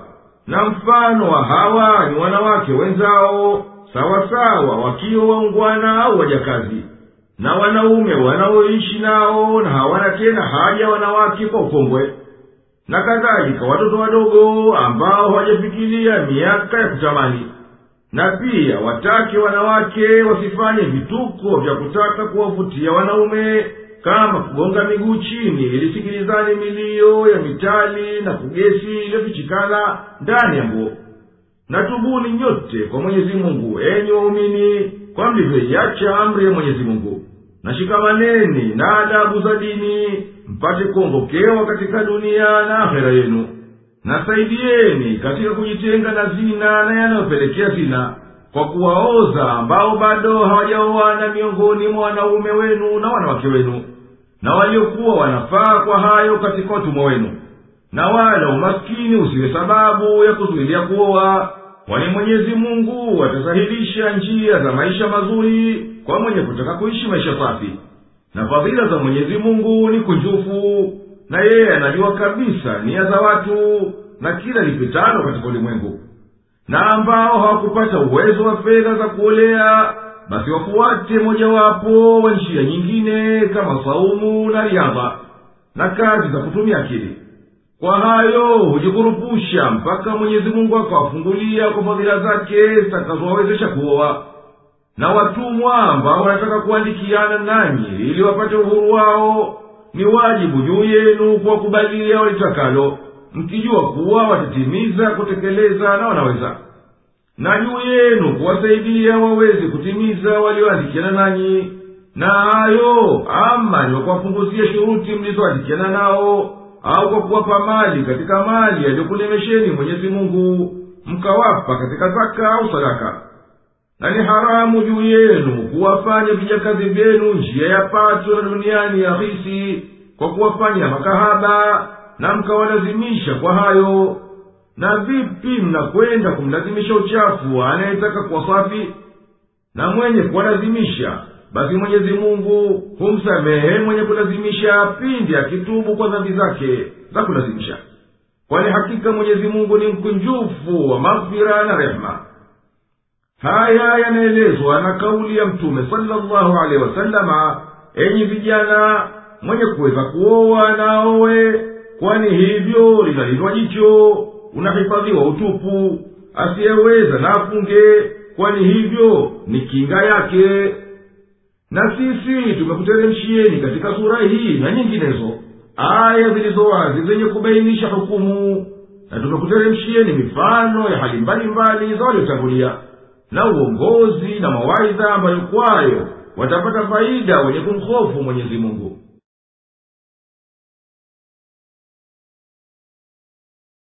na 0.49 0.65
mfano 0.69 1.31
wa 1.31 1.43
hawa 1.43 2.09
ni 2.09 2.19
wanawake 2.19 2.71
wenzao 2.71 3.65
sawasawa 3.93 4.77
wakiwa 4.77 5.25
waungwana 5.27 6.03
au 6.03 6.19
wajakazi 6.19 6.83
na 7.39 7.53
wanaume 7.53 8.13
wanaoishi 8.15 8.99
nao 8.99 9.61
na 9.61 9.69
hawana 9.69 10.09
tena 10.17 10.41
haja 10.41 10.89
wanawake 10.89 11.45
kwa 11.45 11.61
ukongwe 11.61 12.13
na 12.87 13.03
kadhalika 13.03 13.65
watoto 13.65 13.99
wadogo 13.99 14.75
ambao 14.77 15.29
hawajafikiria 15.29 16.25
miaka 16.25 16.79
ya 16.79 16.87
kutamani. 16.87 17.45
Na 18.13 18.37
pia 18.37 18.79
watake 18.79 19.37
wanawake 19.37 20.23
wasifanye 20.23 20.81
vituko 20.81 21.57
vya 21.59 21.75
kutaka 21.75 22.25
kuwavutia 22.27 22.91
wanaume 22.91 23.65
kama 24.03 24.39
kugonga 24.39 24.83
miguu 24.83 25.15
chini 25.17 25.63
ilisikilizani 25.63 26.55
milio 26.55 27.27
ya 27.29 27.41
mitali 27.41 28.21
na 28.21 28.33
kugesi 28.33 28.99
iliyofichikana 29.05 29.97
ndani 30.21 30.57
ya 30.57 30.63
nguo. 30.65 30.91
Na 31.69 31.83
nyote 32.31 32.77
kwa 32.79 33.01
mwenyezi 33.01 33.33
mungu 33.33 33.79
enyi 33.79 34.11
waumini 34.11 34.91
kwa 35.15 35.31
mlivyoiacha 35.31 36.15
amri 36.19 36.45
ya 36.45 36.51
mwenyezi 36.51 36.83
mungu. 36.83 37.21
Na 37.63 37.73
na 38.75 38.97
adabu 38.97 39.41
za 39.41 39.55
dini 39.55 40.07
mpate 40.47 40.83
kuongokewa 40.83 41.65
katika 41.65 42.03
dunia 42.03 42.43
na 42.43 42.79
akhera 42.79 43.11
yenu. 43.11 43.47
Na 44.03 44.25
saidieni 44.25 45.17
katika 45.17 45.49
kujitenga 45.49 46.11
na 46.11 46.25
zina 46.25 46.83
na 46.83 47.01
yanayopelekea 47.01 47.69
zina 47.69 48.15
kwa 48.53 48.65
kuwaoza 48.67 49.51
ambao 49.51 49.97
bado 49.97 50.39
hawajaoana 50.39 51.27
miongoni 51.33 51.87
mwa 51.87 52.03
wanaume 52.03 52.51
wenu 52.51 52.99
na 52.99 53.07
wanawake 53.11 53.47
wenu 53.47 53.81
na 54.41 54.55
waliokuwa 54.55 55.15
wanafaa 55.15 55.79
kwa 55.79 55.99
hayo 55.99 56.37
katika 56.39 56.73
watumwa 56.73 57.05
wenu 57.05 57.31
na 57.91 58.07
wala 58.07 58.49
umaskini 58.49 59.15
usiwe 59.15 59.53
sababu 59.53 60.23
ya 60.23 60.33
kuzuilia 60.33 60.81
kuoa 60.81 61.53
kwani 61.87 62.07
mwenyezi 62.07 62.55
mungu 62.55 63.23
atasahilisha 63.23 64.17
njia 64.17 64.59
za 64.59 64.71
maisha 64.71 65.07
mazuri 65.07 65.85
kwa 66.05 66.19
mwenye 66.19 66.41
kutaka 66.41 66.73
kuishi 66.73 67.07
maisha 67.07 67.39
safi. 67.39 67.69
Na 68.35 68.47
fadhila 68.47 68.87
za 68.87 68.97
mwenyezi 68.97 69.37
mungu 69.37 69.89
ni 69.89 69.99
kunjufu 69.99 70.93
na 71.29 71.41
yeye 71.41 71.75
anajua 71.75 72.13
kabisa 72.13 72.79
nia 72.85 73.03
za 73.03 73.19
watu 73.21 73.57
na 74.21 74.33
kila 74.33 74.61
lipitalo 74.63 75.23
katika 75.23 75.47
ulimwengu 75.47 75.99
na 76.69 76.85
ambao 76.91 77.39
hawakupata 77.39 77.99
uwezo 77.99 78.43
wa 78.43 78.57
fedha 78.57 78.95
za 78.95 79.07
kuolea 79.07 79.93
basi 80.29 80.51
wafuate 80.51 81.13
mojawapo 81.19 82.21
wa 82.21 82.31
njia 82.31 82.63
nyingine 82.63 83.41
kama 83.47 83.83
saumu 83.83 84.49
na 84.49 84.67
riadha 84.67 85.11
na 85.75 85.89
kazi 85.89 86.27
za 86.33 86.39
kutumia 86.39 86.77
akili. 86.77 87.15
Kwa 87.79 87.97
hayo 87.99 88.57
hujikurupusha 88.57 89.71
mpaka 89.71 90.15
mwenyezi 90.15 90.49
mungu 90.49 90.77
akawafungulia 90.77 91.69
kwa 91.69 91.83
fadhila 91.83 92.19
zake 92.19 92.81
zitakazowawezesha 92.81 93.67
kuoa. 93.67 94.23
Na 94.97 95.09
watumwa 95.09 95.75
ambao 95.77 96.21
wanataka 96.21 96.59
kuandikiana 96.61 97.37
nanyi 97.37 97.85
ili 97.99 98.23
wapate 98.23 98.55
uhuru 98.55 98.91
wao 98.91 99.61
ni 99.93 100.05
wajibu 100.05 100.61
juu 100.61 100.83
yenu 100.83 101.39
kuwakubalia 101.39 102.21
walitakalo 102.21 102.97
mkijua 103.33 103.93
kuwa 103.93 104.27
watatimiza 104.27 105.09
kutekeleza 105.09 105.97
na 105.97 106.07
wanaweza. 106.07 106.55
Na 107.37 107.59
juu 107.65 107.79
yenu 107.91 108.37
kuwasaidia 108.39 109.17
waweze 109.17 109.67
kutimiza 109.67 110.39
walioandikiana 110.39 111.11
nanyi. 111.11 111.73
Na 112.15 112.27
hayo 112.27 113.23
ama 113.29 113.87
ni 113.87 113.95
wakuwapunguzia 113.95 114.67
shuruti 114.73 115.15
mlizoandikiana 115.15 115.87
nao 115.87 116.55
au 116.83 117.09
kwa 117.09 117.21
kuwapa 117.21 117.59
mali 117.65 118.03
katika 118.03 118.45
mali 118.45 118.83
yaliyokulemesheni 118.83 119.71
mwenyezi 119.71 120.07
mungu 120.09 120.75
mkawapa 121.05 121.77
katika 121.77 122.09
zaka 122.09 122.51
au 122.51 122.71
sadaka. 122.71 123.21
Na 123.99 124.09
ni 124.11 124.23
haramu 124.23 124.83
juu 124.83 125.01
yenu 125.01 125.67
kuwafanya 125.69 126.33
vijakazi 126.33 126.83
vyenu 126.83 127.33
njia 127.33 127.67
ya 127.67 127.81
pato 127.81 128.35
na 128.35 128.41
duniani 128.49 129.01
ya 129.01 129.15
hisi 129.17 129.83
kwa 130.17 130.29
kuwafanya 130.33 130.87
makahaba 130.87 131.87
na 132.19 132.35
mkawalazimisha 132.35 133.35
kwa 133.35 133.53
hayo. 133.53 134.17
Na 134.77 134.97
vipi 134.97 135.47
mnakwenda 135.61 136.31
kumlazimisha 136.31 136.95
uchafu 136.95 137.63
anayetaka 137.63 138.23
kuwa 138.23 138.47
safi? 138.47 138.87
Na 139.75 139.87
mwenye 139.91 140.21
kuwalazimisha 140.23 141.19
basi 141.53 141.73
mwenyezi 141.75 142.11
mungu 142.13 142.83
humsamehe 142.99 143.79
mwenye 143.79 144.01
kulazimisha 144.01 144.85
pindi 144.85 145.35
akitubu 145.35 145.95
kwa 145.95 146.07
dhambi 146.07 146.33
zake 146.33 146.91
za 147.13 147.23
kulazimisha. 147.23 147.77
Kwani 148.47 148.71
hakika 148.71 149.11
mwenyezi 149.11 149.47
mungu 149.47 149.77
ni 149.77 149.87
mkunjufu 149.87 150.89
wa 150.89 150.99
maghfira 150.99 151.63
na 151.63 151.75
rehema 151.77 152.19
haya 153.41 153.97
yanaelezwa 153.99 154.81
na 154.81 154.93
kauli 154.93 155.37
ya 155.37 155.45
mtume 155.45 155.85
salllahu 155.89 156.59
alehi 156.59 156.83
wasalama 156.83 157.61
enyi 157.95 158.23
vijana 158.23 159.07
mwenye 159.41 159.65
kuweza 159.65 160.03
kuoa 160.03 160.71
na 160.77 160.91
aowe 160.91 161.65
kwani 161.99 162.37
hivyo 162.37 163.03
linalindwa 163.03 163.51
jicho 163.53 164.09
unahifadhiwa 164.53 165.27
utupu. 165.27 165.99
Asiyeweza 166.35 167.19
na 167.19 167.29
afunge 167.29 167.81
kwani 168.35 168.73
hivyo 168.73 169.31
ni 169.47 169.61
kinga 169.61 170.03
yake. 170.03 170.75
Na 171.71 171.97
sisi 171.97 172.53
tumekuteremshieni 172.53 173.61
katika 173.61 173.95
sura 173.95 174.17
hii 174.19 174.59
na 174.59 174.71
nyinginezo 174.71 175.29
aya 175.77 176.29
zilizo 176.29 176.65
wazi 176.65 177.01
zenye 177.01 177.25
kubainisha 177.25 177.87
hukumu 177.87 178.65
na 179.11 179.19
tumekuteremshieni 179.19 180.13
mifano 180.13 180.89
ya 180.89 180.97
hali 180.97 181.17
mbalimbali 181.21 181.95
za 181.95 182.03
waliotangulia 182.03 182.73
na 183.31 183.45
uongozi 183.45 184.39
na 184.39 184.51
mawaidha 184.51 185.13
ambayo 185.13 185.41
kwayo 185.41 186.07
watapata 186.37 186.87
faida 186.87 187.39
wenye 187.41 187.59
kumhofu 187.59 188.23
mwenyezi 188.23 188.57
mungu 188.57 188.88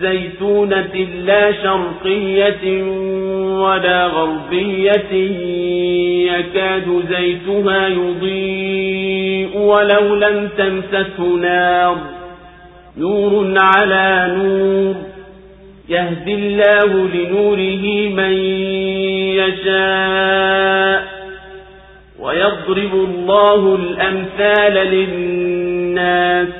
زيتونة 0.00 0.94
لا 1.24 1.52
شرقية 1.52 2.82
ولا 3.62 4.06
غربية 4.06 5.12
يكاد 6.32 7.04
زيتها 7.10 7.88
يضيء 7.88 9.56
ولو 9.56 10.14
لم 10.14 10.48
تمسسه 10.58 11.36
نار. 11.42 11.96
نور 12.98 13.54
على 13.58 14.34
نور 14.38 14.94
يهدي 15.88 16.34
الله 16.34 17.08
لنوره 17.14 18.08
من 18.08 18.32
يشاء 19.40 21.00
ويضرب 22.20 22.94
الله 22.94 23.74
الأمثال 23.74 24.74
للناس. 24.74 26.59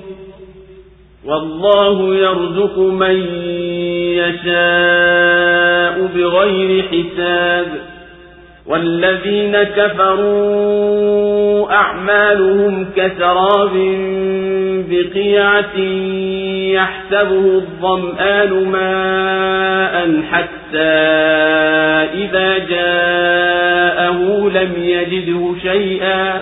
والله 1.25 2.15
يرزق 2.15 2.79
من 2.79 3.15
يشاء 4.17 6.09
بغير 6.15 6.83
حساب. 6.83 7.67
والذين 8.67 9.63
كفروا 9.63 10.61
أعمالهم 11.71 12.85
كسراب 12.95 13.71
بقيعة 14.89 15.77
يحسبه 16.73 17.45
الظمآن 17.55 18.65
ماء 18.71 20.21
حتى 20.31 21.01
إذا 22.13 22.57
جاءه 22.57 24.19
لم 24.49 24.71
يجده 24.77 25.55
شيئا. 25.63 26.41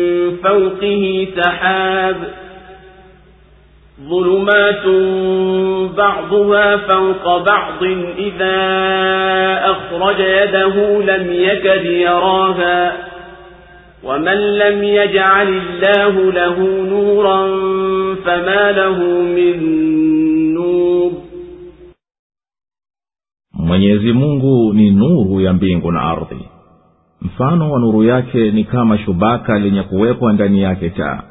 فوقه 0.43 1.27
سحاب 1.37 2.15
ظلمات 4.09 4.85
بعضها 5.97 6.77
فوق 6.77 7.37
بعض 7.45 7.83
إذا 8.17 8.57
أخرج 9.71 10.19
يده 10.19 11.01
لم 11.01 11.31
يكد 11.33 11.85
يراها 11.85 12.93
ومن 14.03 14.37
لم 14.57 14.83
يجعل 14.83 15.47
الله 15.47 16.31
له 16.31 16.57
نورا 16.89 17.41
فما 18.25 18.71
له 18.71 18.97
من 19.37 19.57
نور. 20.53 21.11
Mwenyezi 23.53 24.13
mungu 24.13 24.73
ni 24.73 24.91
nuru 24.91 25.41
ya 25.41 25.53
mbingu 25.53 25.91
na 25.91 26.01
ardhi. 26.01 26.50
Mfano 27.21 27.71
wa 27.71 27.79
nuru 27.79 28.03
yake 28.03 28.51
ni 28.51 28.63
kama 28.63 28.97
shubaka 28.97 29.59
lenye 29.59 29.83
kuwekwa 29.83 30.33
ndani 30.33 30.61
yake 30.61 30.89
taa. 30.89 31.23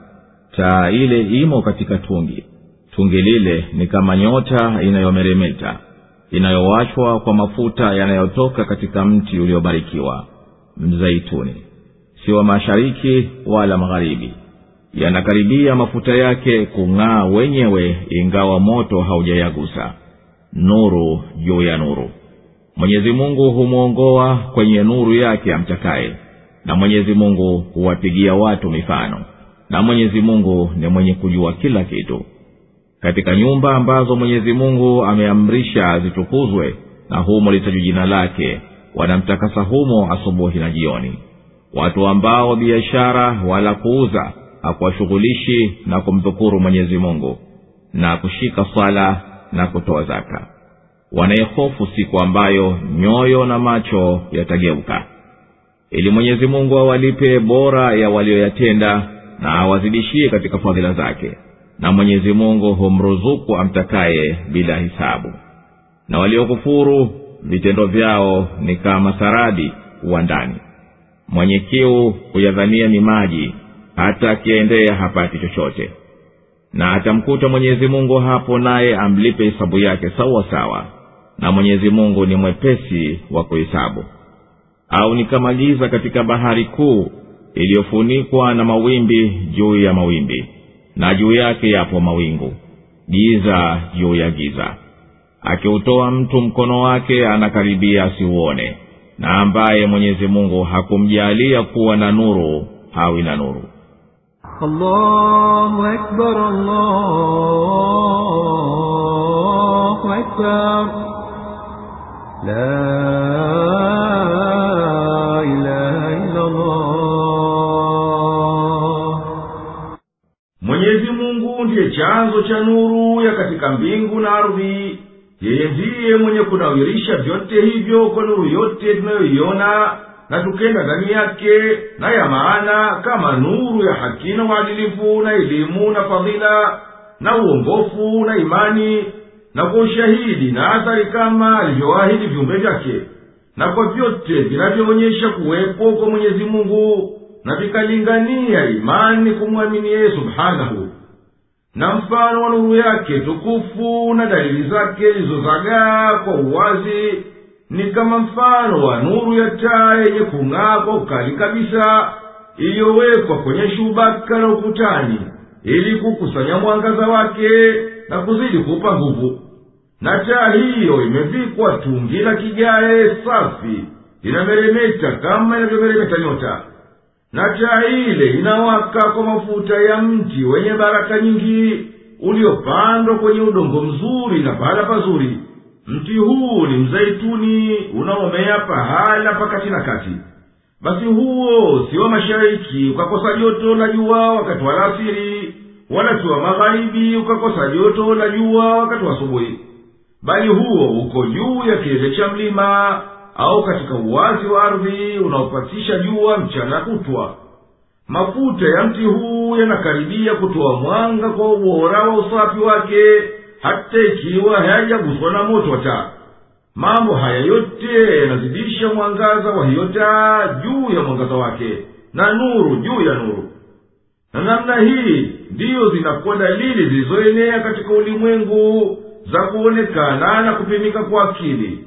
Taa 0.57 0.91
ile 0.91 1.21
imo 1.23 1.63
katika 1.63 1.99
tungi. 1.99 2.45
Tungi 2.91 3.23
lile 3.23 3.65
ni 3.73 3.87
kama 3.87 4.17
nyota 4.17 4.83
inayomeremeta 4.83 5.77
inayowashwa 6.31 7.21
kwa 7.21 7.35
mafuta 7.35 7.95
yanayotoka 7.95 8.65
katika 8.65 9.05
mti 9.05 9.39
uliobarikiwa. 9.39 10.27
Mzaituni 10.77 11.55
si 12.25 12.33
wa 12.33 12.45
mashariki 12.45 13.29
wala 13.47 13.79
magharibi. 13.79 14.33
Yanakaribia 14.95 15.75
mafuta 15.75 16.15
yake 16.17 16.67
kung'aa 16.67 17.25
wenyewe 17.25 17.97
ingawa 18.11 18.61
moto 18.61 19.01
haujayagusa. 19.01 19.93
Nuru 20.53 21.23
juu 21.45 21.63
ya 21.63 21.77
nuru 21.77 22.11
mwenyezi 22.77 23.13
mungu 23.13 23.51
humwongoa 23.51 24.37
kwenye 24.37 24.83
nuru 24.83 25.15
yake 25.15 25.55
amtakaye 25.55 26.17
na 26.65 26.77
mwenyezi 26.77 27.15
mungu 27.15 27.59
huwapigia 27.75 28.35
watu 28.35 28.71
mifano 28.71 29.25
na 29.71 29.83
mwenyezi 29.83 30.21
mungu 30.21 30.71
ni 30.77 30.89
mwenye 30.89 31.15
kujua 31.15 31.53
kila 31.53 31.85
kitu. 31.85 32.25
Katika 33.01 33.37
nyumba 33.37 33.77
ambazo 33.77 34.17
mwenyezi 34.17 34.53
mungu 34.53 35.05
ameamrisha 35.05 36.01
zitukuzwe 36.01 36.75
na 37.11 37.19
humo 37.19 37.53
litajwa 37.53 37.81
jina 37.81 38.07
lake 38.07 38.61
wanamtakasa 38.95 39.61
humo 39.63 40.13
asubuhi 40.13 40.59
na 40.59 40.71
jioni. 40.71 41.13
Watu 41.75 42.07
ambao 42.07 42.57
biashara 42.57 43.43
wala 43.47 43.75
kuuza 43.75 44.33
hakuwashughulishi 44.63 45.79
na 45.87 46.01
kumdhukuru 46.01 46.61
mwenyezi 46.61 46.99
mungu 46.99 47.39
na 47.93 48.17
kushika 48.17 48.67
swala 48.75 49.21
na 49.53 49.67
kutoa 49.67 50.05
zaka 50.05 50.47
wanayehofu 51.13 51.87
siku 51.97 52.19
ambayo 52.23 52.79
nyoyo 52.97 53.45
na 53.47 53.59
macho 53.59 54.21
yatageuka. 54.33 55.05
Ili 55.91 56.11
mwenyezi 56.11 56.47
mungu 56.47 56.79
awalipe 56.79 57.39
bora 57.41 57.95
ya 57.95 58.11
walioyatenda 58.11 59.09
na 59.41 59.53
awazidishie 59.55 60.29
katika 60.29 60.59
fadhila 60.59 60.93
zake. 60.93 61.31
Na 61.79 61.93
mwenyezi 61.93 62.33
mungu 62.33 62.75
humruzuku 62.75 63.57
amtakaye 63.57 64.39
bila 64.53 64.77
hisabu. 64.79 65.33
Na 66.09 66.19
waliokufuru 66.19 67.11
vitendo 67.43 67.87
vyao 67.87 68.49
ni 68.61 68.77
kama 68.77 69.19
saradi 69.19 69.73
uwandani 70.03 70.55
mwenye 71.29 71.59
kiu 71.61 72.11
huyadhania 72.33 72.89
ni 72.89 73.01
maji 73.01 73.55
hata 73.97 74.31
akiendea 74.31 74.95
hapati 74.95 75.39
chochote. 75.39 75.91
Na 76.73 76.93
atamkuta 76.93 77.49
mwenyezi 77.49 77.89
mungu 77.89 78.19
hapo 78.19 78.59
naye 78.59 78.97
amlipe 78.97 79.45
hisabu 79.51 79.79
yake 79.79 80.11
sawa 80.17 80.45
sawa 80.51 80.87
na 81.41 81.53
mwenyezi 81.53 81.91
mungu 81.91 82.27
ni 82.27 82.37
mwepesi 82.37 83.21
wa 83.31 83.45
kuhesabu. 83.45 84.05
Au 84.89 85.15
ni 85.15 85.25
giza 85.57 85.89
katika 85.89 86.25
bahari 86.25 86.65
kuu 86.65 87.11
iliyofunikwa 87.55 88.55
na 88.55 88.65
mawimbi 88.65 89.29
juu 89.55 89.77
ya 89.77 89.95
mawimbi 89.95 90.45
na 90.97 91.15
juu 91.15 91.33
yake 91.33 91.71
yapo 91.71 92.01
mawingu. 92.01 92.53
Giza 93.11 93.81
juu 93.97 94.15
ya 94.15 94.31
giza. 94.31 94.75
Akiutoa 95.43 96.11
mtu 96.11 96.41
mkono 96.41 96.81
wake 96.81 97.27
anakaribia 97.27 98.05
asiuone 98.05 98.77
na 99.19 99.29
ambaye 99.41 99.87
mwenyezi 99.87 100.27
mungu 100.27 100.63
hakumjaalia 100.65 101.63
kuwa 101.63 101.97
na 101.97 102.13
nuru 102.13 102.67
hawi 102.91 103.23
na 103.23 103.37
nuru. 103.37 103.63
Allahu 104.63 105.83
akbar, 105.87 106.37
Allahu 106.37 106.93
akbar. 110.13 111.10
لا 112.46 112.76
إله 115.44 116.24
إلا 116.24 116.42
الله 116.48 116.86
mwenyezi 120.62 121.12
mungu 121.12 121.64
ndiye 121.66 121.92
chanzo 121.92 122.42
cha 122.42 122.60
nuru 122.60 123.22
ya 123.26 123.32
katika 123.32 123.70
mbingu 123.72 124.20
na 124.20 124.32
ardhi 124.32 125.00
yeye 125.42 125.68
ndiye 125.72 126.16
mwenye 126.18 126.40
kunawirisha 126.44 127.18
vyote 127.18 127.62
hivyo 127.62 128.10
kwa 128.10 128.24
nuru 128.24 128.46
yote 128.46 128.94
tunayoiona 128.96 129.92
na 130.30 130.44
tukenda 130.44 130.84
ndani 130.84 131.12
yake 131.12 131.78
na 132.00 132.12
ya 132.12 132.26
maana 132.30 132.96
kama 133.04 133.32
nuru 133.32 133.86
ya 133.88 133.94
haki 133.94 134.34
na 134.34 134.44
uadilifu 134.46 135.22
na 135.22 135.34
elimu 135.34 135.92
na 135.92 136.04
fadhila 136.04 136.80
na 137.20 137.38
uongofu 137.38 138.26
na 138.26 138.38
imani 138.38 139.06
na 139.55 139.67
kwa 139.67 139.81
ushahidi 139.81 140.53
na 140.53 140.73
athari 140.73 141.07
kama 141.07 141.59
alivyoahidi 141.61 142.27
viumbe 142.27 142.57
vyake 142.57 143.01
na 143.57 143.69
kwa 143.73 143.87
vyote 143.93 144.43
vinavyoonyesha 144.43 145.29
kuwepo 145.29 145.93
kwa 145.93 146.11
mwenyezi 146.11 146.45
mungu 146.45 147.13
na 147.45 147.57
vikalingania 147.57 148.71
imani 148.71 149.31
kumwamini 149.31 149.89
yeye 149.89 150.11
subhanahu 150.11 150.89
na 151.75 151.95
mfano 151.95 152.43
wa 152.43 152.51
nuru 152.51 152.77
yake 152.77 153.19
tukufu 153.21 154.15
na 154.15 154.27
dalili 154.27 154.69
zake 154.71 155.13
zilizozagaa 155.13 156.19
kwa 156.19 156.35
uwazi 156.35 157.25
ni 157.71 157.85
kama 157.85 158.19
mfano 158.19 158.87
wa 158.87 159.03
nuru 159.03 159.33
ya 159.35 159.51
taa 159.51 159.95
yenye 159.95 160.21
kung'aa 160.21 160.81
kwa 160.81 160.95
ukali 160.97 161.37
kabisa 161.37 162.13
iliyowekwa 162.59 163.39
kwenye 163.39 163.71
shubaka 163.71 164.39
la 164.39 164.49
ukutani 164.49 165.19
ili 165.65 165.97
kukusanya 165.97 166.59
mwangaza 166.59 167.07
wake 167.07 167.49
na 168.11 168.19
kuzidi 168.19 168.59
kupa 168.59 168.99
nguvu. 168.99 169.41
Na 170.01 170.19
taa 170.19 170.53
hiyo 170.53 171.03
imevikwa 171.03 171.73
tungi 171.79 172.19
la 172.19 172.35
kigae 172.35 173.17
safi 173.25 173.85
linameremeta 174.23 175.13
kama 175.13 175.59
inavyomeremeta 175.59 176.19
nyota. 176.19 176.61
Na 177.33 177.49
taa 177.59 177.85
ile 177.85 178.27
inawaka 178.31 179.11
kwa 179.11 179.23
mafuta 179.23 179.75
ya 179.83 180.03
mti 180.03 180.45
wenye 180.45 180.73
baraka 180.73 181.21
nyingi 181.21 181.87
uliopandwa 182.21 183.19
kwenye 183.19 183.41
udongo 183.41 183.81
mzuri 183.83 184.43
na 184.43 184.53
pahala 184.53 184.83
pazuri. 184.83 185.39
Mti 185.87 186.17
huu 186.19 186.67
ni 186.67 186.77
mzaituni 186.77 187.77
unaomea 187.95 188.59
pahala 188.59 189.33
pakati 189.35 189.71
na 189.71 189.81
kati. 189.81 190.11
Basi 190.83 191.05
huo 191.05 191.89
si 191.91 191.99
mashariki 191.99 192.91
ukakosa 192.95 193.37
joto 193.37 193.75
la 193.75 193.89
jua 193.89 194.33
wakati 194.35 194.65
wa 194.65 194.85
alasiri 194.85 195.40
wala 195.91 196.19
si 196.23 196.27
magharibi 196.27 197.17
ukakosa 197.17 197.69
joto 197.69 198.15
la 198.15 198.29
jua 198.29 198.77
wakati 198.79 199.05
wa 199.05 199.13
asubuhi. 199.13 199.59
Bali 200.23 200.49
huo 200.49 200.91
uko 201.01 201.27
juu 201.27 201.63
ya 201.71 201.77
kilele 201.77 202.17
cha 202.17 202.29
mlima 202.29 203.01
au 203.37 203.63
katika 203.65 203.95
uwazi 203.95 204.47
wa 204.47 204.65
ardhi 204.65 205.19
unaopatisha 205.19 205.99
jua 205.99 206.39
mchana 206.39 206.81
kutwa. 206.81 207.35
Mafuta 208.09 208.65
ya 208.79 208.85
mti 208.85 209.05
huu 209.05 209.57
yanakaribia 209.57 210.35
kutoa 210.35 210.81
mwanga 210.81 211.29
kwa 211.29 211.53
ubora 211.53 212.03
wa 212.09 212.19
usafi 212.19 212.61
wake 212.61 213.05
hata 213.63 213.99
ikiwa 213.99 214.57
hayajaguswa 214.61 215.33
na 215.33 215.43
moto 215.43 215.77
taa. 215.77 216.11
Mambo 216.75 217.15
haya 217.15 217.39
yote 217.39 218.19
yanazidisha 218.21 218.95
mwangaza 218.95 219.51
wa 219.51 219.67
hiyo 219.67 219.85
taa 219.87 220.49
juu 220.63 220.95
ya 220.97 221.03
mwangaza 221.03 221.35
wake 221.35 221.79
na 222.15 222.33
nuru 222.33 222.77
juu 222.77 223.01
ya 223.01 223.15
nuru 223.15 223.45
na 224.35 224.43
namna 224.45 224.77
hii 224.81 225.31
ndiyo 225.51 225.91
zinakuwa 225.91 226.37
dalili 226.37 226.89
zilizoenea 226.89 227.61
katika 227.61 227.93
ulimwengu 227.93 228.99
za 229.33 229.43
kuonekana 229.43 230.43
na 230.43 230.53
kupimika 230.53 231.05
kwa 231.05 231.31
akili. 231.31 231.79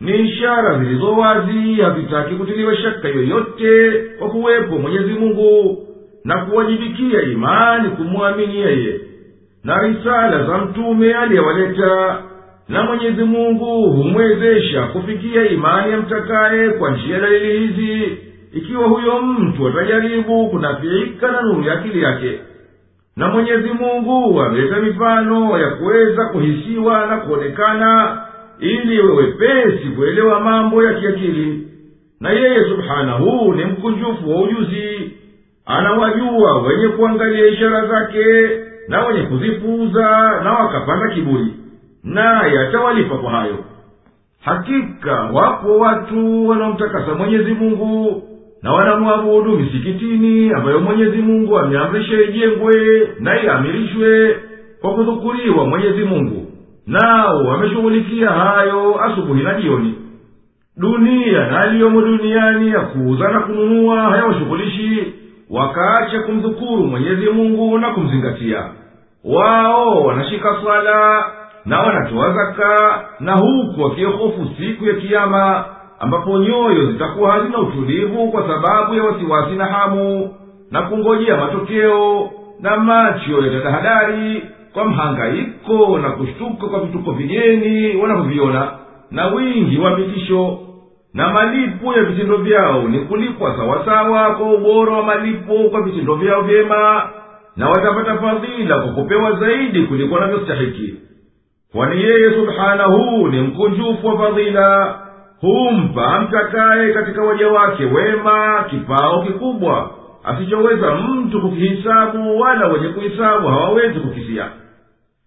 Ni 0.00 0.20
ishara 0.28 0.78
zilizo 0.78 1.12
wazi 1.12 1.74
hazitaki 1.74 2.34
kutiliwa 2.34 2.76
shaka 2.76 3.08
yoyote 3.08 3.92
kwa 4.18 4.28
kuwepo 4.30 4.78
mwenyezi 4.78 5.12
mungu 5.12 5.78
na 6.24 6.44
kuwajibikia 6.44 7.22
imani 7.22 7.88
kumwamini 7.88 8.56
yeye. 8.60 9.00
Na 9.64 9.82
risala 9.82 10.44
za 10.46 10.58
mtume 10.58 11.14
aliyewaleta 11.14 12.22
na 12.68 12.82
mwenyezi 12.82 13.24
mungu 13.24 13.90
humwezesha 13.90 14.82
kufikia 14.86 15.48
imani 15.48 15.92
ya 15.92 15.98
mtakaye 15.98 16.70
kwa 16.70 16.90
njia 16.90 17.20
dalili 17.20 17.58
hizi 17.66 18.18
ikiwa 18.52 18.88
huyo 18.88 19.22
mtu 19.22 19.68
atajaribu 19.68 20.48
kunafiika 20.50 21.32
na 21.32 21.40
nuru 21.42 21.62
ya 21.62 21.72
akili 21.72 22.02
yake 22.02 22.40
na 23.16 23.28
mwenyezi 23.28 23.68
mungu 23.70 24.40
ameleta 24.42 24.76
mifano 24.80 25.58
ya 25.58 25.70
kuweza 25.70 26.24
kuhisiwa 26.24 27.06
na 27.06 27.16
kuonekana 27.16 28.18
ili 28.60 29.00
wepesi 29.00 29.88
kuelewa 29.96 30.40
mambo 30.40 30.82
ya 30.82 30.94
kiakili 30.94 31.68
na 32.20 32.30
yeye 32.30 32.64
subhanahu 32.64 33.54
ni 33.54 33.64
mkunjufu 33.64 34.30
wa 34.30 34.42
ujuzi 34.42 35.12
anawajua 35.66 36.62
wenye 36.62 36.88
kuangalia 36.88 37.46
ishara 37.46 37.86
zake 37.86 38.24
na 38.88 39.04
wenye 39.06 39.22
kuzipuuza 39.22 40.40
na 40.44 40.52
wakapanda 40.52 41.14
kiburi 41.14 41.46
naye 42.04 42.58
atawalipa 42.60 43.16
kwa 43.18 43.30
hayo. 43.30 43.58
Hakika 44.44 45.22
wapo 45.32 45.78
watu 45.78 46.48
wanaomtakasa 46.48 47.14
mwenyezi 47.14 47.52
mungu 47.52 48.22
na 48.62 48.72
wanamwabudu 48.72 49.58
misikitini 49.58 50.52
ambayo 50.52 50.80
mwenyezi 50.80 51.16
mungu 51.22 51.58
ameamrisha 51.58 52.20
ijengwe 52.22 53.08
na 53.20 53.42
iamirishwe 53.42 54.36
kwa 54.80 54.94
kudhukuriwa 54.94 55.66
mwenyezi 55.66 56.04
mungu. 56.04 56.46
Nao 56.86 57.44
wameshughulikia 57.44 58.30
hayo 58.30 59.04
asubuhi 59.04 59.42
na 59.42 59.54
jioni. 59.60 59.94
Dunia 60.76 61.46
na 61.46 61.60
aliyomo 61.60 62.00
duniani 62.00 62.68
ya 62.70 62.80
kuuza 62.80 63.28
na 63.28 63.40
kununua 63.40 64.02
hayawashughulishi. 64.02 65.14
Wakaacha 65.50 66.20
kumdhukuru 66.22 66.84
mwenyezi 66.86 67.26
mungu 67.30 67.78
na 67.78 67.90
kumzingatia. 67.90 68.64
Wao 69.24 70.04
wanashika 70.04 70.56
swala 70.62 71.24
na 71.64 71.80
wanatoa 71.80 72.32
zaka 72.34 73.04
na 73.20 73.32
huku 73.36 73.82
wakihofu 73.82 74.48
siku 74.58 74.84
ya 74.86 74.94
kiama 74.94 75.64
ambapo 76.02 76.38
nyoyo 76.38 76.92
zitakuwa 76.92 77.32
hazina 77.32 77.58
utulivu 77.58 78.30
kwa 78.32 78.42
sababu 78.48 78.94
ya 78.94 79.04
wasiwasi 79.04 79.54
na 79.54 79.64
hamu 79.64 80.34
na 80.70 80.82
kungojea 80.82 81.36
matokeo 81.36 82.30
na 82.60 82.76
macho 82.76 83.42
yatadahadari 83.46 84.42
kwa 84.72 84.84
mhangaiko 84.84 85.98
na 85.98 86.10
kushtuka 86.10 86.66
kwa 86.66 86.80
vituko 86.80 87.12
vigeni 87.12 87.96
wanavyoviona 87.96 88.70
na 89.10 89.26
wingi 89.26 89.78
wa 89.78 89.94
vitisho 89.94 90.58
na 91.14 91.28
malipo 91.32 91.94
ya 91.94 92.02
vitendo 92.02 92.36
vyao 92.36 92.82
ni 92.82 92.98
kulipwa 92.98 93.56
sawasawa 93.56 94.34
kwa 94.34 94.52
ubora 94.52 94.92
wa 94.92 95.02
malipo 95.02 95.54
kwa 95.70 95.82
vitendo 95.82 96.14
vyao 96.14 96.42
vyema 96.42 97.08
na 97.56 97.68
watapata 97.68 98.16
fadhila 98.18 98.78
kwa 98.78 98.92
kupewa 98.92 99.32
zaidi 99.32 99.82
kuliko 99.82 100.14
wanavyostahiki. 100.14 100.94
Kwani 101.72 102.02
yeye 102.02 102.30
subhanahu 102.30 103.28
ni 103.28 103.40
mkunjufu 103.40 104.06
wa 104.06 104.18
fadhila 104.18 104.98
humpa 105.42 106.20
mtakaye 106.20 106.92
katika 106.92 107.22
waja 107.22 107.48
wake 107.48 107.84
wema 107.84 108.64
kipao 108.70 109.22
kikubwa. 109.22 109.90
Asichoweza 110.24 110.94
mtu 110.94 111.40
kukihisabu 111.40 112.40
wala 112.40 112.66
wenye 112.68 112.88
kuhisabu 112.88 113.48
hawawezi 113.48 114.00
kukisia. 114.00 114.48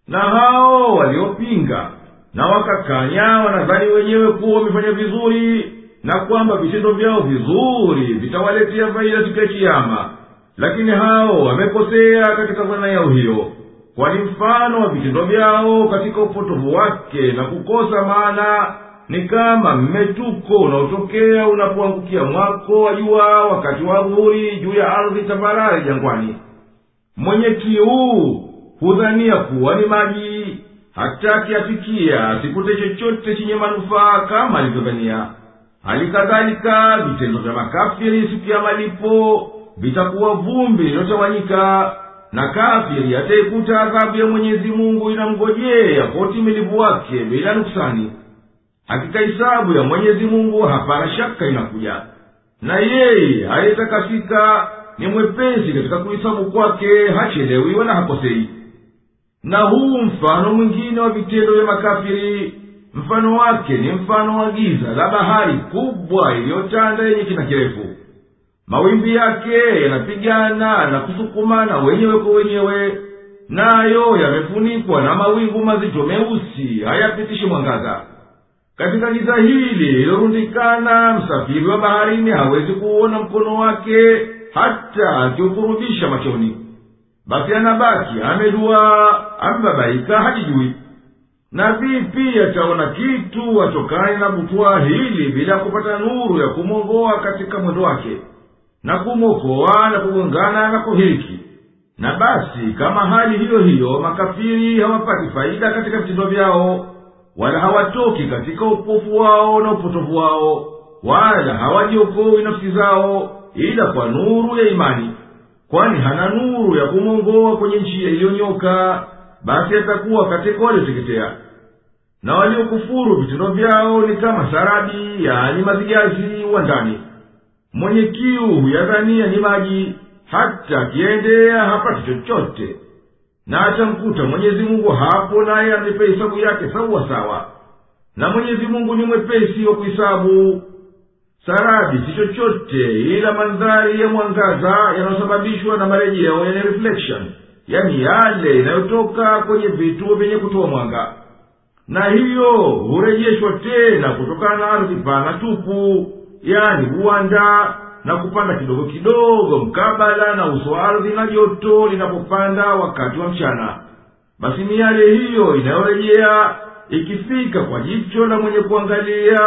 Na 0.07 0.19
hao 0.19 0.95
waliopinga 0.95 1.89
na 2.33 2.45
wakakanya 2.45 3.23
wanadhani 3.23 3.91
wenyewe 3.91 4.31
kuwa 4.31 4.59
wamefanya 4.59 4.91
vizuri 4.91 5.73
na 6.03 6.19
kwamba 6.19 6.57
vitendo 6.57 6.91
vyao 6.91 7.19
vizuri 7.21 8.13
vitawaletea 8.13 8.93
faida 8.93 9.23
siku 9.23 9.39
ya 9.39 9.47
kiama 9.47 10.09
lakini 10.57 10.91
hao 10.91 11.43
wamekosea 11.43 12.23
katika 12.35 12.63
dhana 12.63 12.87
yao 12.87 13.09
hiyo 13.09 13.51
kwani 13.95 14.19
mfano 14.23 14.79
wa 14.81 14.89
vitendo 14.89 15.25
vyao 15.25 15.87
katika 15.87 16.21
upotovu 16.21 16.73
wake 16.73 17.31
na 17.31 17.43
kukosa 17.43 18.01
maana 18.01 18.73
ni 19.09 19.21
kama 19.27 19.75
mmetuko 19.75 20.57
unaotokea 20.57 21.47
unapoangukia 21.47 22.23
mwako 22.23 22.81
wa 22.81 22.95
jua 22.95 23.45
wakati 23.47 23.83
wa 23.83 24.01
dhuhuri 24.03 24.55
juu 24.59 24.73
ya 24.73 24.97
ardhi 24.97 25.21
tambarare 25.21 25.81
jangwani. 25.85 26.35
Mwenye 27.17 27.49
kiu 27.49 27.89
hudhania 28.79 29.35
kuwa 29.35 29.75
ni 29.75 29.85
maji 29.85 30.57
hata 30.95 31.35
akiafikia 31.35 32.29
asikute 32.29 32.75
chochote 32.75 33.35
chenye 33.35 33.55
manufaa 33.55 34.19
kama 34.19 34.59
alivyodhania. 34.59 35.25
Hali 35.83 36.07
kadhalika 36.07 36.97
vitendo 36.97 37.39
vya 37.39 37.53
makafiri 37.53 38.27
siku 38.27 38.49
ya 38.51 38.59
malipo 38.61 39.51
vitakuwa 39.77 40.33
vumbi 40.33 40.83
lilotawanyika 40.83 41.91
na 42.31 42.47
kafiri 42.47 43.15
ataikuta 43.15 43.81
adhabu 43.81 44.17
ya 44.17 44.25
mwenyezi 44.25 44.67
mungu 44.67 45.11
inamngojea 45.11 46.07
kwa 46.07 46.21
utimilivu 46.27 46.77
wake 46.79 47.19
bila 47.23 47.55
nuksani 47.55 48.11
hakika 48.87 49.19
hisabu 49.19 49.73
ya 49.73 49.83
mwenyezi 49.83 50.25
mungu 50.25 50.61
hapana 50.61 51.11
shaka 51.17 51.45
inakuja. 51.47 52.01
Na 52.61 52.79
yeye 52.79 53.49
aliyetakasika 53.49 54.67
ni 54.97 55.07
mwepesi 55.07 55.73
katika 55.73 55.97
kuhisabu 55.97 56.51
kwake 56.51 57.07
hachelewi 57.07 57.75
wala 57.75 57.93
hakosei. 57.93 58.49
Na 59.43 59.59
huu 59.61 59.97
mfano 60.01 60.53
mwingine 60.53 60.99
wa 60.99 61.09
vitendo 61.09 61.53
vya 61.53 61.63
makafiri 61.63 62.53
mfano 62.93 63.37
wake 63.37 63.73
ni 63.77 63.91
mfano 63.91 64.39
wa 64.39 64.51
giza 64.51 64.87
la 64.95 65.09
bahari 65.09 65.53
kubwa 65.53 66.35
iliyotanda 66.37 67.03
yenye 67.03 67.23
kina 67.23 67.45
kirefu. 67.45 67.85
Mawimbi 68.67 69.15
yake 69.15 69.81
yanapigana 69.83 70.87
na 70.87 70.99
kusukumana 70.99 71.77
wenyewe 71.77 72.19
kwa 72.19 72.31
wenyewe 72.31 72.97
nayo 73.49 74.17
yamefunikwa 74.17 75.01
na 75.01 75.15
mawingu 75.15 75.65
mazito 75.65 76.03
meusi 76.03 76.79
hayapitishi 76.85 77.45
mwangaza 77.45 78.01
katika 78.77 79.11
giza 79.11 79.35
hili 79.35 79.73
lililorundikana 79.75 81.19
msafiri 81.19 81.65
wa 81.67 81.77
baharini 81.77 82.31
hawezi 82.31 82.73
kuona 82.73 83.19
mkono 83.19 83.55
wake 83.55 84.27
hata 84.53 85.17
akiukurubisha 85.23 86.07
machoni. 86.07 86.57
Basi 87.27 87.53
anabaki 87.53 88.21
ameduaa 88.23 89.25
amebabaika 89.39 90.21
hajijui. 90.21 90.73
Na 91.51 91.73
vipi 91.73 92.39
ataona 92.39 92.87
kitu 92.87 93.63
atokane 93.63 94.17
na 94.17 94.29
butwaa 94.29 94.79
hili 94.79 95.31
bila 95.31 95.57
kupata 95.59 95.99
nuru 95.99 96.37
ya 96.41 96.47
kumwongoa 96.47 97.19
katika 97.19 97.59
mwendo 97.59 97.81
wake 97.81 98.17
na 98.83 98.99
kumwokoa 98.99 99.89
na 99.89 99.99
kugongana 99.99 100.71
na 100.71 100.79
kuhiriki. 100.79 101.39
Na 101.97 102.15
basi 102.15 102.73
kama 102.77 103.01
hali 103.05 103.37
hiyo 103.37 103.59
hiyo 103.59 103.99
makafiri 103.99 104.79
hawapati 104.79 105.29
faida 105.33 105.71
katika 105.71 105.97
vitendo 105.99 106.27
vyao 106.27 106.94
wala 107.37 107.59
hawatoki 107.59 108.23
katika 108.27 108.65
upofu 108.65 109.17
wao 109.17 109.61
na 109.61 109.71
upotovu 109.71 110.15
wao 110.17 110.65
wala 111.03 111.53
hawajiokowi 111.53 112.43
nafsi 112.43 112.71
zao 112.71 113.41
ila 113.55 113.85
kwa 113.93 114.05
nuru 114.09 114.57
ya 114.57 114.69
imani 114.69 115.11
kwani 115.69 115.99
hana 115.99 116.29
nuru 116.29 116.75
ya 116.75 116.85
kumwongoa 116.85 117.57
kwenye 117.57 117.75
njia 117.79 118.09
iliyonyoka 118.09 119.03
basi 119.45 119.75
atakuwa 119.75 120.29
katika 120.29 120.63
walioteketea. 120.65 121.31
Na 122.23 122.35
waliokufuru 122.35 123.15
vitendo 123.15 123.47
vyao 123.47 124.01
ni 124.07 124.15
kama 124.15 124.51
sarabi 124.51 125.25
yani 125.25 125.63
mazigazi 125.63 126.43
uwandani 126.51 126.99
mwenye 127.73 128.03
kiu 128.03 128.61
huyadhania 128.61 129.27
ni 129.27 129.37
maji 129.37 129.93
hata 130.31 130.79
akiendea 130.81 131.59
hapati 131.63 132.01
chochote 132.05 132.75
na 133.47 133.65
atamkuta 133.65 134.23
mwenyezi 134.23 134.63
mungu 134.63 134.89
hapo 134.91 135.41
naye 135.43 135.73
amlipe 135.73 136.05
hesabu 136.07 136.37
yake 136.39 136.69
sawa 136.73 137.07
sawa. 137.09 137.45
Na 138.17 138.29
mwenyezi 138.29 138.65
mungu 138.67 138.95
ni 138.95 139.05
mwepesi 139.05 139.65
wa 139.65 139.75
kuhisabu 139.75 140.61
sarabi 141.45 141.97
si 142.05 142.15
chochote 142.15 143.01
ila 143.01 143.31
mandhari 143.31 144.01
ya 144.01 144.07
mwangaza 144.07 144.75
yanayosababishwa 144.97 145.77
na 145.77 145.85
marejeo 145.85 146.45
yani 146.45 146.61
reflection 146.61 147.25
yani 147.67 148.01
yale 148.01 148.59
inayotoka 148.59 149.39
kwenye 149.39 149.67
vitu 149.67 150.15
vyenye 150.15 150.37
kutoa 150.37 150.67
mwanga. 150.67 151.13
Na 151.87 152.05
hiyo 152.05 152.51
hurejeshwa 152.61 153.51
tena 153.59 154.09
kutokana 154.13 154.55
na 154.57 154.71
ardhi 154.71 154.95
pana 154.95 155.33
tupu 155.33 156.11
yani 156.43 156.87
huanda 156.89 157.75
na 158.05 158.17
kupanda 158.17 158.55
kidogo 158.55 158.83
kidogo 158.83 159.57
mkabala 159.65 160.35
na 160.35 160.45
uso 160.45 160.75
ardhi 160.75 161.09
na 161.09 161.27
joto 161.27 161.87
linapopanda 161.87 162.65
wakati 162.75 163.19
wa 163.19 163.27
mchana. 163.27 163.79
Basi 164.39 164.63
miale 164.63 165.15
hiyo 165.17 165.55
inayorejea 165.55 166.55
ikifika 166.89 167.63
kwa 167.63 167.79
jicho 167.81 168.25
la 168.25 168.39
mwenye 168.39 168.57
kuangalia 168.59 169.39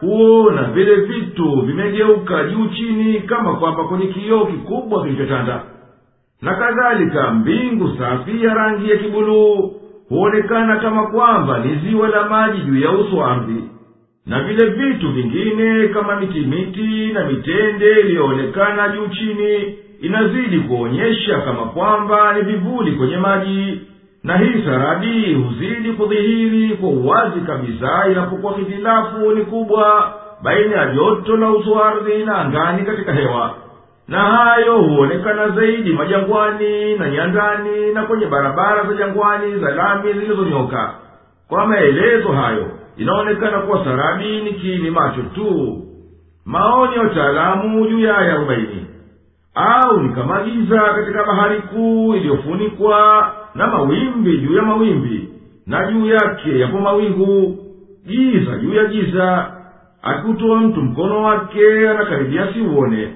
huona 0.00 0.62
vile 0.62 0.94
vitu 0.96 1.60
vimegeuka 1.60 2.44
juu 2.44 2.66
chini 2.66 3.20
kama 3.20 3.54
kwamba 3.56 3.84
kwenye 3.84 4.06
kioo 4.06 4.46
kikubwa 4.46 5.02
kilichotanda. 5.02 5.62
Na 6.42 6.54
kadhalika 6.54 7.30
mbingu 7.30 7.96
safi 7.98 8.44
ya 8.44 8.54
rangi 8.54 8.90
ya 8.90 8.96
kibuluu 8.96 9.72
huonekana 10.08 10.76
kama 10.76 11.06
kwamba 11.06 11.58
ni 11.58 11.74
ziwa 11.76 12.08
la 12.08 12.28
maji 12.28 12.60
juu 12.62 12.78
ya 12.80 12.90
uso 12.90 13.24
ardhi 13.26 13.64
na 14.26 14.40
vile 14.42 14.66
vitu 14.70 15.12
vingine 15.12 15.88
kama 15.88 16.16
mitimiti 16.16 17.06
na 17.12 17.24
mitende 17.24 18.00
iliyoonekana 18.00 18.88
juu 18.88 19.06
chini 19.06 19.78
inazidi 20.00 20.58
kuonyesha 20.60 21.40
kama 21.40 21.64
kwamba 21.66 22.32
ni 22.32 22.42
vivuli 22.42 22.92
kwenye 22.92 23.16
maji. 23.16 23.80
Na 24.24 24.36
hii 24.36 24.62
saradi 24.64 25.34
huzidi 25.34 25.92
kudhihiri 25.92 26.76
kwa 26.76 26.88
uwazi 26.88 27.40
kabisa 27.40 28.08
inapokuwa 28.10 28.52
hitilafu 28.56 29.32
ni 29.32 29.44
kubwa 29.44 30.14
baina 30.42 30.76
ya 30.76 30.86
joto 30.94 31.36
la 31.36 31.50
uso 31.50 31.84
ardhi 31.84 32.24
na 32.24 32.38
angani 32.38 32.82
katika 32.86 33.12
hewa. 33.12 33.54
Na 34.08 34.18
hayo 34.18 34.78
huonekana 34.78 35.48
zaidi 35.48 35.92
majangwani 35.92 36.94
na 36.98 37.10
nyandani 37.10 37.92
na 37.94 38.02
kwenye 38.02 38.26
barabara 38.26 38.84
za 38.84 38.94
jangwani 38.94 39.58
za 39.58 39.70
lami 39.70 40.12
zilizonyoka. 40.12 40.94
Kwa 41.48 41.66
maelezo 41.66 42.28
hayo 42.32 42.66
inaonekana 42.96 43.58
kuwa 43.58 43.84
sarabi 43.84 44.40
ni 44.82 44.90
macho 44.90 45.22
tu. 45.22 45.78
Maoni 46.44 46.94
ya 46.96 47.02
wataalamu 47.02 47.86
juu 47.86 48.00
ya 48.00 48.18
aya 48.18 48.32
arobaini. 48.32 48.86
Au 49.54 50.00
ni 50.00 50.08
kama 50.14 50.42
giza 50.42 50.80
katika 50.80 51.24
bahari 51.24 51.60
kuu 51.62 52.14
iliyofunikwa 52.14 53.30
na 53.54 53.66
mawimbi 53.66 54.38
juu 54.38 54.56
ya 54.56 54.62
mawimbi 54.62 55.28
na 55.66 55.92
juu 55.92 56.06
yake 56.06 56.58
yapo 56.58 56.78
mawingu. 56.78 57.58
Giza 58.06 58.58
juu 58.58 58.74
ya 58.74 58.84
giza 58.84 59.52
akikutoa 60.02 60.60
mtu 60.60 60.80
mkono 60.80 61.22
wake 61.22 61.88
anakaribia 61.88 62.52
siuone. 62.52 63.08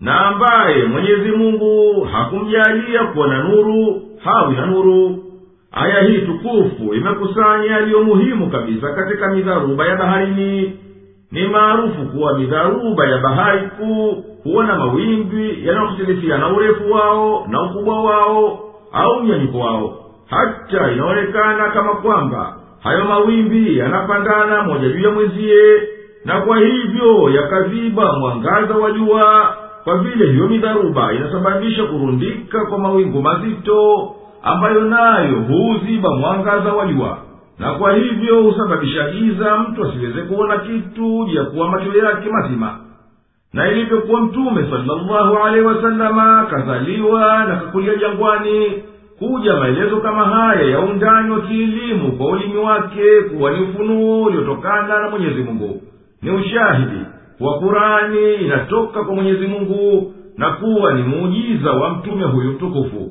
Na 0.00 0.20
ambaye 0.26 0.84
mwenyezi 0.84 1.30
mungu 1.30 2.00
hakumjalia 2.12 3.04
kuwa 3.04 3.28
na 3.28 3.42
nuru 3.42 4.02
hawi 4.24 4.54
na 4.56 4.66
nuru 4.66 5.24
aya 5.72 6.02
hii 6.02 6.18
tukufu 6.18 6.94
imekusanya 6.94 7.64
yaliyo 7.72 8.02
muhimu 8.04 8.50
kabisa 8.50 8.92
katika 8.92 9.28
midharuba 9.30 9.86
ya 9.86 9.96
baharini. 9.96 10.78
Ni 11.32 11.46
maarufu 11.46 12.06
kuwa 12.06 12.38
midharuba 12.38 13.06
ya 13.06 13.18
bahari 13.18 13.60
kuu 13.78 14.24
huwa 14.44 14.64
na 14.66 14.76
mawimbi 14.76 15.66
yanayohitilifiana 15.66 16.52
urefu 16.52 16.92
wao 16.92 17.46
na 17.50 17.62
ukubwa 17.62 18.02
wao 18.02 18.58
au 18.92 19.22
mnyanyiko 19.22 19.58
wao. 19.58 19.98
Hata 20.30 20.92
inaonekana 20.92 21.70
kama 21.70 21.94
kwamba 21.94 22.56
hayo 22.82 23.04
mawimbi 23.04 23.78
yanapandana 23.78 24.62
moja 24.62 24.88
juu 24.88 25.02
ya 25.04 25.10
mwenziye 25.10 25.82
na 26.24 26.40
kwa 26.40 26.58
hivyo 26.58 27.30
yakaziba 27.30 28.12
mwangaza 28.18 28.74
wa 28.74 28.90
jua. 28.90 29.56
Kwa 29.84 29.98
vile 29.98 30.32
hiyo 30.32 30.48
midharuba 30.48 31.12
inasababisha 31.12 31.84
kurundika 31.84 32.64
kwa 32.66 32.78
mawingu 32.78 33.22
mazito 33.22 34.10
ambayo 34.42 34.80
nayo 34.84 35.40
huuziba 35.40 36.10
mwangaza 36.16 36.72
wa 36.72 36.86
jua. 36.86 37.18
Na 37.58 37.72
kwa 37.74 37.92
hivyo 37.92 38.42
husababisha 38.42 39.10
giza 39.10 39.56
mtu 39.58 39.84
asiweze 39.84 40.22
kuona 40.22 40.58
kitu 40.58 41.28
ya 41.32 41.44
kuwa 41.44 41.68
macho 41.70 41.98
yake 41.98 42.28
mazima. 42.30 42.78
Na 43.52 43.70
ilivyokuwa 43.72 44.20
mtume 44.20 44.66
salllahu 44.70 45.36
alehi 45.44 45.64
wasalama 45.66 46.46
kazaliwa 46.50 47.44
na 47.44 47.56
kakulia 47.56 47.94
jangwani 47.94 48.72
kuja 49.18 49.56
maelezo 49.56 49.96
kama 49.96 50.24
haya 50.24 50.62
ya 50.62 50.80
undani 50.80 51.30
wa 51.30 51.40
kielimu 51.40 52.12
kwa 52.12 52.26
ulimi 52.26 52.56
wake 52.56 53.20
kuwa 53.20 53.50
ni 53.50 53.60
ufunuo 53.64 54.22
uliotokana 54.22 54.98
na 55.00 55.10
mwenyezi 55.10 55.42
mungu. 55.42 55.82
Ni 56.22 56.30
ushahidi 56.30 57.00
kuwa 57.38 57.58
kurani 57.58 58.34
inatoka 58.34 59.04
kwa 59.04 59.14
mwenyezi 59.14 59.46
mungu 59.46 60.12
na 60.36 60.50
kuwa 60.50 60.92
ni 60.92 61.02
muujiza 61.02 61.72
wa 61.72 61.90
mtume 61.90 62.24
huyu 62.24 62.50
mtukufu 62.50 63.10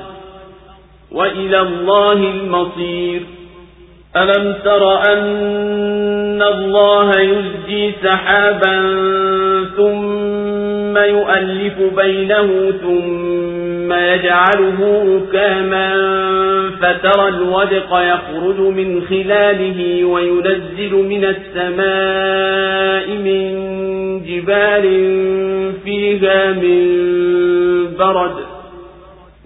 وإلى 1.11 1.59
الله 1.59 2.13
المصير. 2.13 3.21
ألم 4.15 4.55
تر 4.65 5.13
أن 5.13 6.41
الله 6.41 7.11
يزجي 7.19 7.91
سحابا 8.03 8.75
ثم 9.77 10.97
يؤلف 10.97 11.73
بينه 11.97 12.73
ثم 12.81 13.93
يجعله 13.93 15.03
ركاما 15.15 15.91
فترى 16.81 17.27
الودق 17.27 17.89
يخرج 17.91 18.59
من 18.59 19.01
خلاله 19.09 20.05
وينزل 20.05 20.93
من 20.93 21.25
السماء 21.25 23.07
من 23.17 23.51
جبال 24.25 24.83
فيها 25.85 26.51
من 26.51 26.87
برد. 27.99 28.50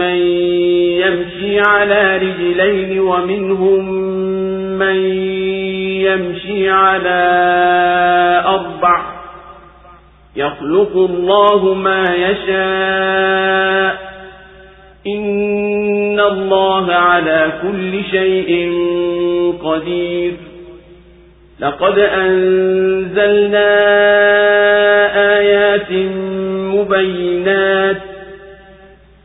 من 0.00 0.16
يمشي 1.00 1.60
على 1.60 2.16
رجلين 2.16 3.00
ومنهم 3.00 3.92
من 4.78 4.96
يمشي 6.06 6.70
على 6.70 7.20
أربع. 8.46 9.02
يخلق 10.36 10.96
الله 10.96 11.74
ما 11.74 12.04
يشاء. 12.14 14.10
إن 15.06 16.20
الله 16.20 16.92
على 16.92 17.52
كل 17.62 18.04
شيء 18.10 18.72
قدير. 19.62 20.32
لقد 21.60 21.98
أنزلنا 21.98 23.68
آيات 25.38 25.92
مبينات 26.74 28.09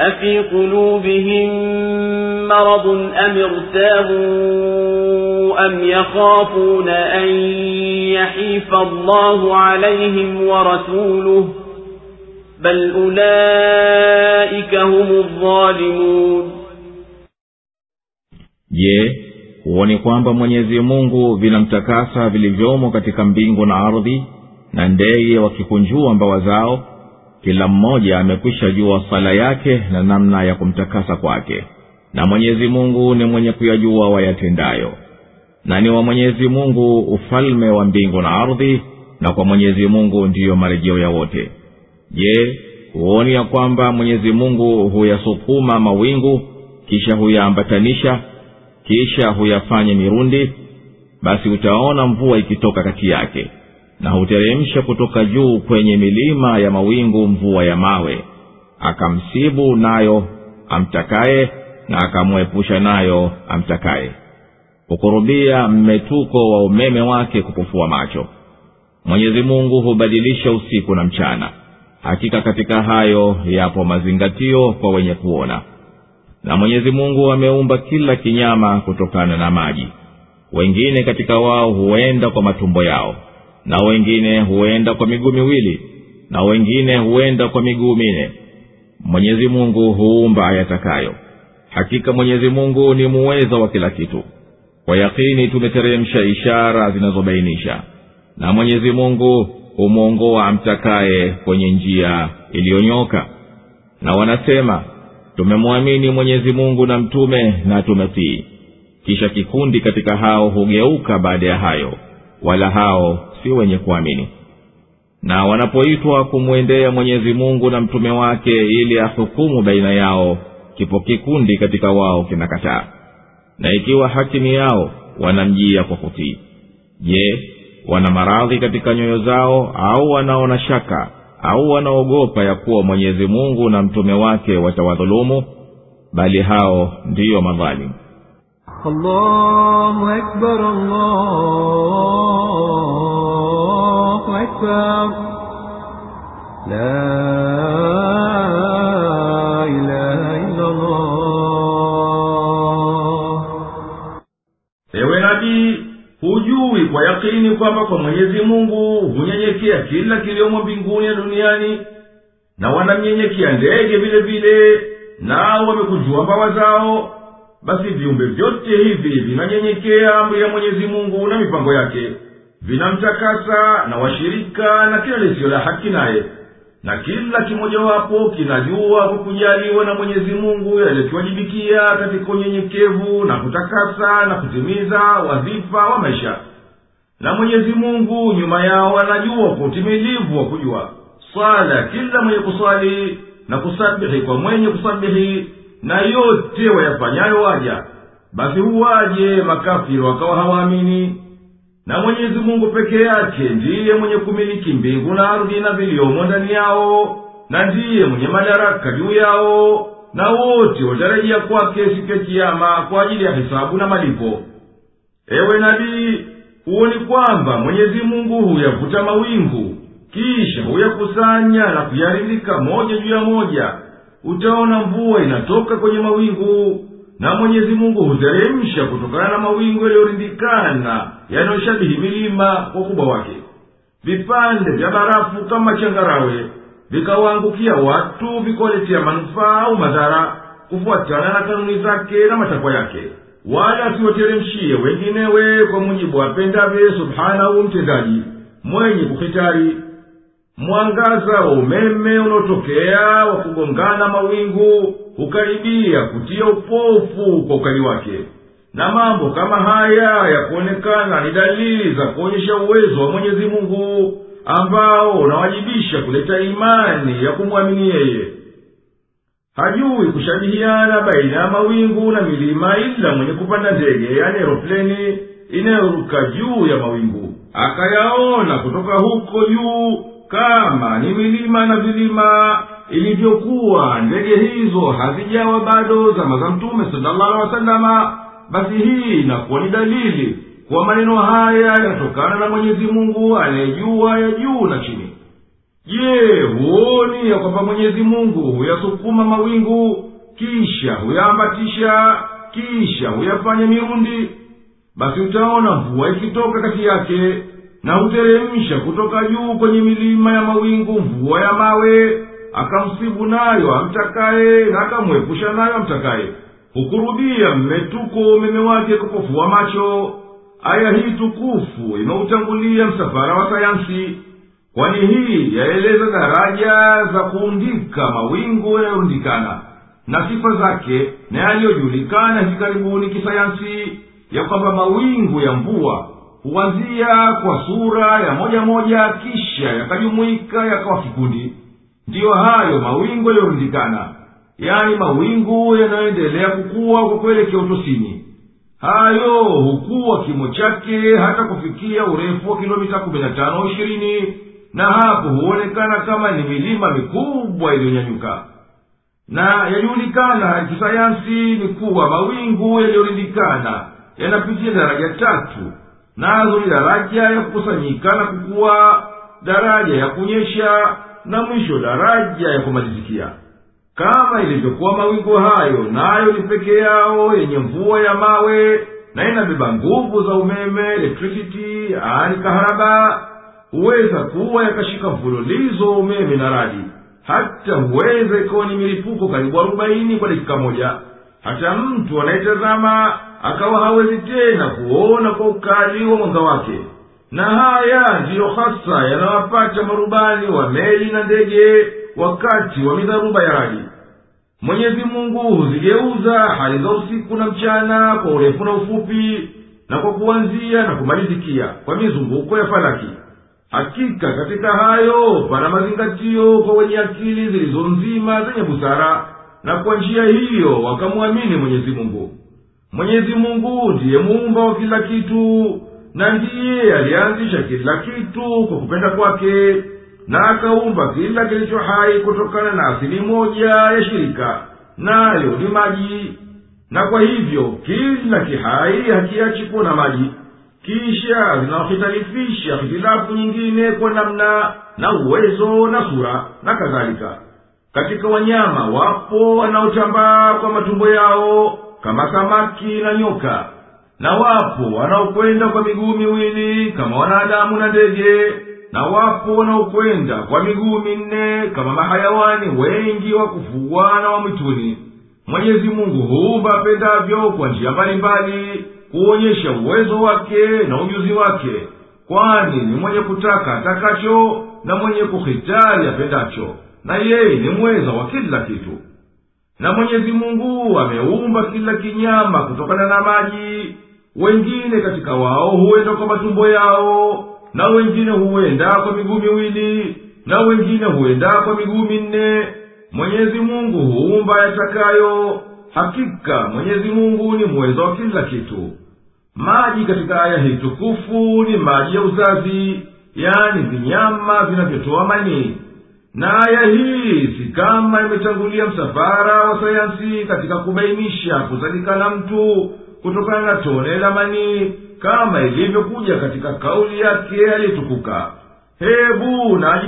أفي 0.00 0.38
قلوبهم 0.38 1.48
مرض 2.48 2.86
أم 3.16 3.36
ارتابوا 3.38 4.46
أم 5.66 5.84
يخافون 5.84 6.88
أن 6.88 7.28
يحيف 8.12 8.74
الله 8.74 9.56
عليهم 9.56 10.46
ورسوله 10.48 11.48
بل 12.60 12.90
أولئك 12.90 14.74
هم 14.74 15.10
الظالمون 15.16 16.50
je 18.70 19.16
huoni 19.64 19.98
kwamba 19.98 20.32
mwenyezi 20.32 20.80
mungu 20.80 21.34
vinamtakasa 21.36 22.28
vilivyomo 22.28 22.90
katika 22.90 23.24
mbingu 23.24 23.66
na 23.66 23.74
ardhi 23.76 24.24
na 24.72 24.88
ndege 24.88 25.38
wakikunjua 25.38 26.14
mbawa 26.14 26.40
zao 26.40 26.84
kila 27.43 27.67
mmoja 27.67 28.19
amekwisha 28.19 28.71
jua 28.71 29.03
sala 29.09 29.33
yake 29.33 29.81
na 29.91 30.03
namna 30.03 30.43
ya 30.43 30.55
kumtakasa 30.55 31.15
kwake. 31.15 31.63
Na 32.13 32.25
mwenyezi 32.25 32.67
mungu 32.67 33.15
ni 33.15 33.25
mwenye 33.25 33.51
kuyajua 33.51 34.09
wayatendayo. 34.09 34.93
Na 35.65 35.81
ni 35.81 35.89
wa 35.89 36.03
mwenyezi 36.03 36.47
mungu 36.47 36.99
ufalme 36.99 37.69
wa 37.69 37.85
mbingu 37.85 38.21
na 38.21 38.29
ardhi 38.31 38.81
na 39.19 39.33
kwa 39.33 39.45
mwenyezi 39.45 39.87
mungu 39.87 40.27
ndiyo 40.27 40.55
marejeo 40.55 40.99
ya 40.99 41.09
wote. 41.09 41.49
Je 42.11 42.59
huoni 42.93 43.33
ya 43.33 43.43
kwamba 43.43 43.91
mwenyezi 43.91 44.31
mungu 44.31 44.89
huyasukuma 44.89 45.79
mawingu 45.79 46.41
kisha 46.87 47.15
huyaambatanisha 47.15 48.19
kisha 48.87 49.29
huyafanye 49.29 49.93
mirundi? 49.95 50.51
Basi 51.21 51.49
utaona 51.49 52.07
mvua 52.07 52.37
ikitoka 52.37 52.83
kati 52.83 53.09
yake 53.09 53.47
na 54.01 54.09
huteremsha 54.09 54.81
kutoka 54.81 55.25
juu 55.25 55.59
kwenye 55.59 55.97
milima 55.97 56.59
ya 56.59 56.71
mawingu 56.71 57.27
mvua 57.27 57.63
ya 57.65 57.75
mawe. 57.75 58.23
Akamsibu 58.79 59.75
nayo 59.75 60.27
amtakaye 60.69 61.49
na 61.89 61.97
akamwepusha 61.97 62.79
nayo 62.79 63.31
amtakaye. 63.49 64.11
Hukurubia 64.87 65.67
mmetuko 65.67 66.49
wa 66.49 66.63
umeme 66.63 67.01
wake 67.01 67.41
kupofua 67.41 67.87
macho. 67.87 68.25
Mwenyezi 69.05 69.41
mungu 69.41 69.81
hubadilisha 69.81 70.51
usiku 70.51 70.95
na 70.95 71.03
mchana. 71.03 71.49
Hakika 72.03 72.41
katika 72.41 72.81
hayo 72.83 73.37
yapo 73.45 73.83
mazingatio 73.83 74.73
kwa 74.73 74.91
wenye 74.91 75.13
kuona. 75.13 75.61
Na 76.43 76.57
mwenyezi 76.57 76.91
mungu 76.91 77.31
ameumba 77.31 77.77
kila 77.77 78.15
kinyama 78.15 78.79
kutokana 78.81 79.37
na 79.37 79.51
maji. 79.51 79.87
Wengine 80.53 81.03
katika 81.03 81.39
wao 81.39 81.71
huenda 81.73 82.29
kwa 82.29 82.41
matumbo 82.43 82.83
yao 82.83 83.15
na 83.65 83.77
wengine 83.77 84.39
huenda 84.41 84.93
kwa 84.93 85.07
miguu 85.07 85.31
miwili 85.31 85.81
na 86.29 86.41
wengine 86.43 86.97
huenda 86.97 87.47
kwa 87.47 87.61
miguu 87.61 87.95
mine 87.95 88.29
mwenyezi 89.05 89.47
mungu 89.47 89.93
huumba 89.93 90.47
ayatakayo. 90.47 91.15
Hakika 91.69 92.13
mwenyezi 92.13 92.49
mungu 92.49 92.93
ni 92.93 93.07
muweza 93.07 93.57
wa 93.57 93.67
kila 93.69 93.89
kitu. 93.89 94.23
Kwa 94.85 94.97
yakini 94.97 95.47
tumeteremsha 95.47 96.21
ishara 96.21 96.91
zinazobainisha 96.91 97.81
na 98.37 98.53
mwenyezi 98.53 98.91
mungu 98.91 99.49
humwongoa 99.75 100.45
amtakaye 100.47 101.29
kwenye 101.29 101.71
njia 101.71 102.29
iliyonyoka. 102.53 103.25
Na 104.01 104.11
wanasema 104.11 104.83
tumemwamini 105.35 106.09
mwenyezi 106.09 106.53
mungu 106.53 106.85
na 106.85 106.97
mtume 106.99 107.53
na 107.65 107.81
tumetii. 107.81 108.45
Kisha 109.05 109.29
kikundi 109.29 109.81
katika 109.81 110.17
hao 110.17 110.49
hugeuka 110.49 111.19
baada 111.19 111.47
ya 111.47 111.57
hayo 111.57 111.93
wala 112.43 112.69
hao 112.69 113.30
si 113.43 113.49
wenye 113.49 113.77
kuamini. 113.77 114.27
Na 115.23 115.45
wanapoitwa 115.45 116.25
kumwendea 116.25 116.91
mwenyezi 116.91 117.33
mungu 117.33 117.69
na 117.69 117.81
mtume 117.81 118.09
wake 118.11 118.65
ili 118.65 118.99
ahukumu 118.99 119.61
baina 119.61 119.93
yao 119.93 120.37
kipo 120.75 120.99
kikundi 120.99 121.57
katika 121.57 121.91
wao 121.91 122.23
kinakataa. 122.23 122.83
Na 123.59 123.71
ikiwa 123.73 124.07
hakimu 124.07 124.45
yao 124.47 124.91
wanamjia 125.19 125.83
kwa 125.83 125.97
kutii. 125.97 126.39
Je 127.01 127.39
wana 127.87 128.11
maradhi 128.11 128.59
katika 128.59 128.93
nyoyo 128.93 129.17
zao 129.17 129.75
au 129.77 130.11
wanaona 130.11 130.59
shaka 130.59 131.11
au 131.41 131.69
wanaogopa 131.69 132.43
ya 132.43 132.55
kuwa 132.55 132.83
mwenyezi 132.83 133.27
mungu 133.27 133.69
na 133.69 133.81
mtume 133.83 134.13
wake 134.13 134.57
watawadhulumu? 134.57 135.43
Bali 136.13 136.41
hao 136.41 136.93
ndiyo 137.05 137.41
madhalimu. 137.41 137.93
Allahu 138.85 140.05
akbar, 140.07 140.59
allahu 140.59 141.81
أكبر 144.40 145.06
لا 146.70 147.06
إله 149.64 150.20
إلا 150.46 150.66
الله 150.68 151.06
ewe 154.94 155.20
nabii 155.20 155.84
hujui 156.20 156.84
kwa 156.92 157.04
yakini 157.04 157.50
kwamba 157.56 157.84
kwa 157.86 157.98
mwenyezi 157.98 158.40
mungu 158.40 159.00
hunyenyekea 159.00 159.82
kila 159.82 160.20
kiliomo 160.20 160.62
mbinguni 160.62 161.06
na 161.06 161.14
duniani 161.14 161.80
na 162.58 162.70
wanamnyenyekea 162.70 163.52
ndege 163.52 163.96
vile 163.96 164.20
vile 164.20 164.80
nao 165.20 165.66
wamekunjua 165.68 166.22
mbawa 166.24 166.50
zao 166.52 167.10
basi 167.62 167.88
viumbe 167.88 168.26
vyote 168.26 168.70
hivi 168.76 169.08
vinanyenyekea 169.20 170.14
amri 170.18 170.40
ya 170.40 170.48
mwenyezi 170.48 170.86
mungu 170.86 171.26
na 171.28 171.38
mipango 171.38 171.72
yake 171.74 172.12
vinamtakasa 172.61 173.87
na 173.89 173.97
washirika 173.97 174.85
na 174.85 174.97
kila 175.01 175.17
lisio 175.17 175.47
la 175.47 175.59
haki 175.59 175.89
naye. 175.89 176.23
Na 176.83 176.97
kila 176.97 177.41
kimojawapo 177.41 178.29
kinajua 178.29 179.07
kwa 179.09 179.17
kujaliwa 179.17 179.85
na 179.85 179.93
mwenyezi 179.93 180.31
mungu 180.31 180.79
yaliyokiwajibikia 180.79 181.81
katika 181.81 182.31
unyenyekevu 182.31 183.25
na 183.25 183.37
kutakasa 183.37 184.25
na 184.25 184.35
kutimiza 184.35 184.99
wadhifa 185.01 185.77
wa 185.87 185.99
maisha. 185.99 186.35
Na 187.19 187.33
mwenyezi 187.33 187.71
mungu 187.73 188.33
nyuma 188.33 188.65
yao 188.65 188.99
anajua 188.99 189.55
kwa 189.55 189.67
utimilivu 189.67 190.37
wa 190.37 190.45
kujua. 190.45 190.89
Swala 191.33 191.83
kila 191.83 192.21
mwenye 192.21 192.39
kuswali 192.39 193.19
na 193.47 193.57
kusabihi 193.57 194.21
kwa 194.21 194.37
mwenye 194.37 194.67
kusabihi 194.67 195.49
na 195.83 196.01
yote 196.01 196.69
wayafanyayo 196.69 197.41
waja 197.41 197.83
basi 198.33 198.59
huwaje 198.59 199.41
makafiri 199.43 199.99
wakawa 199.99 200.35
hawaamini 200.37 201.20
na 201.91 201.99
mwenyezi 202.01 202.39
mungu 202.39 202.67
peke 202.67 203.01
yake 203.01 203.49
ndiye 203.49 203.93
mwenye 203.93 204.17
kumiliki 204.17 204.73
mbingu 204.73 205.13
na 205.13 205.29
ardhi 205.31 205.59
na 205.59 205.71
viliomo 205.73 206.23
ndani 206.25 206.51
yawo 206.53 207.23
na 207.49 207.65
ndiye 207.65 208.05
mwenye 208.05 208.27
madaraka 208.27 208.91
juu 208.91 209.11
yawo 209.11 209.87
na 210.13 210.29
wote 210.29 210.83
watarajia 210.83 211.39
kwake 211.39 211.85
siku 211.95 212.11
ya 212.11 212.17
kiyama 212.17 212.87
kwa 212.89 213.03
ajili 213.03 213.23
ya 213.23 213.35
hisabu 213.35 213.77
na 213.77 213.87
malipo. 213.87 214.41
Ewe 215.27 215.59
nabii 215.59 216.25
huoni 216.65 216.93
kwamba 216.95 217.57
mwenyezi 217.57 217.99
mungu 218.03 218.41
huyavuta 218.41 219.03
mawingu 219.03 219.75
kisha 220.13 220.63
huyakusanya 220.63 221.65
na 221.67 221.81
kuyarindika 221.81 222.57
moja 222.61 222.97
juu 222.97 223.09
ya 223.15 223.19
moja? 223.21 223.73
Utaona 224.23 224.79
mvua 224.79 225.23
inatoka 225.23 225.75
kwenye 225.77 225.99
mawingu 225.99 226.85
na 227.19 227.35
mwenyezi 227.35 227.71
mungu 227.71 228.03
huteremsha 228.03 228.85
kutokana 228.85 229.29
na 229.29 229.37
mawingu 229.37 229.83
yaliyorindikana 229.83 231.11
yanayoshabihi 231.31 231.97
milima 231.97 232.55
kwa 232.71 232.81
ukubwa 232.81 233.07
wake. 233.07 233.37
Vipande 234.03 234.71
vya 234.71 234.91
barafu 234.91 235.45
kama 235.49 235.77
changarawe 235.77 236.45
vikawaangukia 236.89 237.75
watu 237.75 238.39
vikawaletea 238.39 238.99
manufaa 238.99 239.61
au 239.61 239.77
madhara 239.77 240.41
kufuatana 240.69 241.33
na 241.33 241.41
kanuni 241.41 241.83
zake 241.83 242.25
na 242.25 242.37
matakwa 242.37 242.73
yake. 242.73 242.99
Wala 243.45 243.85
asiwateremshie 243.85 244.73
wenginewe 244.75 245.65
kwa 245.67 245.79
mujibu 245.79 246.21
apendavye 246.23 246.91
subhanahu 246.91 247.63
mtendaji 247.63 248.21
mwenye 248.63 249.03
kuhitari. 249.03 249.77
Mwangaza 250.57 251.39
wa 251.41 251.51
umeme 251.51 252.19
unaotokea 252.19 252.99
wa 253.25 253.35
kugongana 253.35 254.07
mawingu 254.07 254.95
hukaribia 255.17 256.05
kutia 256.05 256.45
upofu 256.45 257.43
kwa 257.47 257.55
ukali 257.55 257.79
wake 257.79 258.19
na 258.73 258.91
mambo 258.91 259.29
kama 259.31 259.55
haya 259.57 260.29
ya 260.29 260.41
kuonekana 260.41 261.21
ni 261.21 261.31
dalili 261.31 261.93
za 261.95 262.05
kuonyesha 262.05 262.55
uwezo 262.55 263.01
wa 263.05 263.11
mwenyezi 263.11 263.45
mungu 263.45 264.17
ambao 264.45 265.11
unawajibisha 265.19 266.01
kuleta 266.01 266.39
imani 266.39 267.25
ya 267.25 267.31
kumwamini 267.31 267.89
yeye. 267.89 268.27
Hajui 269.55 270.07
kushabihiana 270.07 271.01
baina 271.01 271.35
ya 271.37 271.47
mawingu 271.47 272.11
na 272.11 272.21
milima 272.21 272.75
ila 272.77 273.15
mwenye 273.15 273.33
kupanda 273.33 273.71
ndege 273.71 274.15
yani 274.19 274.37
eropleni 274.39 275.17
inayoruka 275.49 276.25
juu 276.25 276.67
ya 276.67 276.77
mawingu. 276.77 277.35
Akayaona 277.53 278.57
kutoka 278.59 278.93
huko 278.97 279.45
juu 279.45 280.05
kama 280.27 280.99
ni 280.99 281.13
milima 281.13 281.65
na 281.65 281.75
vilima 281.77 282.59
ilivyokuwa 282.89 284.01
ndege 284.01 284.35
hizo 284.35 284.81
hazijawa 284.81 285.59
bado 285.59 286.11
zama 286.11 286.39
za 286.39 286.49
mtume 286.49 286.85
salllahu 286.91 287.23
alehi 287.23 287.41
wasalama 287.41 288.17
basi 288.51 288.73
hii 288.73 289.19
inakuwa 289.21 289.61
ni 289.61 289.69
dalili 289.69 290.37
kuwa 290.67 290.85
maneno 290.85 291.15
haya 291.15 291.67
yanatokana 291.67 292.35
na 292.35 292.49
mwenyezi 292.49 292.85
mungu 292.85 293.37
anayejua 293.37 294.19
ya 294.19 294.31
juu 294.31 294.65
na 294.67 294.79
chini. 294.79 295.09
Je 295.85 296.41
huoni 296.41 297.29
ya 297.29 297.39
kwamba 297.39 297.63
mwenyezi 297.63 298.01
mungu 298.01 298.41
huyasukuma 298.51 299.23
mawingu 299.25 300.11
kisha 300.37 300.93
huyaambatisha 300.95 302.15
kisha 302.51 303.09
huyafanya 303.09 303.67
mirundi? 303.67 304.29
Basi 304.95 305.19
utaona 305.19 305.71
mvua 305.75 306.09
ikitoka 306.09 306.61
kati 306.61 306.85
yake 306.85 307.43
na 307.83 307.93
huteremsha 307.95 308.79
kutoka 308.79 309.27
juu 309.27 309.53
kwenye 309.59 309.81
milima 309.81 310.33
ya 310.33 310.41
mawingu 310.41 311.01
mvua 311.01 311.41
ya 311.41 311.53
mawe 311.53 312.27
akamsibu 312.53 313.25
nayo 313.25 313.75
amtakaye 313.75 314.65
na 314.65 314.79
akamwepusha 314.79 315.53
nayo 315.53 315.75
amtakaye 315.75 316.25
hukurudia 316.73 317.55
mmetuko 317.55 318.19
umeme 318.19 318.59
wake 318.59 318.95
kupofua 318.95 319.49
macho. 319.49 320.13
Aya 320.63 320.91
hii 320.91 321.11
tukufu 321.11 321.97
imeutangulia 322.01 322.85
msafara 322.87 323.33
wa 323.33 323.49
sayansi 323.49 324.17
kwani 324.73 325.07
hii 325.07 325.55
yaeleza 325.57 326.05
daraja 326.11 327.03
za 327.13 327.19
kuundika 327.19 328.11
mawingu 328.11 328.75
yanayorundikana 328.75 329.61
na 330.07 330.29
sifa 330.29 330.51
zake 330.55 331.13
na 331.31 331.39
yaliyojulikana 331.39 332.41
hivi 332.41 333.09
kisayansi 333.09 333.99
ya 334.31 334.43
kwamba 334.43 334.71
mawingu 334.73 335.41
ya 335.41 335.51
mvua 335.53 336.07
huanzia 336.43 337.33
kwa 337.43 337.63
sura 337.65 338.19
ya 338.19 338.33
moja 338.33 338.61
moja 338.61 339.09
kisha 339.09 339.69
yakajumuika 339.69 340.65
yakawa 340.65 341.01
kikundi. 341.01 341.53
Ndiyo 342.07 342.33
hayo 342.33 342.81
mawingu 342.81 343.29
yaliyorundikana 343.29 344.09
yani 344.57 344.95
mawingu 344.95 345.75
yanayoendelea 345.75 346.49
kukuwa 346.49 347.09
kwa 347.09 347.19
kuelekea 347.19 347.59
utosini 347.59 348.25
hayo 348.81 349.43
hukuwa 349.43 350.23
kimo 350.25 350.47
chake 350.47 351.17
hata 351.17 351.43
kufikia 351.43 352.05
urefu 352.05 352.51
wa 352.51 352.57
kilomita 352.57 352.99
kumi 352.99 353.19
na 353.19 353.29
tano 353.29 353.69
ishirini 353.71 354.33
na 354.73 354.83
hapo 354.85 355.29
huonekana 355.29 355.99
kama 355.99 356.31
ni 356.31 356.43
milima 356.43 356.91
mikubwa 356.91 357.75
iliyonyanyuka. 357.75 358.43
Na 359.27 359.67
yajulikana 359.69 360.67
kisayansi 360.73 361.29
ni 361.55 361.67
kuwa 361.67 362.09
mawingu 362.09 362.81
yaliyorindikana 362.81 363.85
yanapitia 364.17 364.71
daraja 364.73 365.09
tatu 365.09 365.71
nazo 366.17 366.59
ni 366.59 366.65
daraja 366.69 367.23
ya 367.23 367.41
kukusanyika 367.41 368.17
na 368.17 368.25
kukuwa 368.25 369.07
daraja 369.43 369.93
ya 369.95 370.07
kunyesha 370.07 370.97
na 371.25 371.41
mwisho 371.43 371.79
daraja 371.79 372.47
ya 372.49 372.59
kumalizikia 372.59 373.29
kama 374.03 374.41
ilivyokuwa 374.41 374.97
mawingu 374.97 375.37
hayo 375.37 375.83
nayo 375.91 376.25
ni 376.31 376.41
peke 376.41 376.73
yao 376.77 377.35
yenye 377.37 377.57
mvua 377.57 377.99
ya 378.01 378.13
mawe 378.13 378.87
na 379.15 379.29
inabeba 379.29 379.73
nguvu 379.73 380.23
za 380.23 380.33
umeme 380.33 380.93
electricity 380.93 381.95
ani 382.03 382.35
kaharaba. 382.43 383.21
Huweza 383.71 384.19
kuwa 384.23 384.63
yakashika 384.63 385.09
mfululizo 385.09 385.91
wa 385.91 385.97
umeme 385.97 386.35
na 386.35 386.49
radi. 386.49 386.81
Hata 387.23 387.75
huweza 387.75 388.37
ikawa 388.39 388.65
ni 388.65 388.75
milipuko 388.75 389.27
karibu 389.27 389.59
arobaini 389.61 390.17
kwa 390.17 390.29
dakika 390.29 390.57
moja. 390.57 390.91
Hata 391.43 391.75
mtu 391.75 392.21
anayetazama 392.21 393.13
akawa 393.43 393.79
hawezi 393.79 394.17
tena 394.17 394.69
kuona 394.69 395.31
kwa 395.31 395.47
ukali 395.47 396.05
wa 396.05 396.15
mwanga 396.17 396.39
wake. 396.39 396.79
Na 397.31 397.43
haya 397.43 398.19
ndiyo 398.19 398.47
hasa 398.47 399.07
yanawapata 399.07 399.83
marubani 399.83 400.47
wa 400.47 400.69
meli 400.69 401.11
na 401.11 401.23
ndege 401.23 401.85
wakati 402.17 402.83
wa 402.85 402.95
midharuba 402.95 403.43
ya 403.43 403.51
radi 403.51 403.79
mwenyezi 404.61 405.01
mungu 405.13 405.39
huzigeuza 405.39 406.39
hali 406.39 406.79
za 406.83 406.91
usiku 406.91 407.35
na 407.37 407.45
mchana 407.45 408.15
kwa 408.15 408.31
urefu 408.31 408.65
na 408.65 408.73
ufupi 408.73 409.49
na 409.89 409.97
kwa 409.99 410.13
kuanzia 410.13 410.83
na 410.87 410.95
kumalizikia 410.95 411.67
kwa 411.67 411.95
mizunguko 411.95 412.57
ya 412.57 412.65
falaki. 412.67 413.05
Hakika 413.71 414.33
katika 414.33 414.71
hayo 414.71 415.47
pana 415.49 415.69
mazingatio 415.69 416.59
kwa 416.59 416.73
wenye 416.73 416.97
akili 416.97 417.49
zilizo 417.49 417.87
nzima 417.87 418.45
zenye 418.45 418.63
busara 418.67 419.25
na 419.63 419.75
kwa 419.83 419.95
njia 419.97 420.23
hiyo 420.25 420.81
wakamwamini 420.83 421.55
mwenyezi 421.57 421.91
mungu. 421.91 422.31
Mwenyezi 422.91 423.35
mungu 423.35 423.91
ndiye 423.91 424.17
muumba 424.17 424.61
wa 424.65 424.75
kila 424.75 424.99
kitu 424.99 425.81
na 426.13 426.33
ndiye 426.33 426.93
alianzisha 426.95 427.63
kila 427.63 427.97
kitu 427.97 428.67
kwa 428.67 428.77
kupenda 428.77 429.09
kwake 429.09 429.75
na 430.27 430.49
akaumba 430.49 431.13
kila 431.13 431.45
kilicho 431.45 431.77
hai 431.77 432.19
kutokana 432.19 432.71
na 432.71 432.87
asili 432.87 433.19
moja 433.19 433.69
ya 433.69 434.03
shirika 434.03 434.59
nayo 434.97 435.51
ni 435.59 435.67
maji. 435.67 436.37
Na 436.91 437.07
kwa 437.07 437.21
hivyo 437.21 437.63
kila 437.85 438.39
kihai 438.45 439.01
hakiachi 439.11 439.63
kuwa 439.65 439.83
na 439.83 439.95
maji. 439.95 440.31
Kisha 440.83 441.59
zinahitalifisha 441.65 442.75
hitilafu 442.75 443.33
nyingine 443.33 443.91
kwa 443.91 444.11
namna 444.13 444.73
na 444.97 445.11
uwezo 445.19 445.87
na 445.87 446.09
sura 446.09 446.45
na 446.63 446.75
kadhalika. 446.75 447.37
Katika 447.93 448.27
wanyama 448.27 448.89
wapo 448.89 449.57
wanaotambaa 449.57 450.53
kwa 450.53 450.69
matumbo 450.69 451.09
yao 451.09 451.79
kama 452.03 452.31
samaki 452.31 452.85
na 453.01 453.13
nyoka 453.13 453.65
na 454.19 454.31
wapo 454.37 454.83
wanaokwenda 454.95 455.67
kwa 455.69 455.83
miguu 455.83 456.13
miwili 456.17 456.91
kama 456.91 457.17
wanadamu 457.17 457.77
na 457.77 457.87
ndege 457.87 458.53
na 458.91 459.03
wapo 459.05 459.55
wanaokwenda 459.55 460.37
kwa 460.37 460.63
miguu 460.63 460.99
minne 460.99 461.67
kama 461.75 461.93
mahayawani 461.93 462.81
wengi 462.81 463.33
wa 463.33 463.47
kufugwa 463.47 464.03
wa 464.03 464.39
mwituni. 464.39 464.97
Mwenyezi 465.47 465.89
mungu 465.89 466.21
huumba 466.27 466.69
apendavyo 466.79 467.51
kwa 467.51 467.69
njia 467.69 467.91
mbalimbali 467.91 468.85
kuonyesha 469.11 469.71
uwezo 469.71 470.21
wake 470.21 470.67
na 470.87 471.01
ujuzi 471.01 471.33
wake 471.33 471.87
kwani 472.27 472.81
ni 472.81 472.95
mwenye 472.95 473.19
kutaka 473.19 473.77
atakacho 473.77 474.63
na 474.83 474.95
mwenye 474.95 475.21
kuhitari 475.23 476.07
apendacho 476.07 476.75
na 477.03 477.15
yeye 477.17 477.55
ni 477.55 477.69
mweza 477.69 478.11
wa 478.11 478.27
kila 478.27 478.59
kitu. 478.61 478.91
Na 479.79 479.93
mwenyezi 479.93 480.31
mungu 480.31 480.99
ameumba 480.99 481.63
kila 481.63 481.95
kinyama 481.95 482.63
kutokana 482.63 483.07
na 483.07 483.21
maji 483.21 483.95
wengine 484.35 485.01
katika 485.01 485.33
wao 485.35 485.69
huenda 485.69 486.11
kwa 486.13 486.27
matumbo 486.27 486.67
yao 486.67 487.45
na 487.73 487.87
wengine 487.87 488.31
huenda 488.31 488.89
kwa 488.91 489.17
miguu 489.17 489.39
miwili 489.39 490.15
na 490.45 490.61
wengine 490.61 491.05
huenda 491.05 491.51
kwa 491.51 491.75
miguu 491.75 491.97
minne. 492.03 492.67
Mwenyezi 493.11 493.59
mungu 493.59 493.99
huumba 493.99 494.61
yatakayo. 494.65 495.61
Hakika 495.93 496.67
mwenyezi 496.67 497.09
mungu 497.09 497.57
ni 497.57 497.65
mweza 497.65 498.01
wa 498.03 498.15
kila 498.15 498.43
kitu. 498.43 498.89
Maji 499.55 500.05
katika 500.05 500.43
aya 500.43 500.57
hii 500.57 500.75
tukufu 500.75 501.63
ni 501.69 501.77
maji 501.77 502.15
ya 502.15 502.21
uzazi 502.21 502.99
yani 503.35 503.81
vinyama 503.81 504.65
vinavyotoa 504.65 505.25
manii 505.27 505.75
na 506.35 506.59
aya 506.67 506.81
hii 506.81 507.47
si 507.47 507.71
kama 507.75 508.21
imetangulia 508.21 508.85
msafara 508.85 509.63
wa 509.63 509.81
sayansi 509.81 510.45
katika 510.47 510.77
kubainisha 510.77 511.59
kuzalikana 511.59 512.29
mtu 512.29 512.91
kutokana 513.21 513.61
na 513.61 513.75
tone 513.75 514.17
la 514.17 514.31
manii 514.31 514.91
kama 515.21 515.61
ilivyokuja 515.61 516.37
katika 516.39 516.73
kauli 516.73 517.19
yake 517.19 517.71
aliyetukuka. 517.75 518.51
Hebu 518.99 519.77
na 519.77 520.03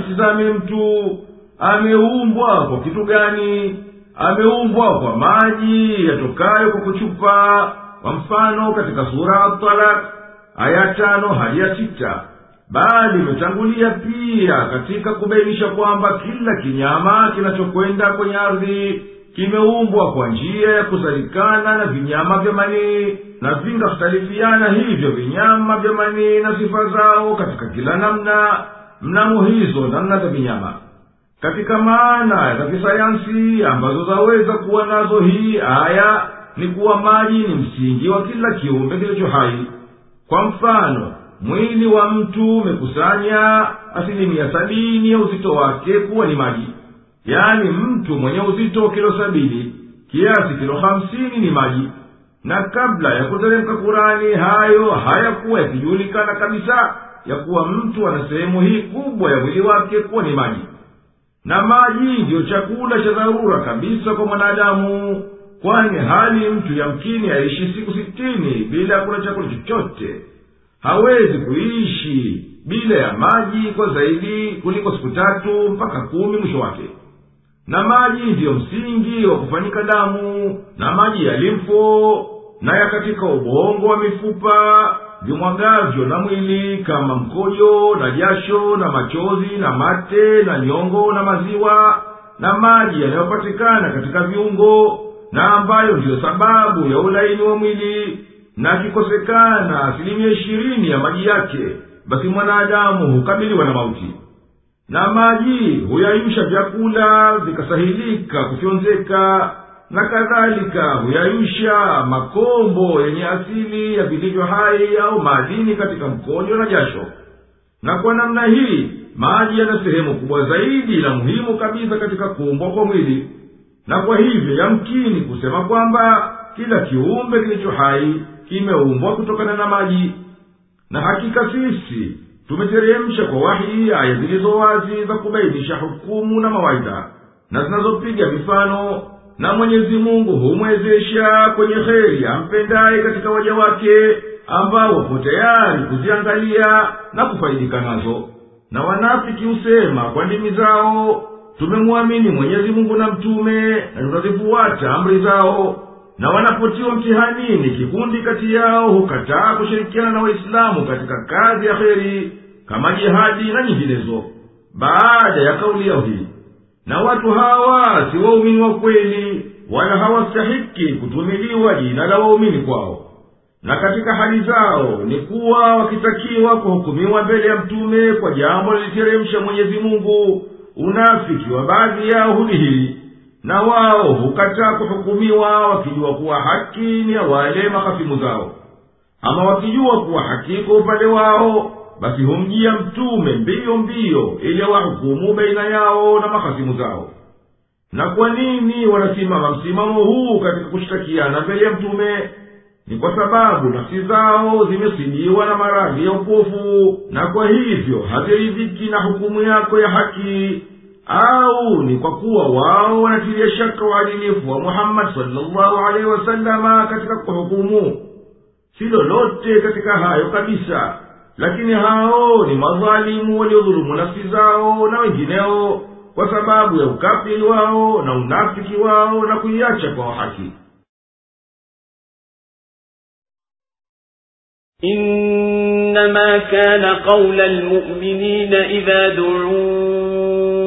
mtu 0.54 1.18
ameumbwa 1.58 2.66
kwa 2.66 2.80
kitu 2.80 3.04
gani? 3.04 3.84
Ameumbwa 4.16 5.00
kwa 5.00 5.16
maji 5.16 6.06
yatokayo 6.08 6.70
kwa 6.70 6.80
kuchupa 6.80 7.72
kwa 8.02 8.12
mfano 8.12 8.72
katika 8.72 9.06
sura 9.06 9.44
atalak 9.44 10.04
aya 10.56 10.94
tano 10.94 11.28
hadi 11.28 11.58
ya 11.60 11.76
sita. 11.76 12.20
Bali 12.70 13.18
imetangulia 13.22 13.90
pia 13.90 14.64
katika 14.64 15.14
kubainisha 15.14 15.68
kwamba 15.68 16.18
kila 16.18 16.56
kinyama 16.62 17.32
kinachokwenda 17.34 18.12
kwenye 18.12 18.36
ardhi 18.36 19.02
kimeumbwa 19.34 20.12
kwa 20.12 20.28
njia 20.28 20.70
ya 20.70 20.84
kuzalikana 20.84 21.78
na 21.78 21.86
vinyama 21.86 22.38
vya 22.38 22.52
manii 22.52 23.18
na 23.40 23.54
vingahtalifiana 23.54 24.68
hivyo 24.68 25.10
vinyama 25.10 25.78
vya 25.78 25.92
manii 25.92 26.38
na 26.40 26.58
sifa 26.58 26.84
zao 26.84 27.36
katika 27.36 27.66
kila 27.68 27.96
namna 27.96 28.64
mnamo 29.02 29.42
hizo 29.44 29.88
namna 29.88 30.18
za 30.18 30.28
vinyama. 30.28 30.74
Katika 31.40 31.78
maana 31.78 32.56
za 32.58 32.66
kisayansi 32.66 33.64
ambazo 33.64 34.04
zaweza 34.04 34.52
kuwa 34.52 34.86
nazo 34.86 35.20
hii 35.20 35.58
aya 35.58 36.28
ni 36.56 36.68
kuwa 36.68 37.00
maji 37.02 37.38
ni 37.38 37.54
msingi 37.54 38.08
wa 38.08 38.22
kila 38.22 38.54
kiumbe 38.54 38.96
kilicho 38.98 39.26
hai. 39.26 39.66
Kwa 40.28 40.42
mfano 40.44 41.12
mwili 41.40 41.86
wa 41.86 42.10
mtu 42.10 42.58
umekusanya 42.58 43.66
asilimia 43.94 44.52
sabini 44.52 45.10
ya 45.10 45.18
uzito 45.18 45.52
wake 45.52 45.98
kuwa 46.00 46.26
ni 46.26 46.34
maji 46.34 46.68
yaani 47.26 47.70
mtu 47.70 48.14
mwenye 48.14 48.40
uzito 48.40 48.84
wa 48.84 48.90
kilo 48.94 49.18
sabini 49.18 49.74
kiasi 50.10 50.54
kilo 50.58 50.76
hamsini 50.76 51.36
ni 51.38 51.50
maji. 51.50 51.88
Na 52.44 52.62
kabla 52.62 53.14
ya 53.14 53.24
kuteremka 53.24 53.76
kurani 53.76 54.32
hayo 54.34 54.90
hayakuwa 54.90 55.60
yakijulikana 55.60 56.34
kabisa 56.34 56.94
ya 57.26 57.36
kuwa 57.36 57.68
mtu 57.68 58.08
ana 58.08 58.28
sehemu 58.28 58.60
hii 58.60 58.82
kubwa 58.82 59.30
ya 59.30 59.36
mwili 59.40 59.60
wake 59.60 60.00
kuwa 60.00 60.22
ni 60.22 60.32
maji. 60.32 60.60
Na 61.44 61.62
maji 61.66 62.22
ndiyo 62.22 62.42
chakula 62.42 63.02
cha 63.02 63.12
dharura 63.12 63.60
kabisa 63.60 64.14
kwa 64.14 64.26
mwanadamu 64.26 65.22
kwani 65.62 65.98
hali 65.98 66.48
mtu 66.48 66.72
yamkini 66.74 67.30
aishi 67.30 67.72
siku 67.74 67.92
sitini 67.92 68.54
bila 68.70 68.94
ya 68.94 69.00
kula 69.00 69.20
chakula 69.20 69.48
chochote. 69.48 70.20
Hawezi 70.80 71.38
kuishi 71.38 72.44
bila 72.66 72.96
ya 72.96 73.12
maji 73.12 73.68
kwa 73.76 73.94
zaidi 73.94 74.52
kuliko 74.62 74.92
siku 74.92 75.10
tatu 75.10 75.68
mpaka 75.68 76.00
kumi 76.00 76.36
mwisho 76.38 76.60
wake 76.60 76.82
na 77.66 77.82
maji 77.84 78.22
ndiyo 78.22 78.52
msingi 78.52 79.26
wa 79.26 79.38
kufanyika 79.38 79.82
damu 79.82 80.58
na 80.78 80.92
maji 80.92 81.26
ya 81.26 81.36
limfo 81.36 82.26
na 82.60 82.76
ya 82.76 82.86
katika 82.90 83.26
ubongo 83.26 83.86
wa 83.86 83.96
mifupa 83.96 84.96
vimwagavyo 85.22 86.04
na 86.06 86.18
mwili 86.18 86.78
kama 86.84 87.14
mkojo 87.14 87.96
na 88.00 88.10
jasho 88.10 88.76
na 88.76 88.92
machozi 88.92 89.56
na 89.60 89.72
mate 89.72 90.42
na 90.42 90.58
nyongo 90.58 91.12
na 91.12 91.22
maziwa 91.22 92.02
na 92.38 92.58
maji 92.58 93.02
yanayopatikana 93.02 93.90
katika 93.92 94.20
viungo 94.22 95.00
na 95.32 95.52
ambayo 95.54 95.96
ndiyo 95.96 96.20
sababu 96.20 96.86
ya 96.92 96.98
ulaini 96.98 97.42
wa 97.42 97.56
mwili 97.56 98.18
na 98.56 98.72
akikosekana 98.72 99.84
asilimia 99.94 100.26
ishirini 100.32 100.90
ya 100.90 100.98
maji 100.98 101.26
yake 101.26 101.58
basi 102.06 102.28
mwanadamu 102.28 103.12
hukabiliwa 103.16 103.64
na 103.64 103.72
mauti 103.74 104.14
na 104.88 105.12
maji 105.12 105.76
huyayusha 105.88 106.44
vyakula 106.44 107.38
vikasahilika 107.38 108.44
kufyonzeka 108.44 109.50
na 109.90 110.08
kadhalika. 110.08 110.94
Huyayusha 110.94 112.02
makombo 112.08 113.00
yenye 113.00 113.26
asili 113.26 113.94
ya 113.94 114.06
vilivyo 114.06 114.42
hai 114.42 114.96
au 114.96 115.22
madini 115.22 115.76
katika 115.76 116.08
mkojo 116.08 116.56
na 116.56 116.66
jasho. 116.66 117.06
Na 117.82 117.98
kwa 117.98 118.14
namna 118.14 118.42
hii 118.46 118.90
maji 119.16 119.58
yana 119.60 119.84
sehemu 119.84 120.14
kubwa 120.14 120.48
zaidi 120.48 120.96
na 120.96 121.10
muhimu 121.14 121.58
kabisa 121.58 121.96
katika 121.96 122.28
kuumbwa 122.28 122.70
kwa 122.70 122.84
mwili. 122.84 123.28
Na 123.86 124.02
kwa 124.02 124.18
hivyo 124.18 124.54
yamkini 124.54 125.20
kusema 125.20 125.64
kwamba 125.64 126.36
kila 126.56 126.80
kiumbe 126.80 127.42
kilicho 127.42 127.70
hai 127.70 128.22
kimeumbwa 128.48 129.16
kutokana 129.16 129.56
na 129.56 129.66
maji. 129.66 130.12
Na 130.90 131.00
hakika 131.00 131.50
sisi 131.52 132.18
tumeteremsha 132.48 133.24
kwa 133.24 133.40
wahi 133.40 133.92
aya 133.92 134.14
zilizo 134.14 134.56
wazi 134.56 135.04
za 135.08 135.14
kubainisha 135.14 135.76
hukumu 135.76 136.40
na 136.40 136.50
mawaidha 136.50 137.06
na 137.50 137.64
zinazopiga 137.64 138.26
mifano 138.26 139.02
na 139.38 139.52
mwenyezi 139.52 139.96
mungu 139.98 140.32
humwezesha 140.36 141.52
kwenye 141.56 141.74
kheri 141.74 142.26
ampendaye 142.26 143.02
katika 143.02 143.30
waja 143.30 143.54
wake 143.54 144.16
ambao 144.46 144.96
wapo 144.96 145.18
tayari 145.18 145.82
kuziangalia 145.84 146.88
na 147.12 147.26
kufaidika 147.26 147.80
nazo. 147.80 148.28
Na 148.70 148.82
wanafiki 148.82 149.44
husema 149.44 150.02
kwa 150.02 150.24
ndimi 150.24 150.50
zao 150.50 151.22
tumemwamini 151.58 152.28
mwenyezi 152.28 152.70
mungu 152.70 152.96
na 152.96 153.06
mtume 153.12 153.70
na 153.94 154.02
tutazifuata 154.02 154.90
amri 154.94 155.20
zao 155.20 155.83
na 156.18 156.30
wanapotiwa 156.30 156.94
mtihanini 156.94 157.70
kikundi 157.70 158.18
kati 158.22 158.54
yao 158.54 158.92
hukataa 158.92 159.56
kushirikiana 159.56 160.10
na 160.10 160.22
waislamu 160.22 160.86
katika 160.86 161.24
kazi 161.24 161.66
ya 161.66 161.74
kheri 161.74 162.32
kama 162.66 162.92
jihadi 162.92 163.52
na 163.52 163.62
nyinginezo. 163.62 164.24
Baada 164.74 165.40
ya 165.42 165.52
kauli 165.52 165.88
yao 165.88 166.00
hii 166.00 166.26
na 166.86 167.00
watu 167.00 167.30
hawa 167.30 168.08
si 168.12 168.18
waumini 168.18 168.60
wa 168.62 168.74
kweli 168.74 169.50
wala 169.70 169.96
hawastahiki 169.96 170.92
kutumiliwa 170.92 171.74
jina 171.74 172.06
la 172.06 172.18
waumini 172.18 172.58
kwao. 172.58 173.00
Na 173.62 173.76
katika 173.76 174.14
hali 174.14 174.40
zao 174.40 175.00
ni 175.04 175.16
kuwa 175.16 175.76
wakitakiwa 175.76 176.56
kuhukumiwa 176.60 177.22
mbele 177.22 177.46
ya 177.48 177.56
mtume 177.56 178.12
kwa 178.12 178.30
jambo 178.34 178.74
liliteremsha 178.74 179.40
mwenyezi 179.40 179.78
mungu 179.78 180.42
unafiki 180.76 181.52
wa 181.52 181.64
baadhi 181.66 182.08
yao 182.08 182.32
hudihili 182.34 182.96
na 183.44 183.62
wao 183.62 184.12
hukataa 184.14 184.72
kuhukumiwa 184.74 185.68
wakijua 185.68 186.14
kuwa 186.14 186.40
haki 186.40 186.80
ni 186.80 187.12
ya 187.12 187.22
wale 187.22 187.68
mahasimu 187.68 188.16
zao. 188.16 188.52
Ama 189.22 189.44
wakijua 189.44 190.04
kuwa 190.04 190.22
haki 190.22 190.56
kwa 190.56 190.76
upande 190.76 191.04
wao 191.06 191.70
basi 192.00 192.22
humjia 192.22 192.72
mtume 192.72 193.32
mbio 193.32 193.76
mbio 193.76 194.38
ili 194.42 194.62
awahukumu 194.62 195.34
baina 195.34 195.64
yao 195.64 196.20
na 196.20 196.28
mahasimu 196.28 196.78
zao. 196.78 197.10
Na 197.92 198.10
kwa 198.10 198.30
nini 198.30 198.86
wanasimama 198.86 199.50
msimamo 199.56 200.04
huu 200.04 200.40
katika 200.40 200.64
kushtakiana 200.64 201.40
mbele 201.40 201.64
ya 201.64 201.70
mtume? 201.70 202.30
Ni 202.86 202.96
kwa 202.96 203.16
sababu 203.16 203.68
nafsi 203.68 204.02
zao 204.02 204.64
zimesiliwa 204.64 205.46
na 205.46 205.54
maradhi 205.56 206.04
ya 206.04 206.12
upofu 206.12 206.98
na 207.10 207.26
kwa 207.26 207.48
hivyo 207.48 208.02
haziridhiki 208.02 208.84
na 208.86 209.02
hukumu 209.02 209.42
yako 209.42 209.80
ya 209.80 209.88
haki 209.88 210.62
au 211.05 211.83
ni 211.83 211.97
kwa 211.97 212.19
kuwa 212.19 212.47
wao 212.47 213.01
wanatilia 213.01 213.49
shaka 213.57 213.85
uadilifu 213.85 214.51
wa 214.51 214.59
muhammadi 214.59 215.13
salllahu 215.13 215.77
alaihi 215.87 216.05
wasalama 216.07 216.87
katika 216.87 217.17
kuhukumu 217.17 218.05
si 218.77 218.83
lolote 218.83 219.61
katika 219.61 219.97
hayo 219.97 220.29
kabisa 220.31 220.99
lakini 221.37 221.73
hao 221.73 222.45
ni 222.45 222.55
madhalimu 222.55 223.39
waliodhulumu 223.39 223.93
nafsi 223.95 224.27
zao 224.29 224.87
na 224.91 224.99
wengineo 224.99 225.81
kwa 226.15 226.29
sababu 226.29 226.77
ya 226.79 226.85
ukafiri 226.85 227.41
wao 227.41 228.01
na 228.01 228.13
unafiki 228.13 228.75
wao 228.75 229.25
na 229.25 229.39
kuiacha 229.39 229.91
kwa 229.95 230.13
haki 230.15 230.51
إنما 234.83 236.37
كان 236.37 236.85
قول 236.85 237.41
المؤمنين 237.41 238.53
إذا 238.53 239.09
دعوا 239.15 240.12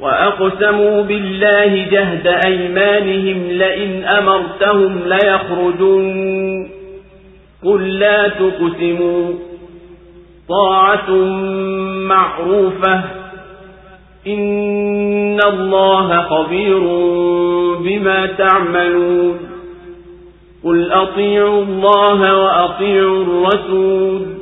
وأقسموا 0.00 1.02
بالله 1.02 1.88
جهد 1.90 2.26
أيمانهم 2.46 3.48
لئن 3.48 4.04
أمرتهم 4.04 5.00
ليخرجن 5.06 6.68
قل 7.64 7.98
لا 7.98 8.28
تقسموا. 8.28 9.32
طاعة 10.48 11.10
معروفة. 12.08 13.04
إن 14.26 15.38
الله 15.46 16.22
خبير 16.22 16.78
بما 17.78 18.26
تعملون. 18.26 19.38
قل 20.64 20.92
أطيعوا 20.92 21.62
الله 21.62 22.36
وأطيعوا 22.44 23.22
الرسول. 23.22 24.33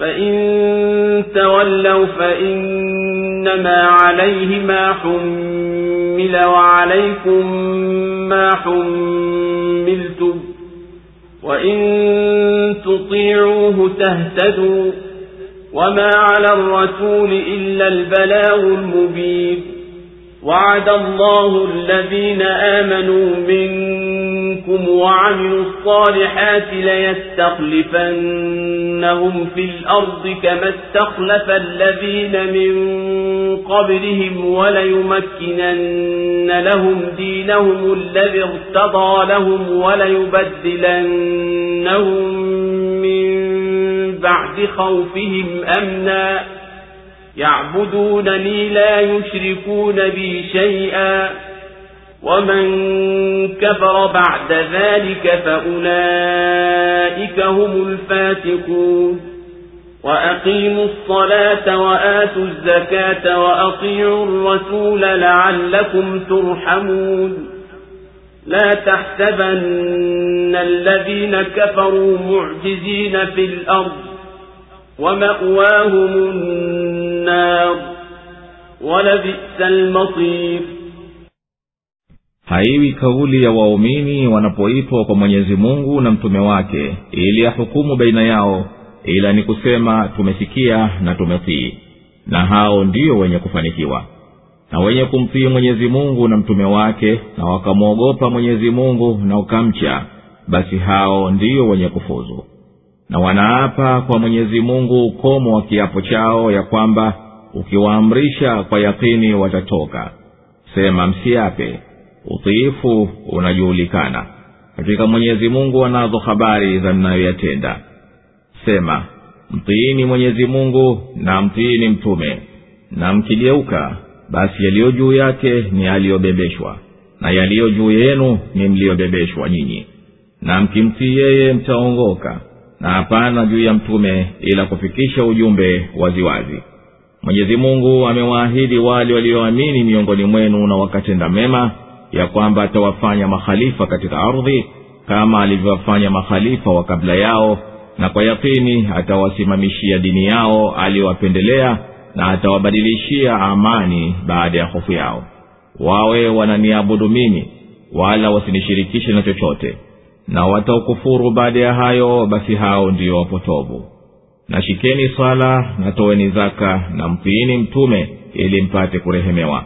فإن 0.00 1.24
تولوا 1.34 2.06
فإنما 2.06 3.88
عليه 4.02 4.60
ما 4.60 4.92
حمل 4.92 6.40
وعليكم 6.46 7.52
ما 8.28 8.50
حملتم 8.56 10.40
وإن 11.42 11.76
تطيعوه 12.84 13.90
تهتدوا 13.98 14.92
وما 15.72 16.10
على 16.14 16.52
الرسول 16.52 17.32
إلا 17.32 17.88
البلاغ 17.88 18.60
المبين 18.60 19.62
وعد 20.42 20.88
الله 20.88 21.68
الذين 21.74 22.42
آمنوا 22.42 23.36
منكم 23.48 24.29
وعملوا 24.68 25.64
الصالحات 25.64 26.66
ليستخلفنهم 26.72 29.48
في 29.54 29.64
الأرض 29.64 30.36
كما 30.42 30.68
استخلف 30.68 31.50
الذين 31.50 32.52
من 32.52 32.72
قبلهم 33.56 34.44
وليمكنن 34.44 36.60
لهم 36.60 37.02
دينهم 37.16 37.92
الذي 37.92 38.42
ارتضى 38.42 39.32
لهم 39.32 39.70
وليبدلنهم 39.70 40.90
من 43.02 43.30
بعد 44.18 44.66
خوفهم 44.76 45.46
أمنا. 45.78 46.44
يعبدونني 47.36 48.68
لا 48.68 49.00
يشركون 49.00 50.08
بي 50.08 50.44
شيئا. 50.52 51.49
ومن 52.22 53.48
كفر 53.48 54.06
بعد 54.06 54.52
ذلك 54.52 55.42
فأولئك 55.44 57.40
هم 57.40 57.88
الفاتقون 57.88 59.20
وأقيموا 60.04 60.84
الصلاة 60.84 61.78
وآتوا 61.78 62.42
الزكاة 62.42 63.40
وأطيعوا 63.40 64.26
الرسول 64.26 65.00
لعلكم 65.00 66.20
ترحمون 66.20 67.48
لا 68.46 68.70
تحسبن 68.86 70.56
الذين 70.56 71.42
كفروا 71.42 72.18
معجزين 72.18 73.26
في 73.26 73.44
الأرض 73.44 73.92
ومأواهم 74.98 76.14
النار 76.14 77.76
ولبئس 78.80 79.60
المصير 79.60 80.60
haiwi 82.50 82.92
kauli 82.92 83.42
ya 83.44 83.50
waumini 83.50 84.26
wanapoitwa 84.26 85.04
kwa 85.04 85.14
mwenyezi 85.14 85.56
mungu 85.56 86.00
na 86.00 86.10
mtume 86.10 86.38
wake 86.38 86.96
ili 87.10 87.40
yahukumu 87.40 87.96
baina 87.96 88.22
yao 88.22 88.64
ila 89.04 89.32
ni 89.32 89.42
kusema 89.42 90.08
tumesikia 90.16 90.90
na 91.02 91.14
tumetii. 91.14 91.78
Na 92.26 92.46
hao 92.46 92.84
ndio 92.84 93.18
wenye 93.18 93.38
kufanikiwa. 93.38 94.04
Na 94.72 94.80
wenye 94.80 95.04
kumtii 95.04 95.46
mwenyezi 95.46 95.88
mungu 95.88 96.28
na 96.28 96.36
mtume 96.36 96.64
wake 96.64 97.20
na 97.38 97.44
wakamwogopa 97.44 98.30
mwenyezi 98.30 98.70
mungu 98.70 99.20
na 99.24 99.38
ukamcha 99.38 100.02
basi 100.48 100.78
hao 100.78 101.30
ndio 101.30 101.68
wenye 101.68 101.88
kufuzu. 101.88 102.44
Na 103.08 103.18
wanaapa 103.18 104.00
kwa 104.00 104.18
mwenyezi 104.18 104.60
mungu 104.60 105.06
ukomo 105.06 105.56
wa 105.56 105.62
kiapo 105.62 106.00
chao 106.00 106.52
ya 106.52 106.62
kwamba 106.62 107.14
ukiwaamrisha 107.54 108.62
kwa 108.62 108.80
yakini 108.80 109.34
watatoka. 109.34 110.10
Sema 110.74 111.06
msiape 111.06 111.80
utiifu 112.24 113.08
unajuulikana 113.28 114.26
katika 114.76 115.06
mwenyezi 115.06 115.48
mungu 115.48 115.84
anazo 115.84 116.18
habari 116.18 116.78
za 116.78 116.92
mnayoyatenda 116.92 117.80
sema 118.64 119.04
mtiini 119.50 120.04
mwenyezi 120.04 120.46
mungu 120.46 121.02
na 121.16 121.42
mtiini 121.42 121.88
mtume 121.88 122.38
na 122.90 123.12
mkigeuka 123.14 123.96
basi 124.30 124.64
yaliyo 124.64 124.92
juu 124.92 125.12
yake 125.12 125.64
ni 125.72 125.88
aliyobebeshwa 125.88 126.78
na 127.20 127.30
yaliyo 127.30 127.70
juu 127.70 127.90
yenu 127.90 128.38
ni 128.54 128.68
mliyobebeshwa 128.68 129.48
nyinyi. 129.48 129.86
Na 130.42 130.60
mkimtii 130.60 131.18
yeye 131.18 131.52
mtaongoka 131.52 132.40
na 132.80 132.90
hapana 132.90 133.46
juu 133.46 133.62
ya 133.64 133.74
mtume 133.74 134.26
ila 134.40 134.66
kufikisha 134.66 135.24
ujumbe 135.24 135.88
waziwazi. 135.96 136.62
Mwenyezi 137.22 137.56
mungu 137.56 138.08
amewaahidi 138.08 138.78
wale 138.78 139.14
walioamini 139.14 139.84
miongoni 139.84 140.24
mwenu 140.24 140.66
na 140.66 140.76
wakatenda 140.76 141.28
mema 141.28 141.70
ya 142.12 142.26
kwamba 142.26 142.62
atawafanya 142.62 143.28
makhalifa 143.28 143.86
katika 143.86 144.18
ardhi 144.18 144.64
kama 145.06 145.42
alivyowafanya 145.42 146.10
makhalifa 146.10 146.70
wa 146.70 146.84
kabla 146.84 147.14
yao 147.14 147.58
na 147.98 148.08
kwa 148.08 148.24
yakini 148.24 148.88
atawasimamishia 148.94 149.98
dini 149.98 150.24
yao 150.24 150.74
aliyowapendelea 150.76 151.78
na 152.14 152.26
atawabadilishia 152.28 153.36
amani 153.40 154.14
baada 154.26 154.58
ya 154.58 154.64
hofu 154.64 154.92
yao. 154.92 155.24
Wawe 155.80 156.28
wananiabudu 156.28 157.08
mimi 157.08 157.48
wala 157.92 158.30
wasinishirikishe 158.30 159.12
na 159.12 159.22
chochote 159.22 159.76
na 160.28 160.46
wataukufuru 160.46 161.30
baada 161.30 161.60
ya 161.60 161.74
hayo 161.74 162.26
basi 162.26 162.54
hao 162.54 162.90
ndiyo 162.90 163.16
wapotovu. 163.16 163.84
Na 164.48 164.62
shikeni 164.62 165.08
swala 165.08 165.74
na 165.78 166.30
zaka 166.34 166.82
na 166.94 167.08
mtiini 167.08 167.56
mtume 167.58 168.08
ili 168.34 168.62
mpate 168.62 168.98
kurehemewa 168.98 169.64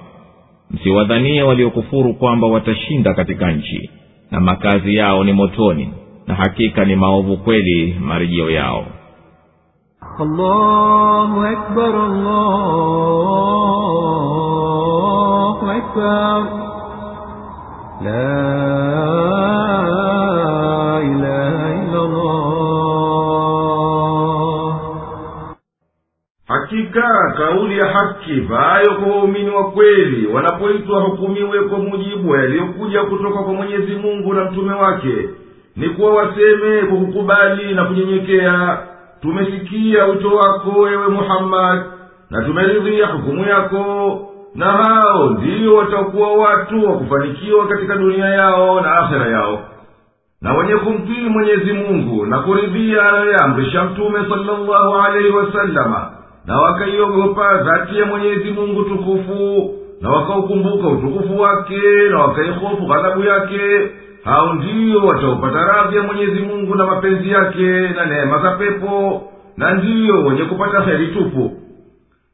msiwadhanie 0.74 1.42
waliokufuru 1.42 2.14
kwamba 2.14 2.46
watashinda 2.46 3.14
katika 3.14 3.52
nchi 3.52 3.90
na 4.30 4.40
makazi 4.40 4.96
yao 4.96 5.24
ni 5.24 5.32
motoni 5.32 5.92
na 6.26 6.34
hakika 6.34 6.84
ni 6.84 6.96
maovu 6.96 7.36
kweli 7.36 7.96
marejio 8.00 8.50
yao 8.50 8.86
allahu 10.18 11.40
akbar, 11.40 11.94
allahu 11.94 13.30
akbar. 15.70 16.42
La 18.04 19.73
hakika 26.74 27.32
kauli 27.36 27.78
ya 27.78 27.86
haki 27.88 28.40
vayo 28.40 28.94
kwa 28.94 29.08
waumini 29.16 29.50
wa 29.50 29.70
kweli 29.70 30.26
wanapoitwa 30.26 31.00
hukumiwe 31.00 31.60
kwa 31.62 31.78
mujibu 31.78 32.36
yaliyokuja 32.36 33.02
kutoka 33.02 33.42
kwa 33.42 33.52
mwenyezi 33.54 33.94
mungu 33.96 34.34
na 34.34 34.44
mtume 34.44 34.74
wake 34.74 35.28
ni 35.76 35.88
kuwa 35.88 36.14
waseme 36.14 36.82
kwa 36.82 36.96
kukubali 36.98 37.74
na 37.74 37.84
kunyenyekea 37.84 38.78
tumesikia 39.22 40.04
wito 40.04 40.28
wako 40.36 40.88
ewe 40.88 41.08
muhammadi 41.08 41.82
na 42.30 42.42
tumeridhia 42.42 43.06
hukumu 43.06 43.44
yako 43.48 44.20
na 44.54 44.66
hao 44.66 45.30
ndiyo 45.30 45.74
watakuwa 45.74 46.32
watu 46.32 46.86
wa 46.86 46.92
kufanikiwa 46.92 47.66
katika 47.68 47.96
dunia 47.96 48.24
yao 48.26 48.80
na 48.80 48.92
akhera 48.94 49.26
yao. 49.28 49.58
Na 50.42 50.54
wenye 50.58 50.76
kumtii 50.76 51.28
mwenyezi 51.28 51.72
mungu 51.72 52.26
na 52.26 52.38
kuridhia 52.38 53.08
anayoyamrisha 53.08 53.84
mtume 53.84 54.18
salllahu 54.28 54.94
alaihi 54.94 55.30
wasalama 55.30 56.10
na 56.46 56.56
wakaiogopa 56.60 57.56
dhati 57.62 57.98
ya 57.98 58.06
mwenyezi 58.06 58.50
mungu 58.50 58.82
tukufu 58.82 59.74
na 60.00 60.10
wakaukumbuka 60.10 60.88
utukufu 60.88 61.40
wake 61.40 61.80
na 62.10 62.18
wakaihofu 62.18 62.86
ghadhabu 62.86 63.20
yake 63.24 63.90
hao 64.24 64.54
ndiyo 64.54 64.98
wataupata 65.06 65.58
radhi 65.62 65.96
ya 65.96 66.02
mwenyezi 66.02 66.40
mungu 66.42 66.74
na 66.74 66.86
mapenzi 66.86 67.30
yake 67.30 67.88
na 67.88 68.04
neema 68.06 68.38
za 68.38 68.50
pepo 68.50 69.22
na 69.56 69.74
ndiyo 69.74 70.24
wenye 70.24 70.44
kupata 70.44 70.80
heri 70.80 71.06
tupu. 71.06 71.52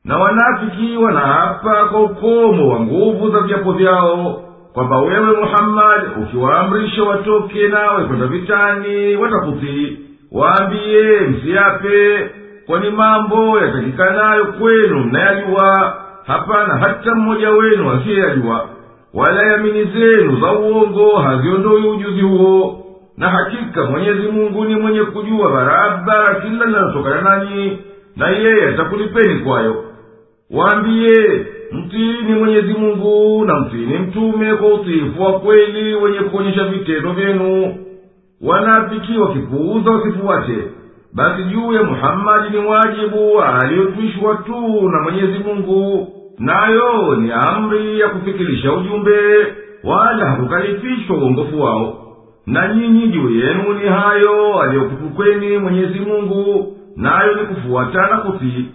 Na 0.05 0.19
wanafiki 0.19 0.97
wanaapa 0.97 1.85
kwa 1.85 2.01
ukomo 2.03 2.69
wa 2.69 2.81
nguvu 2.81 3.31
za 3.31 3.41
viapo 3.41 3.73
vyao 3.73 4.43
kwamba 4.73 4.99
wewe 5.01 5.37
muhammadi 5.41 6.07
ukiwaamrisha 6.23 7.03
watoke 7.03 7.69
nawe 7.69 8.05
kwenda 8.05 8.27
vitani 8.27 9.17
watakutii. 9.17 9.99
Waambiye 10.33 11.21
msiape 11.21 12.31
kwani 12.71 12.91
mambo 12.91 13.59
yatakikanayo 13.59 14.45
kwenu 14.47 14.99
mnayajua? 14.99 15.97
Hapana 16.27 16.79
hata 16.79 17.15
mmoja 17.15 17.51
wenu 17.51 17.91
asiyeyajua. 17.91 18.69
Wala 19.15 19.43
yamini 19.53 19.85
zenu 19.85 20.41
za 20.41 20.53
uongo 20.53 21.17
haziondoi 21.19 21.83
ujuzi 21.89 22.21
huo. 22.21 22.85
Na 23.17 23.29
hakika 23.29 23.85
mwenyezi 23.85 24.29
mungu 24.29 24.65
ni 24.65 24.77
mwenye 24.77 25.01
kujua 25.03 25.53
barabara 25.53 26.35
kila 26.41 26.67
linalotokana 26.67 27.21
nanyi 27.21 27.79
na 28.17 28.29
yeye 28.29 28.69
atakulipeni 28.69 29.41
kwayo. 29.41 29.85
Waambiye 30.51 31.47
mtiini 31.73 32.33
mwenyezi 32.39 32.73
mungu 32.73 33.45
na 33.45 33.61
mtiini 33.61 33.99
mtume 33.99 34.55
kwa 34.57 34.69
utiifu 34.75 35.23
wa 35.23 35.33
kweli 35.41 35.95
wenye 35.95 36.19
kuonyesha 36.19 36.65
vitendo 36.65 37.13
vyenu. 37.13 37.77
Wanafiki 38.43 39.19
wakipuuza 39.19 39.91
wasifuate 39.91 40.55
basi 41.15 41.43
juu 41.45 41.73
ya 41.73 41.83
muhammadi 41.83 42.51
ni 42.59 42.67
wajibu 42.67 43.43
aliyotwishwa 43.43 44.35
tu 44.35 44.89
na 44.91 45.01
mwenyezi 45.03 45.39
mungu. 45.39 46.09
Nayo 46.39 47.15
ni 47.17 47.33
amri 47.33 48.01
ya 48.01 48.09
kufikirisha 48.09 48.73
ujumbe 48.73 49.47
wala 49.85 50.27
hakukalifishwa 50.31 51.17
uongofu 51.17 51.61
wao. 51.61 51.97
Na 52.47 52.75
nyinyi 52.75 53.09
juu 53.09 53.31
yenu 53.31 53.73
ni 53.73 53.89
hayo 53.89 54.61
aliyokutukweni 54.61 55.59
mwenyezi 55.59 56.01
mungu 56.01 56.77
nayo 56.97 57.35
ni 57.35 57.43
kufuatana 57.43 58.17
kutii. 58.17 58.67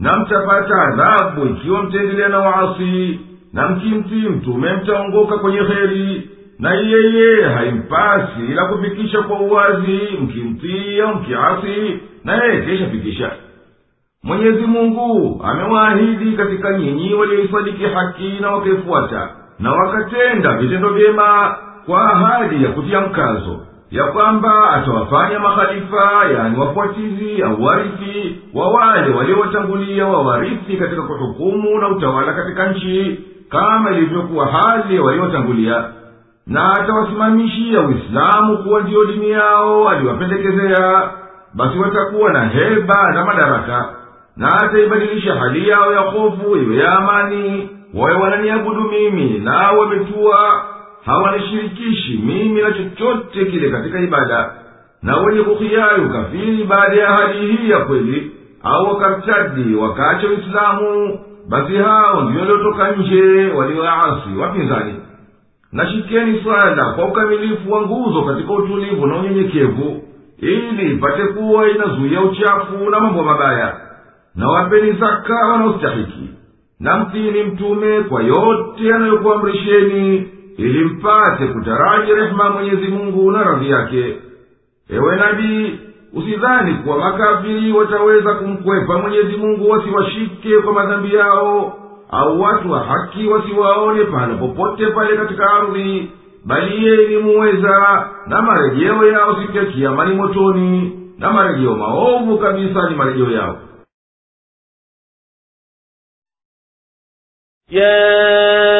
Na 0.00 0.12
mtapata 0.18 0.74
adhabu 0.82 1.46
ikiwa 1.46 1.82
mtaendelea 1.82 2.28
na 2.28 2.38
waasi 2.38 3.20
na 3.52 3.68
mkimtii 3.68 4.28
mtume 4.28 4.72
mtaongoka 4.72 5.38
kwenye 5.38 5.58
heri 5.60 6.30
na 6.60 6.74
yeye 6.74 7.42
haimpasi 7.48 8.40
ila 8.50 8.64
kufikisha 8.64 9.22
kwa 9.22 9.40
uwazi 9.40 10.00
mkimtii 10.22 11.00
au 11.00 11.14
mkiasi 11.14 12.00
naye 12.24 12.60
keshafikisha 12.62 13.30
mwenyezi 14.22 14.66
mungu 14.66 15.40
amewaahidi 15.44 16.32
katika 16.32 16.78
nyinyi 16.78 17.14
walioisadiki 17.14 17.84
haki 17.84 18.38
na 18.40 18.50
wakaifuata 18.50 19.28
na 19.58 19.72
wakatenda 19.72 20.56
vitendo 20.56 20.88
vyema 20.88 21.56
kwa 21.86 22.12
ahadi 22.12 22.64
ya 22.64 22.70
kutia 22.70 23.00
mkazo 23.00 23.60
ya 23.90 24.04
kwamba 24.04 24.70
atawafanya 24.70 25.38
makhalifa 25.38 26.10
yani 26.38 26.58
wafuatizi 26.60 27.42
au 27.42 27.62
warithi 27.64 28.38
wa 28.54 28.68
wale 28.72 29.14
waliowatangulia 29.14 30.06
wawarithi 30.06 30.76
katika 30.76 31.02
kuhukumu 31.02 31.78
na 31.78 31.88
utawala 31.88 32.32
katika 32.32 32.72
nchi 32.72 33.20
kama 33.48 33.90
ilivyokuwa 33.90 34.46
hali 34.46 34.98
waliotangulia 34.98 35.84
na 36.46 36.72
atawasimamishia 36.72 37.80
uislamu 37.80 38.58
kuwa 38.58 38.80
ndiyo 38.80 39.04
dini 39.04 39.30
yao 39.30 39.88
aliwapendekezea 39.88 41.10
basi 41.54 41.78
watakuwa 41.78 42.32
na 42.32 42.48
heba 42.48 43.12
na 43.14 43.24
madaraka. 43.24 43.88
Na 44.36 44.48
ataibadilisha 44.62 45.34
hali 45.34 45.68
yao 45.68 45.92
ya 45.92 46.00
hofu 46.00 46.56
iwe 46.56 46.76
ya 46.76 46.92
amani. 46.98 47.68
Wawe 47.94 48.14
wananiabudu 48.14 48.80
mimi 48.80 49.38
nao 49.38 49.78
wametua. 49.78 50.64
Hawanishirikishi 51.04 52.16
mimi 52.24 52.62
na 52.62 52.72
chochote 52.72 53.44
kile 53.44 53.70
katika 53.70 54.00
ibada. 54.00 54.50
Na 55.02 55.16
wenye 55.16 55.42
kuhiari 55.42 56.02
ukafiri 56.04 56.64
baada 56.64 56.96
ya 56.96 57.06
hali 57.10 57.46
hii 57.56 57.70
ya 57.70 57.78
kweli 57.78 58.32
au 58.62 58.88
wakartadi 58.88 59.74
wakaacha 59.74 60.28
uislamu 60.28 61.18
basi 61.48 61.76
hao 61.76 62.20
ndio 62.22 62.40
waliotoka 62.40 62.90
nje 62.92 63.50
walioasi 63.56 64.28
wapinzani 64.40 64.94
na 65.72 65.86
shikeni 65.86 66.40
swala 66.42 66.84
kwa 66.92 67.04
ukamilifu 67.08 67.72
wa 67.72 67.82
nguzo 67.82 68.22
katika 68.22 68.52
utulivu 68.52 69.06
na 69.06 69.16
unyenyekevu 69.16 70.02
ili 70.38 70.92
ipate 70.92 71.22
kuwa 71.24 71.68
inazuia 71.70 72.20
uchafu 72.20 72.90
na 72.90 73.00
mambo 73.00 73.22
mabaya. 73.22 73.76
Na 74.34 74.48
wapeni 74.48 74.92
zaka 74.92 75.34
wanaostahiki 75.52 76.30
na 76.80 76.98
mtini 76.98 77.42
mtume 77.42 78.00
kwa 78.02 78.22
yote 78.22 78.94
anayokuamrisheni 78.94 80.28
ili 80.56 80.84
mpate 80.84 81.46
kutaraji 81.46 82.12
rehema 82.14 82.44
ya 82.44 82.50
mwenyezi 82.50 82.86
mungu 82.88 83.30
na 83.32 83.42
radhi 83.44 83.70
yake. 83.70 84.16
Ewe 84.90 85.16
nabii 85.16 85.78
usidhani 86.12 86.74
kuwa 86.74 86.98
makafiri 86.98 87.72
wataweza 87.72 88.34
kumkwepa 88.34 88.98
mwenyezi 88.98 89.36
mungu 89.36 89.70
wasiwashike 89.70 90.58
kwa 90.58 90.72
madhambi 90.72 91.14
yao 91.14 91.76
au 92.12 92.40
watu 92.40 92.70
wa 92.70 92.84
haki 92.84 93.26
wasiwaone 93.26 94.04
pahala 94.04 94.34
popote 94.34 94.86
pale 94.86 95.16
katika 95.16 95.50
ardhi 95.50 96.12
bali 96.44 96.86
yeye 96.86 97.18
muweza 97.18 98.08
na 98.26 98.42
marejeo 98.42 99.06
yao 99.12 99.40
siku 99.42 99.56
ya 99.56 99.64
motoni 100.14 100.96
na 101.18 101.32
marejeo 101.32 101.76
maovu 101.76 102.38
kabisa 102.38 102.88
ni 102.90 102.96
marejeo 102.96 103.30
yao. 103.30 103.58
يا 107.70 108.79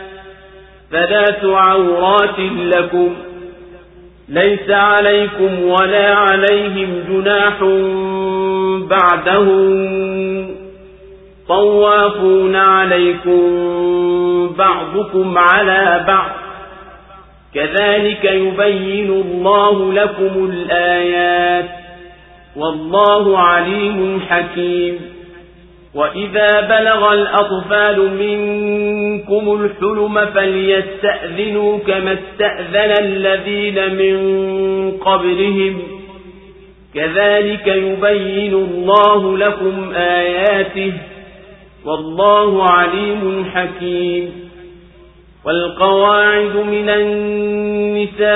ثلاث 0.91 1.45
عورات 1.45 2.39
لكم 2.57 3.15
ليس 4.29 4.69
عليكم 4.69 5.63
ولا 5.63 6.15
عليهم 6.15 7.03
جناح 7.09 7.63
بعدهم 8.89 9.81
طوافون 11.47 12.55
عليكم 12.55 13.41
بعضكم 14.57 15.37
على 15.37 16.03
بعض 16.07 16.29
كذلك 17.53 18.25
يبين 18.25 19.09
الله 19.09 19.93
لكم 19.93 20.49
الآيات 20.51 21.69
والله 22.55 23.39
عليم 23.39 24.21
حكيم 24.29 25.10
وإذا 25.95 26.61
بلغ 26.61 27.13
الأطفال 27.13 27.99
منكم 28.13 29.61
الحلم 29.63 30.25
فليستأذنوا 30.25 31.79
كما 31.79 32.13
استأذن 32.13 33.03
الذين 33.05 33.95
من 33.95 34.17
قبلهم 34.97 35.81
كذلك 36.95 37.67
يبين 37.67 38.53
الله 38.53 39.37
لكم 39.37 39.91
آياته 39.95 40.93
والله 41.85 42.63
عليم 42.63 43.45
حكيم 43.53 44.50
والقواعد 45.45 46.55
من 46.55 46.89
النساء 46.89 48.31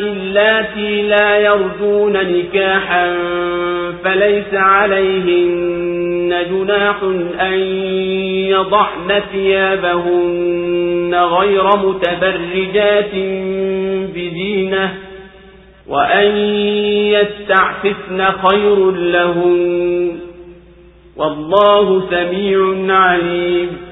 اللاتي 0.00 1.02
لا 1.02 1.38
يرجون 1.38 2.12
نكاحا 2.12 3.14
فليس 4.04 4.54
عليهن 4.54 6.34
جناح 6.50 7.02
أن 7.40 7.58
يضعن 8.50 9.22
ثيابهن 9.32 11.14
غير 11.14 11.64
متبرجات 11.64 13.14
بزينة 14.14 14.94
وأن 15.88 16.36
يستعففن 17.06 18.24
خير 18.46 18.90
لهن 18.90 20.18
والله 21.16 22.10
سميع 22.10 22.74
عليم 22.94 23.91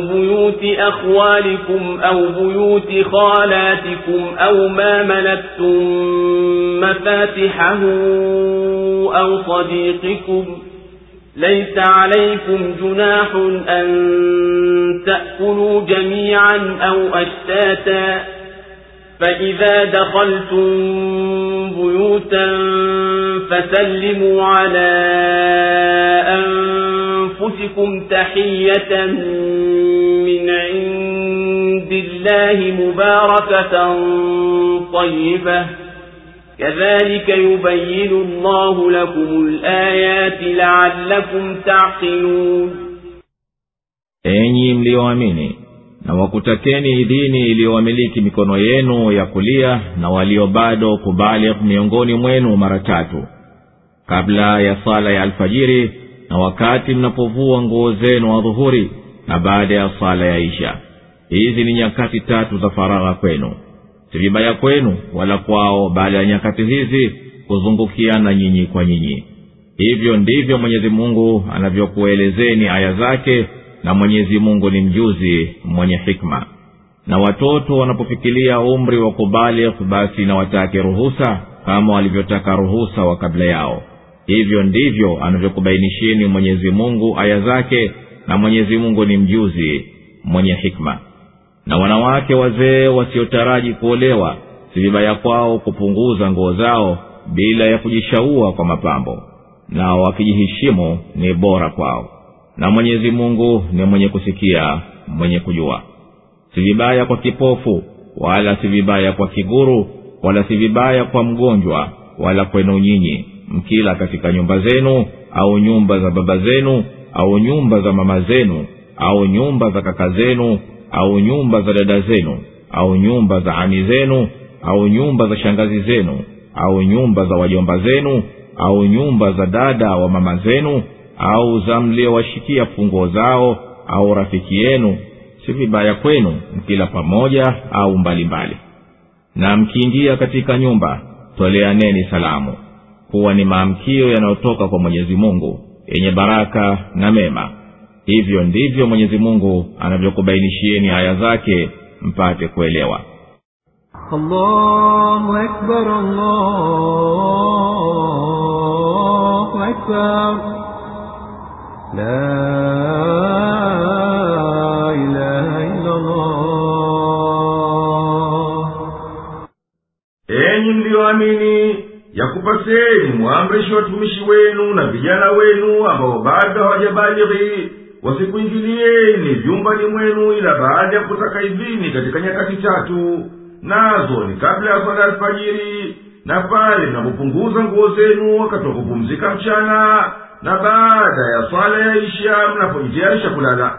بيوت 0.00 0.60
أخوالكم 0.78 2.00
أو 2.00 2.26
بيوت 2.26 3.06
خالاتكم 3.12 4.36
أو 4.38 4.68
ما 4.68 5.02
ملكتم 5.02 5.84
مفاتحه 6.80 7.82
أو 9.20 9.42
صديقكم 9.42 10.58
ليس 11.36 11.78
عليكم 11.98 12.74
جناح 12.82 13.34
أن 13.68 15.00
تأكلوا 15.06 15.80
جميعا 15.80 16.78
أو 16.82 17.08
أشتاتا 17.14 18.24
فإذا 19.20 19.84
دخلتم 19.84 20.66
بيوتا 21.70 22.46
فسلموا 23.50 24.44
على 24.44 24.90
أنفسكم 26.28 26.93
تحية 28.09 29.05
من 30.27 30.49
عند 30.49 31.91
الله 31.91 32.57
مباركة 32.83 33.73
طيبة 34.93 35.65
كذلك 36.59 37.29
يبين 37.29 38.11
الله 38.11 38.91
لكم 38.91 39.47
الآيات 39.47 40.39
لعلكم 40.43 41.55
تعقلون 41.65 42.89
enyi 44.25 44.73
mliyoamini 44.73 45.55
na 46.05 46.13
wakutakeni 46.13 47.01
idhini 47.01 47.39
iliyowamiliki 47.47 48.21
mikono 48.21 48.57
yenu 48.57 49.11
ya 49.11 49.25
kulia 49.25 49.79
na 50.01 50.09
walio 50.09 50.47
bado 50.47 50.97
kubaligh 50.97 51.61
miongoni 51.61 52.13
mwenu 52.13 52.57
mara 52.57 52.79
tatu 52.79 53.23
kabla 54.07 54.61
ya 54.61 54.77
sala 54.85 55.09
ya 55.11 55.21
alfajiri 55.21 55.91
na 56.30 56.38
wakati 56.38 56.94
mnapovua 56.94 57.62
nguo 57.62 57.92
zenu 57.92 58.38
adhuhuri 58.38 58.90
na 59.26 59.38
baada 59.38 59.74
ya 59.74 59.90
sala 60.00 60.26
ya 60.26 60.38
isha. 60.38 60.76
Hizi 61.28 61.64
ni 61.64 61.72
nyakati 61.74 62.20
tatu 62.20 62.58
za 62.58 62.70
faragha 62.70 63.14
kwenu. 63.14 63.52
Si 64.12 64.18
vibaya 64.18 64.54
kwenu 64.54 64.96
wala 65.14 65.38
kwao 65.38 65.88
baada 65.88 66.16
ya 66.18 66.26
nyakati 66.26 66.64
hizi 66.64 67.12
kuzungukiana 67.46 68.34
nyinyi 68.34 68.66
kwa 68.66 68.84
nyinyi. 68.84 69.24
Hivyo 69.76 70.16
ndivyo 70.16 70.58
mwenyezi 70.58 70.88
mungu 70.88 71.44
anavyokuelezeni 71.54 72.68
aya 72.68 72.92
zake 72.92 73.46
na 73.84 73.94
mwenyezi 73.94 74.38
mungu 74.38 74.70
ni 74.70 74.80
mjuzi 74.80 75.56
mwenye 75.64 75.96
hikma. 75.96 76.46
Na 77.06 77.18
watoto 77.18 77.76
wanapofikilia 77.76 78.60
umri 78.60 78.98
wa 78.98 79.12
kubaligh 79.12 79.82
basi 79.82 80.24
na 80.24 80.34
watake 80.36 80.82
ruhusa 80.82 81.40
kama 81.66 81.92
walivyotaka 81.94 82.56
ruhusa 82.56 83.04
wa 83.04 83.16
kabla 83.16 83.44
yao 83.44 83.82
hivyo 84.26 84.62
ndivyo 84.62 85.24
anavyokubainishieni 85.24 86.26
mwenyezi 86.26 86.70
mungu 86.70 87.18
aya 87.18 87.40
zake 87.40 87.90
na 88.26 88.38
mwenyezi 88.38 88.76
mungu 88.76 89.04
ni 89.04 89.16
mjuzi 89.16 89.84
mwenye 90.24 90.54
hikma. 90.54 90.98
Na 91.66 91.76
wanawake 91.76 92.34
wazee 92.34 92.86
wasiotaraji 92.88 93.72
kuolewa 93.72 94.36
si 94.74 94.80
vibaya 94.80 95.14
kwao 95.14 95.58
kupunguza 95.58 96.30
nguo 96.30 96.52
zao 96.52 96.98
bila 97.34 97.64
ya 97.66 97.78
kujishaua 97.78 98.52
kwa 98.52 98.64
mapambo. 98.64 99.22
Na 99.68 99.94
wakijihishimu 99.94 100.98
ni 101.16 101.34
bora 101.34 101.70
kwao. 101.70 102.10
Na 102.56 102.70
mwenyezi 102.70 103.10
mungu 103.10 103.64
ni 103.72 103.84
mwenye 103.84 104.08
kusikia 104.08 104.80
mwenye 105.06 105.40
kujua. 105.40 105.82
Si 106.54 106.60
vibaya 106.60 107.06
kwa 107.06 107.16
kipofu 107.16 107.82
wala 108.16 108.56
si 108.56 108.68
vibaya 108.68 109.12
kwa 109.12 109.28
kiguru 109.28 109.88
wala 110.22 110.44
si 110.44 110.56
vibaya 110.56 111.04
kwa 111.04 111.24
mgonjwa 111.24 111.92
wala 112.18 112.44
kwenu 112.44 112.78
nyinyi 112.78 113.24
mkila 113.54 113.94
katika 113.94 114.32
nyumba 114.32 114.58
zenu 114.58 115.06
au 115.32 115.58
nyumba 115.58 115.98
za 116.00 116.10
baba 116.10 116.38
zenu 116.38 116.84
au 117.12 117.38
nyumba 117.38 117.80
za 117.80 117.92
mama 117.92 118.20
zenu 118.20 118.66
au 118.96 119.26
nyumba 119.26 119.70
za 119.70 119.82
kaka 119.82 120.08
zenu 120.10 120.58
au 120.90 121.18
nyumba 121.20 121.60
za 121.62 121.72
dada 121.72 122.00
zenu 122.00 122.38
au 122.70 122.96
nyumba 122.96 123.40
za 123.40 123.56
ami 123.56 123.82
zenu 123.82 124.28
au 124.62 124.88
nyumba 124.88 125.26
za 125.26 125.36
shangazi 125.36 125.80
zenu 125.80 126.20
au 126.54 126.82
nyumba 126.82 127.24
za 127.24 127.34
wajomba 127.34 127.78
zenu 127.78 128.22
au 128.56 128.84
nyumba 128.84 129.32
za 129.32 129.46
dada 129.46 129.90
wa 129.96 130.08
mama 130.08 130.36
zenu 130.36 130.82
au 131.18 131.60
za 131.60 131.80
mliowashikia 131.80 132.66
funguo 132.66 133.08
zao 133.08 133.58
au 133.86 134.14
rafiki 134.14 134.56
yenu 134.56 134.98
si 135.46 135.52
vibaya 135.52 135.94
kwenu 135.94 136.34
mkila 136.56 136.86
pamoja 136.86 137.54
au 137.72 137.98
mbalimbali 137.98 138.24
mbali. 138.24 138.56
na 139.36 139.56
mkiingia 139.56 140.16
katika 140.16 140.58
nyumba 140.58 141.00
toleaneni 141.38 142.04
salamu 142.10 142.54
kuwa 143.14 143.34
ni 143.34 143.44
maamkio 143.44 144.08
yanayotoka 144.12 144.68
kwa 144.68 144.78
mwenyezi 144.78 145.16
mungu 145.16 145.60
yenye 145.86 146.10
baraka 146.10 146.78
na 146.94 147.12
mema 147.12 147.50
hivyo 148.06 148.44
ndivyo 148.44 148.86
mwenyezi 148.86 149.18
mungu 149.18 149.66
anavyokubainishieni 149.80 150.90
aya 150.90 151.14
zake 151.14 151.70
mpate 152.00 152.48
kuelewa 152.48 153.00
allahu 154.12 155.32
akbar, 155.36 155.88
allahu 155.88 156.38
akbar. 159.62 160.36
La 161.96 162.54
ilaha. 164.94 165.54
Enyi 170.28 170.72
mliyoamini 170.72 171.83
yakupaseni 172.14 173.08
mwamrishe 173.18 173.74
watumishi 173.74 174.24
wenu 174.28 174.74
na 174.74 174.86
vijana 174.86 175.30
wenu 175.30 175.86
ambao 175.88 176.18
bado 176.18 176.62
hawajabalighi 176.62 177.72
wasikuingilieni 178.02 179.34
vyumbani 179.34 179.86
mwenu 179.86 180.32
ila 180.32 180.54
baada 180.54 180.96
ya 180.96 181.02
kutaka 181.02 181.42
idhini 181.42 181.90
katika 181.90 182.20
nyakati 182.20 182.56
tatu. 182.56 183.30
Nazo 183.62 184.24
ni 184.24 184.36
kabla 184.36 184.70
ya 184.70 184.84
swala 184.84 185.04
alfajiri 185.04 185.96
na 186.24 186.40
pale 186.40 186.86
mnapopunguza 186.86 187.60
nguo 187.64 187.88
zenu 187.94 188.40
wakati 188.40 188.66
wa 188.66 188.74
kupumzika 188.74 189.34
mchana 189.34 190.12
na 190.42 190.58
baada 190.58 191.22
ya 191.36 191.50
swala 191.50 191.78
ya 191.78 191.96
isha 191.96 192.36
mnapojitayarisha 192.56 193.30
kulala. 193.30 193.78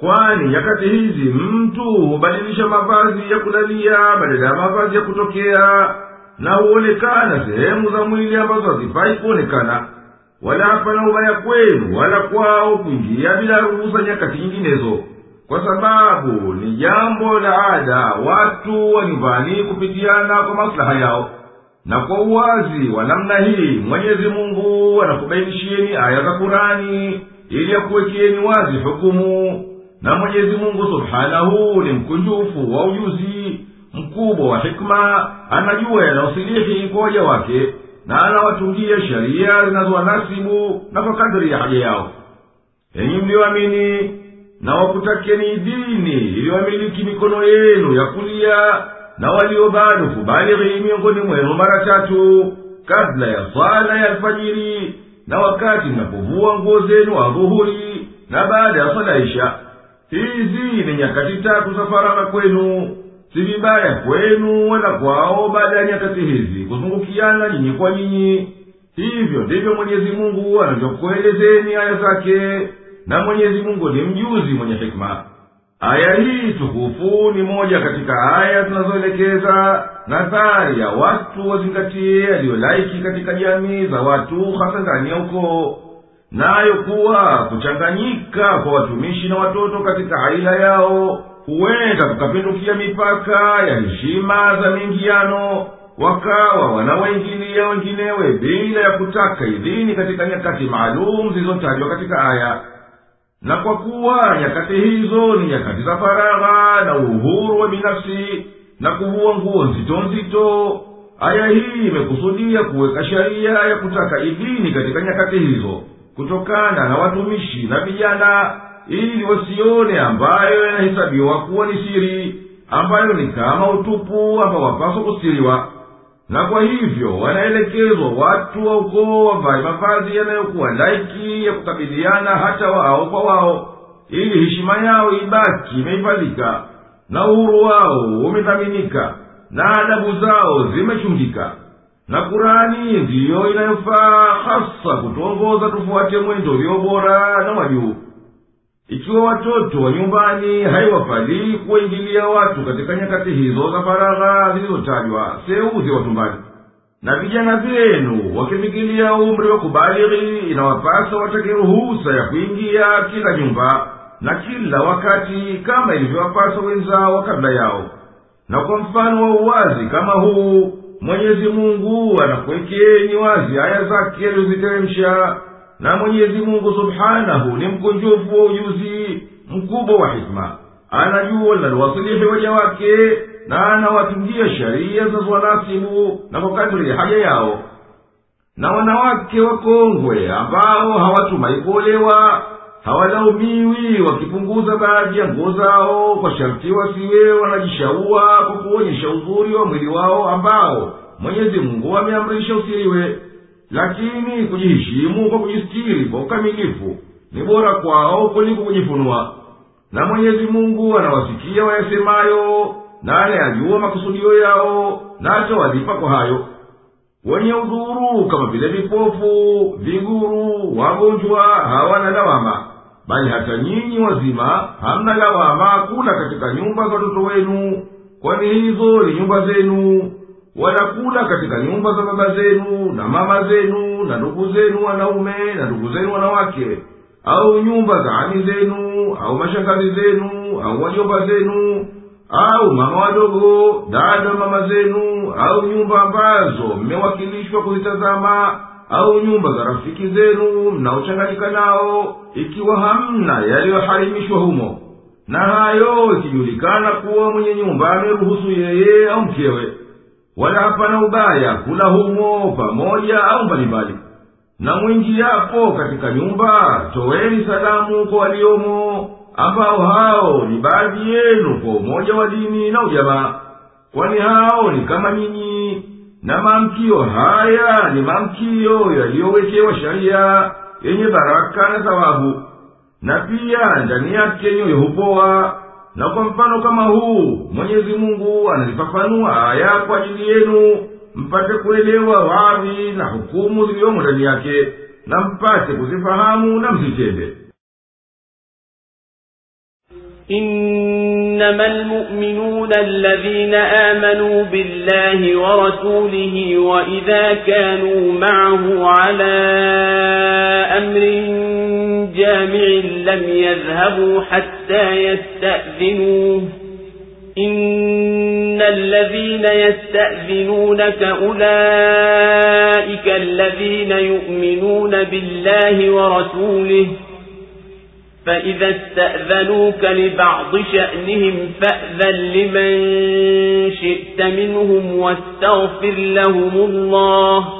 Kwani 0.00 0.48
nyakati 0.48 0.88
hizi 0.88 1.32
mtu 1.32 1.82
hubadilisha 1.84 2.66
mavazi 2.68 3.30
ya 3.30 3.38
kulalia 3.38 3.98
badala 4.20 4.46
ya 4.46 4.54
mavazi 4.54 4.94
ya 4.96 5.00
kutokea 5.02 5.94
na 6.40 6.54
huonekana 6.54 7.46
sehemu 7.46 7.90
za 7.90 8.04
mwili 8.04 8.36
ambazo 8.36 8.62
hazifai 8.62 9.14
kuonekana 9.14 9.86
wala 10.42 10.64
hapana 10.64 11.08
ubaya 11.10 11.32
kwenu 11.32 11.98
wala 11.98 12.20
kwao 12.20 12.78
kuingia 12.78 13.36
bila 13.36 13.58
ruhusa 13.60 14.02
nyakati 14.02 14.38
nyinginezo. 14.38 14.98
Kwa 15.48 15.64
sababu 15.64 16.54
ni 16.54 16.76
jambo 16.76 17.40
la 17.40 17.66
ada 17.66 18.06
watu 18.06 18.92
wa 18.94 19.02
kupitiana 19.68 20.42
kwa 20.42 20.54
maslaha 20.54 20.94
yao. 20.94 21.30
Na 21.86 22.00
kwa 22.00 22.20
uwazi 22.20 22.88
wa 22.88 23.04
namna 23.04 23.36
hii 23.38 23.78
mwenyezi 23.78 24.28
mungu 24.28 25.02
anakubainishieni 25.02 25.96
aya 25.96 26.22
za 26.22 26.32
kurani 26.32 27.20
ili 27.48 27.74
akuwekieni 27.74 28.38
wazi 28.38 28.78
hukumu. 28.78 29.64
Na 30.02 30.16
mwenyezi 30.16 30.56
mungu 30.56 30.84
subhanahu 30.84 31.82
ni 31.82 31.92
mkunjufu 31.92 32.74
wa 32.76 32.84
ujuzi 32.84 33.60
mkubwa 33.94 34.48
wa 34.48 34.58
hikma 34.58 35.30
anajua 35.50 36.04
yanayosilihi 36.06 36.88
kwa 36.88 37.02
waja 37.02 37.22
wake 37.22 37.74
na 38.06 38.22
anawatungia 38.26 39.00
sheria 39.00 39.64
zinazowanasibu 39.68 40.84
na 40.92 41.02
kwa 41.02 41.14
kadri 41.16 41.50
ya 41.50 41.58
haja 41.58 41.78
yao. 41.78 42.10
Enyi 42.94 43.16
mliyoamini 43.18 44.10
na 44.60 44.74
wakutakeni 44.74 45.56
dini 45.56 46.12
iliyowamiliki 46.12 47.04
mikono 47.04 47.42
yenu 47.44 47.94
ya 47.94 48.04
kulia 48.06 48.84
na 49.18 49.30
walio 49.32 49.70
bado 49.70 50.06
kubalighi 50.06 50.80
miongoni 50.80 51.20
mwenu 51.20 51.54
mara 51.54 51.84
tatu 51.84 52.52
kabla 52.86 53.26
ya 53.26 53.46
swala 53.52 53.98
ya 53.98 54.10
alfajiri 54.10 54.94
na 55.26 55.38
wakati 55.38 55.88
mnapovua 55.88 56.58
nguo 56.58 56.80
zenu 56.86 57.18
adhuhuri 57.24 58.08
na 58.30 58.46
baada 58.46 58.78
ya 58.80 58.92
swala 58.94 59.16
isha. 59.18 59.52
Hizi 60.10 60.82
ni 60.86 60.94
nyakati 60.94 61.36
tatu 61.36 61.74
za 61.74 61.86
faragha 61.86 62.26
kwenu 62.26 62.96
si 63.32 63.40
vibaya 63.42 63.94
kwenu 63.94 64.70
wala 64.70 64.90
kwao 64.90 65.48
baada 65.48 65.76
ya 65.76 65.84
nyakati 65.86 66.20
hizi 66.20 66.64
kuzungukiana 66.64 67.48
nyinyi 67.48 67.72
kwa 67.72 67.90
nyinyi. 67.90 68.56
Hivyo 68.96 69.40
ndivyo 69.42 69.74
mwenyezi 69.74 70.10
mungu 70.10 70.62
anavyokuelezeni 70.62 71.74
aya 71.74 71.94
zake 71.94 72.68
na 73.06 73.20
mwenyezi 73.24 73.62
mungu 73.62 73.90
ni 73.90 74.02
mjuzi 74.02 74.52
mwenye 74.52 74.74
hikma. 74.74 75.24
Aya 75.80 76.14
hii 76.14 76.52
tukufu 76.52 77.32
ni 77.34 77.42
moja 77.42 77.80
katika 77.80 78.36
aya 78.36 78.62
zinazoelekeza 78.68 79.88
nadhari 80.06 80.80
ya 80.80 80.88
watu 80.88 81.48
wazingatie 81.48 82.20
yaliyolaiki 82.20 82.98
katika 82.98 83.34
jamii 83.34 83.86
za 83.86 84.00
watu 84.00 84.52
hasa 84.52 84.80
ndani 84.80 85.10
ya 85.10 85.16
ukoo. 85.16 85.78
Nayo 86.32 86.74
kuwa 86.74 87.38
kuchanganyika 87.48 88.58
kwa 88.58 88.72
watumishi 88.72 89.28
na 89.28 89.36
watoto 89.36 89.78
katika 89.80 90.16
aila 90.26 90.56
yao 90.56 91.24
huenda 91.46 92.04
kukapindukia 92.08 92.74
mipaka 92.74 93.62
ya 93.66 93.80
heshima 93.80 94.58
za 94.62 94.70
miingiano 94.70 95.66
wakawa 95.98 96.72
wanawaingilia 96.72 97.68
wenginewe 97.68 98.32
bila 98.32 98.80
ya 98.80 98.90
kutaka 98.90 99.46
idhini 99.46 99.94
katika 99.94 100.26
nyakati 100.26 100.64
maalum 100.64 101.34
zilizotajwa 101.34 101.88
katika 101.88 102.24
aya. 102.30 102.60
Na 103.42 103.56
kwa 103.56 103.78
kuwa 103.78 104.38
nyakati 104.40 104.72
hizo 104.74 105.36
ni 105.36 105.46
nyakati 105.46 105.82
za 105.82 105.96
faragha 105.96 106.84
na 106.84 106.96
uhuru 106.96 107.60
wa 107.60 107.68
binafsi 107.68 108.46
na 108.80 108.90
kuvua 108.90 109.34
nguo 109.34 109.64
nzito 109.64 110.00
nzito 110.02 110.80
aya 111.20 111.46
hii 111.46 111.86
imekusudia 111.88 112.64
kuweka 112.64 113.04
sheria 113.04 113.50
ya 113.50 113.76
kutaka 113.76 114.20
idhini 114.22 114.72
katika 114.72 115.00
nyakati 115.00 115.38
hizo 115.38 115.82
kutokana 116.16 116.88
na 116.88 116.96
watumishi 116.96 117.66
na 117.66 117.80
vijana 117.80 118.60
ili 118.88 119.24
wasione 119.24 120.00
ambayo 120.00 120.66
yanahesabiwa 120.66 121.40
kuwa 121.40 121.66
ni 121.66 121.72
siri 121.72 122.42
ambayo 122.70 123.12
ni 123.12 123.28
kama 123.28 123.70
utupu 123.70 124.40
ambao 124.42 124.62
wapaswa 124.62 125.02
kusiriwa. 125.02 125.68
Na 126.28 126.44
kwa 126.44 126.62
hivyo 126.62 127.18
wanaelekezwa 127.18 128.08
watu 128.08 128.66
wa 128.66 128.76
ukoo 128.78 129.24
wavae 129.24 129.62
mavazi 129.62 130.16
yanayokuwa 130.16 130.70
laiki 130.70 131.46
ya 131.46 131.52
kukabiliana 131.52 132.30
hata 132.30 132.70
wao 132.70 133.06
kwa 133.06 133.22
wao 133.22 133.74
ili 134.08 134.44
heshima 134.44 134.76
yao 134.76 135.12
ibaki 135.12 135.80
imehifadhika 135.80 136.62
na 137.08 137.26
uhuru 137.26 137.62
wao 137.64 138.00
umedhaminika 138.00 139.14
na 139.50 139.64
adabu 139.84 140.12
zao 140.20 140.66
zimechungika. 140.74 141.50
Na 142.08 142.22
kurani 142.22 142.92
ndiyo 142.92 143.50
inayofaa 143.50 144.34
hasa 144.44 144.96
kutuongoza 145.02 145.68
tufuate 145.68 146.18
mwendo 146.18 146.52
ulio 146.52 147.02
na 147.44 147.52
wa 147.52 147.68
juu 147.68 147.94
ikiwa 148.90 149.24
watoto 149.24 149.82
wa 149.82 149.92
nyumbani 149.92 150.62
haiwafalii 150.62 151.52
kuwaingilia 151.58 152.26
watu 152.26 152.64
katika 152.64 152.94
nyakati 152.96 153.30
hizo 153.30 153.70
za 153.72 153.82
faragha 153.82 154.52
zilizotajwa 154.54 155.40
seuze 155.46 155.90
watumbani 155.90 156.34
na 157.02 157.16
vijana 157.16 157.56
vyenu 157.56 158.38
wakimigilia 158.38 159.14
umri 159.14 159.48
wa 159.50 159.58
kubalighi 159.58 160.38
inawapasa 160.50 161.16
watake 161.16 161.48
ruhusa 161.52 162.12
ya 162.16 162.22
kuingia 162.24 162.84
kila 163.14 163.36
nyumba 163.38 163.88
na 164.20 164.34
kila 164.34 164.82
wakati 164.82 165.60
kama 165.66 165.94
ilivyowapasa 165.94 166.60
wenzao 166.60 167.22
kabla 167.22 167.50
yao. 167.50 167.90
Na 168.48 168.60
kwa 168.60 168.78
mfano 168.78 169.22
wa 169.22 169.40
uwazi 169.40 169.86
kama 169.90 170.12
huu 170.12 170.78
mwenyezi 171.00 171.48
mungu 171.48 172.22
anakuwekeeni 172.22 173.14
wazi 173.14 173.58
aya 173.58 173.84
zake 173.84 174.26
alizoziteremsha 174.28 175.36
na 175.80 175.96
mwenyezi 175.96 176.38
mungu 176.38 176.72
subhanahu 176.72 177.56
ni 177.56 177.68
mkunjufu 177.68 178.38
wa 178.38 178.44
ujuzi 178.44 179.22
mkubwa 179.50 179.96
wa 179.96 180.14
hikma. 180.14 180.56
Anajua 180.90 181.56
linalowasilihi 181.56 182.24
waja 182.24 182.50
wake 182.52 182.96
na 183.48 183.66
anawatungia 183.66 184.48
sheria 184.56 185.04
zinazowanasibu 185.08 186.20
na 186.30 186.40
kwa 186.40 186.52
kadri 186.54 186.90
ya 186.90 186.96
haja 186.96 187.16
yao. 187.16 187.58
Na 188.56 188.72
wanawake 188.72 189.40
wakongwe 189.40 190.32
ambao 190.32 190.92
hawatumai 190.98 191.54
kuolewa 191.60 192.42
hawalaumiwi 192.84 194.02
wakipunguza 194.02 194.76
baadhi 194.76 195.18
ya 195.18 195.28
nguo 195.28 195.52
zao 195.52 196.16
kwa 196.16 196.36
sharti 196.38 196.72
wasiwe 196.72 197.32
wanajishaua 197.32 198.44
kwa 198.46 198.56
kuonyesha 198.56 199.08
uzuri 199.08 199.54
wa 199.54 199.64
mwili 199.66 199.86
wao 199.86 200.30
ambao 200.30 200.94
mwenyezi 201.18 201.58
mungu 201.60 201.98
ameamrisha 201.98 202.56
usiriwe 202.56 203.18
lakini 203.70 204.46
kujiheshimu 204.46 205.30
kwa 205.30 205.38
kujistiri 205.38 206.04
kwa 206.04 206.20
ukamilifu 206.20 206.96
ni 207.32 207.42
bora 207.42 207.74
kwao 207.74 208.28
kuliko 208.28 208.62
kujifunua. 208.62 209.34
Na 209.92 210.06
mwenyezi 210.06 210.46
mungu 210.46 210.98
anawasikia 210.98 211.64
wayasemayo 211.64 212.74
na 213.02 213.24
ajua 213.46 213.78
makusudio 213.78 214.38
yao 214.38 215.02
na 215.20 215.36
atawalipa 215.36 215.94
kwa 215.94 216.10
hayo. 216.10 216.46
Wenye 217.24 217.54
udhuru 217.54 218.28
kama 218.30 218.46
vile 218.50 218.68
vipofu 218.68 219.74
viguru 219.78 220.78
wagonjwa 220.78 221.42
hawana 221.42 222.10
lawama. 222.10 222.64
Bali 223.08 223.30
hata 223.30 223.56
nyinyi 223.56 223.98
wazima 223.98 224.68
hamna 224.80 225.14
lawama 225.14 225.86
kula 225.94 226.14
katika 226.14 226.54
nyumba 226.54 226.88
za 226.88 226.94
watoto 226.94 227.22
wenu 227.22 227.86
kwani 228.22 228.48
hizo 228.54 229.02
ni 229.02 229.14
nyumba 229.14 229.46
zenu 229.46 230.12
wala 230.60 230.84
kula 230.86 231.24
katika 231.24 231.60
nyumba 231.60 231.92
za 231.92 232.02
baba 232.02 232.34
zenu 232.34 232.92
na 232.92 233.08
mama 233.08 233.42
zenu 233.48 234.04
na 234.04 234.16
ndugu 234.16 234.52
zenu 234.52 234.84
wanaume 234.84 235.54
na 235.56 235.64
ndugu 235.70 235.88
zenu 235.92 236.12
wanawake 236.12 236.78
au 237.24 237.62
nyumba 237.62 238.02
za 238.02 238.12
ami 238.18 238.42
zenu 238.42 239.16
au 239.24 239.34
mashangazi 239.38 239.90
zenu 239.90 240.60
au 240.64 240.82
wajomba 240.82 241.26
zenu 241.26 241.86
au 242.30 242.72
mama 242.72 242.96
wadogo 242.96 243.84
dada 243.90 244.34
mama 244.34 244.68
zenu 244.68 245.32
au 245.38 245.62
nyumba 245.66 246.02
ambazo 246.02 246.76
mmewakilishwa 246.82 247.62
kuzitazama 247.62 248.60
au 248.90 249.20
nyumba 249.20 249.52
za 249.52 249.64
rafiki 249.64 250.08
zenu 250.08 250.70
mnaochanganyika 250.70 251.50
nao 251.50 252.16
ikiwa 252.34 252.76
hamna 252.80 253.44
yaliyoharimishwa 253.46 254.38
humo. 254.38 254.78
Na 255.28 255.38
hayo 255.38 256.18
ikijulikana 256.18 256.90
kuwa 256.90 257.30
mwenye 257.30 257.54
nyumba 257.54 257.90
ameruhusu 257.90 258.50
yeye 258.50 259.10
au 259.10 259.20
mkewe 259.20 259.72
wala 260.36 260.60
hapana 260.60 261.04
ubaya 261.04 261.54
kula 261.54 261.88
humo 261.88 262.52
pamoja 262.56 263.24
au 263.24 263.44
mbalimbali. 263.44 263.94
Na 264.58 264.76
mwingiyapo 264.76 265.72
katika 265.72 266.12
nyumba 266.12 266.80
toweni 266.94 267.44
salamu 267.46 268.06
kwa 268.06 268.18
waliomo 268.18 269.10
ambao 269.36 269.78
hao 269.86 270.46
ni 270.46 270.58
baadhi 270.58 271.10
yenu 271.14 271.60
kwa 271.60 271.74
umoja 271.74 272.14
wa 272.14 272.26
dini 272.28 272.70
na 272.70 272.82
ujamaa. 272.82 273.34
Kwani 273.94 274.18
hao 274.18 274.72
ni 274.72 274.84
kama 274.84 275.12
nyinyi 275.12 275.84
na 276.22 276.42
maamkio 276.42 277.02
haya 277.02 277.90
ni 277.94 278.02
maamkio 278.02 278.92
yaliyowekewa 279.00 279.74
sharia 279.74 280.50
yenye 280.82 281.04
baraka 281.08 281.68
na 281.68 281.84
thawabu. 281.84 282.42
Na 283.02 283.20
pia 283.20 283.76
ndani 283.84 284.14
yake 284.14 284.52
nyoyo 284.54 284.76
hupoa 284.76 285.59
na 285.94 286.08
kwa 286.10 286.24
mfano 286.24 286.62
kama 286.62 286.84
huu 286.84 287.50
mwenyezi 287.52 287.92
mungu 287.92 288.50
anazifafanua 288.52 289.50
aya 289.50 289.68
kwa 289.86 290.04
ajili 290.04 290.28
yenu 290.28 290.88
mpate 291.14 291.52
kuelewa 291.54 292.24
wazi 292.24 292.92
na 292.96 293.04
hukumu 293.04 293.66
ziliyomo 293.66 294.02
ndani 294.02 294.24
yake 294.24 294.68
na 295.06 295.20
mpate 295.20 295.72
kuzifahamu 295.72 296.60
na 296.60 296.72
mzitende 296.72 297.36
إنما 300.30 301.66
المؤمنون 301.66 302.70
الذين 302.78 303.54
آمنوا 303.54 304.42
بالله 304.44 305.36
ورسوله 305.38 306.58
وإذا 306.58 307.34
كانوا 307.34 308.12
معه 308.12 308.86
على 308.86 309.34
أمر 310.78 311.02
جامع 312.16 312.64
لم 313.14 313.22
يذهبوا 313.28 314.20
حتى 314.20 315.04
يستأذنوه. 315.04 316.42
إن 317.38 318.62
الذين 318.62 319.44
يستأذنونك 319.44 321.02
أولئك 321.02 321.46
الذين 323.06 323.90
يؤمنون 323.90 325.04
بالله 325.04 325.90
ورسوله 325.90 326.86
فإذا 328.26 328.70
استأذنوك 328.76 329.84
لبعض 329.84 330.56
شأنهم 330.72 331.52
فأذن 331.60 332.32
لمن 332.32 332.70
شئت 333.80 334.22
منهم 334.22 334.98
واستغفر 334.98 335.94
لهم 335.96 336.52
الله. 336.54 337.59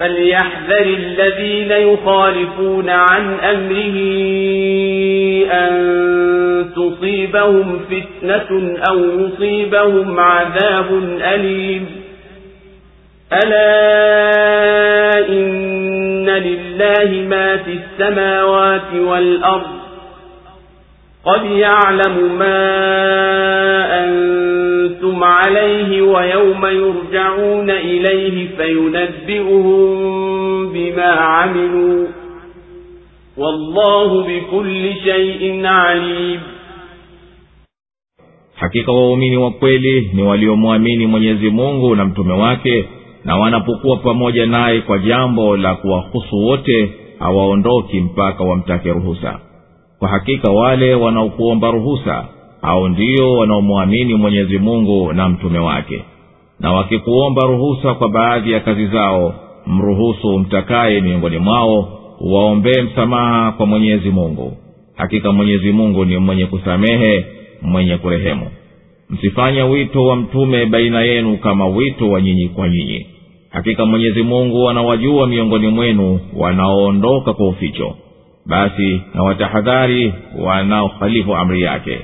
فليحذر 0.00 0.82
الذين 0.82 1.70
يخالفون 1.70 2.90
عن 2.90 3.34
أمره 3.34 3.96
أن 5.52 5.74
تصيبهم 6.76 7.80
فتنة 7.90 8.78
أو 8.88 8.98
يصيبهم 8.98 10.20
عذاب 10.20 11.18
أليم 11.34 11.86
ألا 13.32 15.28
إن 15.28 16.28
لله 16.28 17.28
ما 17.28 17.56
في 17.56 17.78
السماوات 17.78 18.94
والأرض 18.94 19.84
قد 21.24 21.44
يعلم 21.44 22.38
ما 22.38 22.84
أنتم 24.83 25.23
عليه 25.23 26.01
ويوم 26.01 26.65
يرجعون 26.65 27.69
إليه 27.69 28.47
فينبئهم 28.57 29.83
بما 30.73 31.03
عملوا 31.11 32.07
والله 33.37 34.23
بكل 34.27 34.93
شيء 35.03 35.65
عليم 35.65 36.39
hakika 38.55 38.91
waumini 38.91 39.37
wa 39.37 39.51
kweli 39.51 40.11
ni 40.13 40.23
waliomwamini 40.23 41.07
mwenyezi 41.07 41.49
mungu 41.49 41.95
na 41.95 42.05
mtume 42.05 42.33
wake 42.33 42.85
na 43.25 43.37
wanapokuwa 43.37 43.97
pamoja 43.97 44.45
naye 44.45 44.81
kwa 44.81 44.99
jambo 44.99 45.57
la 45.57 45.75
kuwahusu 45.75 46.35
wote 46.37 46.91
hawaondoki 47.19 47.99
mpaka 47.99 48.43
wamtake 48.43 48.93
ruhusa 48.93 49.39
kwa 49.99 50.09
hakika 50.09 50.51
wale 50.51 50.95
wanaokuomba 50.95 51.71
ruhusa 51.71 52.25
hao 52.64 52.88
ndio 52.88 53.32
wanaomwamini 53.32 54.14
mwenyezi 54.14 54.58
mungu 54.58 55.12
na 55.12 55.28
mtume 55.28 55.58
wake. 55.58 56.04
Na 56.60 56.72
wakikuomba 56.72 57.42
ruhusa 57.46 57.94
kwa 57.94 58.08
baadhi 58.08 58.52
ya 58.52 58.60
kazi 58.60 58.86
zao 58.86 59.34
mruhusu 59.66 60.38
mtakaye 60.38 61.00
miongoni 61.00 61.38
mwao 61.38 61.88
waombee 62.20 62.82
msamaha 62.82 63.52
kwa 63.52 63.66
mwenyezi 63.66 64.10
mungu. 64.10 64.56
Hakika 64.96 65.32
mwenyezi 65.32 65.72
mungu 65.72 66.04
ni 66.04 66.18
mwenye 66.18 66.46
kusamehe 66.46 67.24
mwenye 67.62 67.96
kurehemu. 67.96 68.46
Msifanye 69.10 69.62
wito 69.62 70.04
wa 70.04 70.16
mtume 70.16 70.66
baina 70.66 71.02
yenu 71.02 71.38
kama 71.38 71.66
wito 71.66 72.10
wa 72.10 72.20
nyinyi 72.20 72.48
kwa 72.48 72.68
nyinyi. 72.68 73.06
Hakika 73.50 73.86
mwenyezi 73.86 74.22
mungu 74.22 74.68
anawajua 74.70 75.26
miongoni 75.26 75.68
mwenu 75.68 76.20
wanaoondoka 76.36 77.32
kwa 77.32 77.48
uficho. 77.48 77.94
Basi 78.46 79.00
na 79.14 79.22
watahadhari 79.22 80.14
wanaokhalifu 80.38 81.34
amri 81.36 81.62
yake 81.62 81.98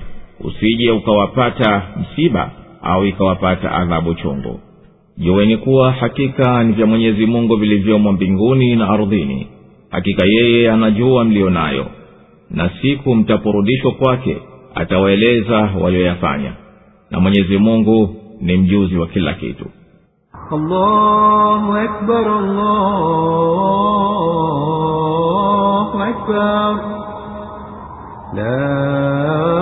usije 0.44 0.90
ukawapata 0.90 1.82
msiba 2.00 2.50
au 2.82 3.06
ikawapata 3.06 3.72
adhabu 3.72 4.14
chungu. 4.14 4.60
Jueni 5.18 5.56
kuwa 5.56 5.92
hakika 5.92 6.64
ni 6.64 6.72
vya 6.72 6.86
mwenyezi 6.86 7.26
mungu 7.26 7.56
vilivyomo 7.56 8.12
mbinguni 8.12 8.76
na 8.76 8.88
ardhini. 8.88 9.46
Hakika 9.90 10.26
yeye 10.26 10.70
anajua 10.72 11.24
mliyo 11.24 11.50
nayo. 11.50 11.86
Na 12.50 12.70
siku 12.82 13.14
mtaporudishwa 13.14 13.92
kwake 13.92 14.36
atawaeleza 14.74 15.56
walioyafanya. 15.80 16.52
Na 17.10 17.20
mwenyezi 17.20 17.58
mungu 17.58 18.16
ni 18.40 18.56
mjuzi 18.56 18.96
wa 18.96 19.06
kila 19.06 19.34
kitu. 19.34 19.64
Allahu 20.52 21.72
akbar, 21.76 22.28
allahu 25.10 26.02
akbar. 26.02 26.80
La 28.34 29.59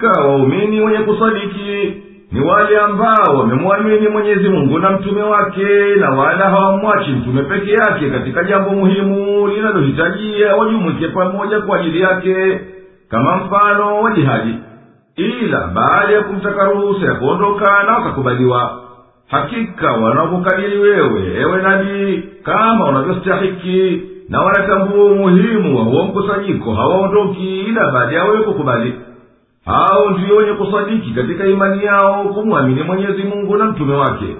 hakika 0.00 0.20
waumini 0.20 0.80
wenye 0.80 0.98
kusadiki 0.98 1.94
ni 2.32 2.40
wale 2.40 2.78
ambao 2.78 3.36
wamemwamini 3.38 4.08
mwenyezi 4.08 4.48
mungu 4.48 4.78
na 4.78 4.90
mtume 4.90 5.22
wake 5.22 5.94
na 6.00 6.10
wala 6.10 6.50
hawamwachi 6.50 7.10
mtume 7.10 7.42
peke 7.42 7.70
yake 7.72 8.10
katika 8.10 8.44
jambo 8.44 8.70
muhimu 8.70 9.48
linalohitajia 9.48 10.56
wajumuike 10.56 11.08
pamoja 11.08 11.60
kwa 11.60 11.80
ajili 11.80 12.00
yake 12.00 12.60
kama 13.10 13.36
mfano 13.36 14.02
wa 14.02 14.10
jihadi. 14.12 14.54
Ila 15.16 15.66
baada 15.74 16.12
ya 16.12 16.22
kumtaka 16.22 16.64
ruhusa 16.64 17.06
ya 17.06 17.14
kuondoka 17.14 17.82
na 17.82 17.92
wakakubaliwa 17.94 18.80
hakika 19.28 19.92
wanaokukadiri 19.92 20.78
wewe 20.78 21.34
ewe 21.40 21.62
nabii 21.62 22.22
kama 22.42 22.88
unavyostahiki 22.88 24.02
na 24.28 24.40
wanatambua 24.40 25.04
umuhimu 25.04 25.78
wa 25.78 25.84
huo 25.84 26.04
mkusanyiko 26.04 26.74
hawaondoki 26.74 27.60
ila 27.60 27.90
baada 27.90 28.16
ya 28.16 28.24
wewe 28.24 28.42
kukubali 28.44 28.94
hao 29.66 30.10
ndio 30.10 30.36
wenye 30.36 30.52
kusadiki 30.52 31.10
katika 31.14 31.46
imani 31.46 31.84
yao 31.84 32.24
kumwamini 32.24 32.82
mwenyezi 32.82 33.22
mungu 33.22 33.56
na 33.56 33.64
mtume 33.64 33.94
wake. 33.94 34.36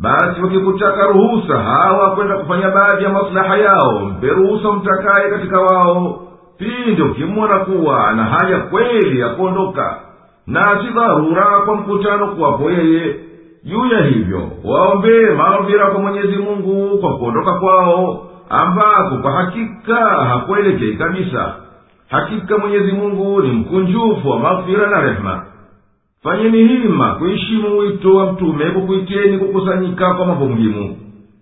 Basi 0.00 0.40
wakikutaka 0.42 1.06
ruhusa 1.06 1.58
hawa 1.58 2.10
kwenda 2.14 2.36
kufanya 2.38 2.68
baadhi 2.70 3.04
ya 3.04 3.10
maslaha 3.10 3.56
yao. 3.56 4.00
Mpe 4.00 4.26
ruhusa 4.26 4.72
mtakaye 4.72 5.30
katika 5.30 5.60
wao. 5.60 6.20
Pindi 6.58 7.02
ukimwona 7.02 7.58
kuwa 7.58 8.08
ana 8.08 8.24
haja 8.24 8.58
kweli 8.58 9.20
ya 9.20 9.28
kuondoka. 9.28 9.96
Na 10.46 10.62
si 10.82 10.92
dharura 10.94 11.44
kwa 11.64 11.74
mkutano 11.76 12.26
kuwapo 12.26 12.70
yeye. 12.70 13.16
Juu 13.64 13.86
ya 13.86 14.02
hivyo 14.04 14.40
waombee 14.64 15.30
maghfira 15.36 15.86
kwa 15.90 16.00
mwenyezi 16.00 16.36
mungu 16.36 16.98
kwa 16.98 17.18
kuondoka 17.18 17.54
kwao 17.54 18.26
ambako 18.48 19.16
kwa 19.22 19.32
hakika 19.32 19.94
hakuelekei 20.04 20.96
kabisa 20.96 21.54
hakika 22.12 22.58
mwenyezi 22.58 22.92
mungu 22.92 23.42
ni 23.42 23.48
mkunjufu 23.52 24.28
wa 24.30 24.38
maghfira 24.38 24.86
na 24.90 25.00
rehema 25.00 25.44
fanyeni 26.22 26.68
hima 26.68 27.14
kuheshimu 27.14 27.78
wito 27.78 28.14
wa 28.16 28.32
mtume 28.32 28.64
kukuiteni 28.70 29.38
kukusanyika 29.38 30.14
kwa 30.14 30.26
mambo 30.26 30.46
muhimu. 30.48 30.96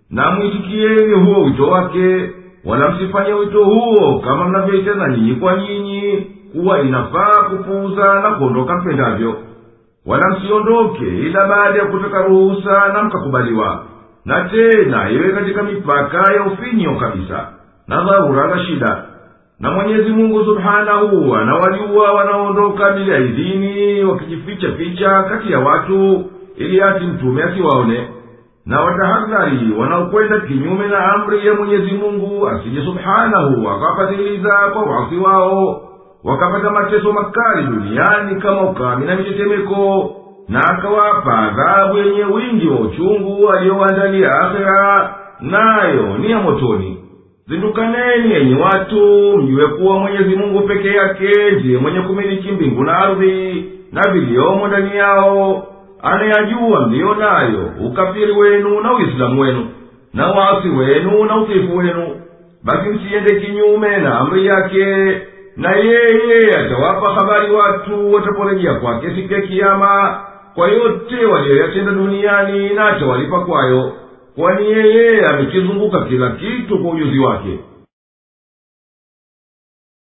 Na 0.09 0.31
mwitikieni 0.31 1.13
huo 1.13 1.43
wito 1.43 1.67
wake 1.67 2.29
wala 2.65 2.91
msifanye 2.91 3.33
wito 3.33 3.63
huo 3.65 4.19
kama 4.19 4.47
mnavyoitana 4.49 5.07
nyinyi 5.17 5.35
kwa 5.35 5.57
nyinyi 5.57 6.27
kuwa 6.51 6.81
inafaa 6.81 7.43
kupuuza 7.49 8.21
na 8.21 8.31
kuondoka 8.31 8.77
mpendavyo. 8.77 9.35
Wala 10.05 10.37
msiondoke 10.37 11.05
ila 11.05 11.47
baada 11.47 11.79
ya 11.79 11.85
kutaka 11.85 12.21
ruhusa 12.21 12.93
na 12.93 13.03
mkakubaliwa. 13.03 13.83
Na 14.25 14.49
tena 14.49 15.09
iwe 15.11 15.29
katika 15.31 15.63
mipaka 15.63 16.33
ya 16.33 16.43
ufinyo 16.43 16.95
kabisa 16.95 17.47
na 17.87 18.03
dharura 18.03 18.47
na 18.55 18.63
shida 18.63 19.03
na 19.61 19.71
mwenyezi 19.71 20.09
mungu 20.09 20.45
subhanahu 20.45 21.35
anawajua 21.35 22.11
wanaondoka 22.13 22.91
bila 22.91 23.17
idhini 23.19 24.03
wakijificha 24.03 24.71
ficha 24.71 25.23
kati 25.23 25.51
ya 25.51 25.59
watu 25.59 26.25
ili 26.57 26.81
ati 26.81 27.05
mtume 27.05 27.43
asiwaone. 27.43 28.07
Na 28.65 28.81
watahadhari 28.81 29.73
wanaokwenda 29.79 30.39
kinyume 30.39 30.87
na 30.87 31.13
amri 31.13 31.47
ya 31.47 31.53
mwenyezi 31.53 31.91
mungu 31.91 32.47
asije 32.47 32.81
subhanahu 32.85 33.69
akawapatiliza 33.69 34.53
kwa 34.73 34.81
wasi 34.83 35.15
wao 35.17 35.81
wakapata 36.23 36.69
mateso 36.69 37.11
makali 37.13 37.63
duniani 37.63 38.41
kama 38.41 38.61
ukami 38.61 39.05
na 39.05 39.15
mitetemeko 39.15 40.11
na 40.49 40.59
akawapa 40.63 41.37
adhabu 41.37 41.97
yenye 41.97 42.23
wingi 42.23 42.67
wa 42.67 42.79
uchungu 42.79 43.49
aliyowaandalia 43.49 44.31
akhera 44.31 45.15
nayo 45.41 46.17
ni 46.17 46.31
ya 46.31 46.39
motoni 46.39 47.00
zindukaneni 47.51 48.33
enyi 48.33 48.55
watu 48.55 48.97
mjue 49.37 49.67
kuwa 49.67 49.99
mwenyezi 49.99 50.35
mungu 50.35 50.61
peke 50.67 50.87
yake 50.87 51.51
ndiye 51.59 51.77
mwenye 51.77 52.01
kumiliki 52.01 52.51
mbingu 52.51 52.83
na 52.83 52.97
ardhi 52.97 53.65
na 53.91 54.11
viliomo 54.11 54.67
ndani 54.67 54.95
yao. 54.97 55.67
Anayajua 56.03 56.87
mliyo 56.87 57.13
nayo 57.15 57.69
ukafiri 57.85 58.31
wenu 58.31 58.81
na 58.81 58.93
uislamu 58.93 59.41
wenu 59.41 59.67
na 60.13 60.27
wasi 60.27 60.67
wenu 60.69 61.25
na 61.25 61.37
utifu 61.37 61.77
wenu. 61.77 62.07
Basi 62.63 62.89
msiende 62.89 63.39
kinyume 63.39 63.97
na 63.97 64.19
amri 64.19 64.45
yake 64.45 64.85
na 65.57 65.71
yeye 65.75 66.57
atawapa 66.57 67.13
habari 67.13 67.51
watu 67.51 68.13
wataporejea 68.13 68.73
kwake 68.73 69.07
siku 69.15 69.33
ya 69.33 69.41
kiyama 69.41 70.19
kwa 70.55 70.67
yote 70.67 71.25
waliyoyatenda 71.25 71.91
duniani 71.91 72.69
na 72.69 72.85
atawalipa 72.85 73.39
kwayo 73.39 73.93
kwani 74.35 74.71
yeye 74.71 75.25
amekizunguka 75.25 76.05
kila 76.05 76.29
kitu 76.31 76.79
kwa 76.79 76.91
ujuzi 76.91 77.19
wake 77.19 77.59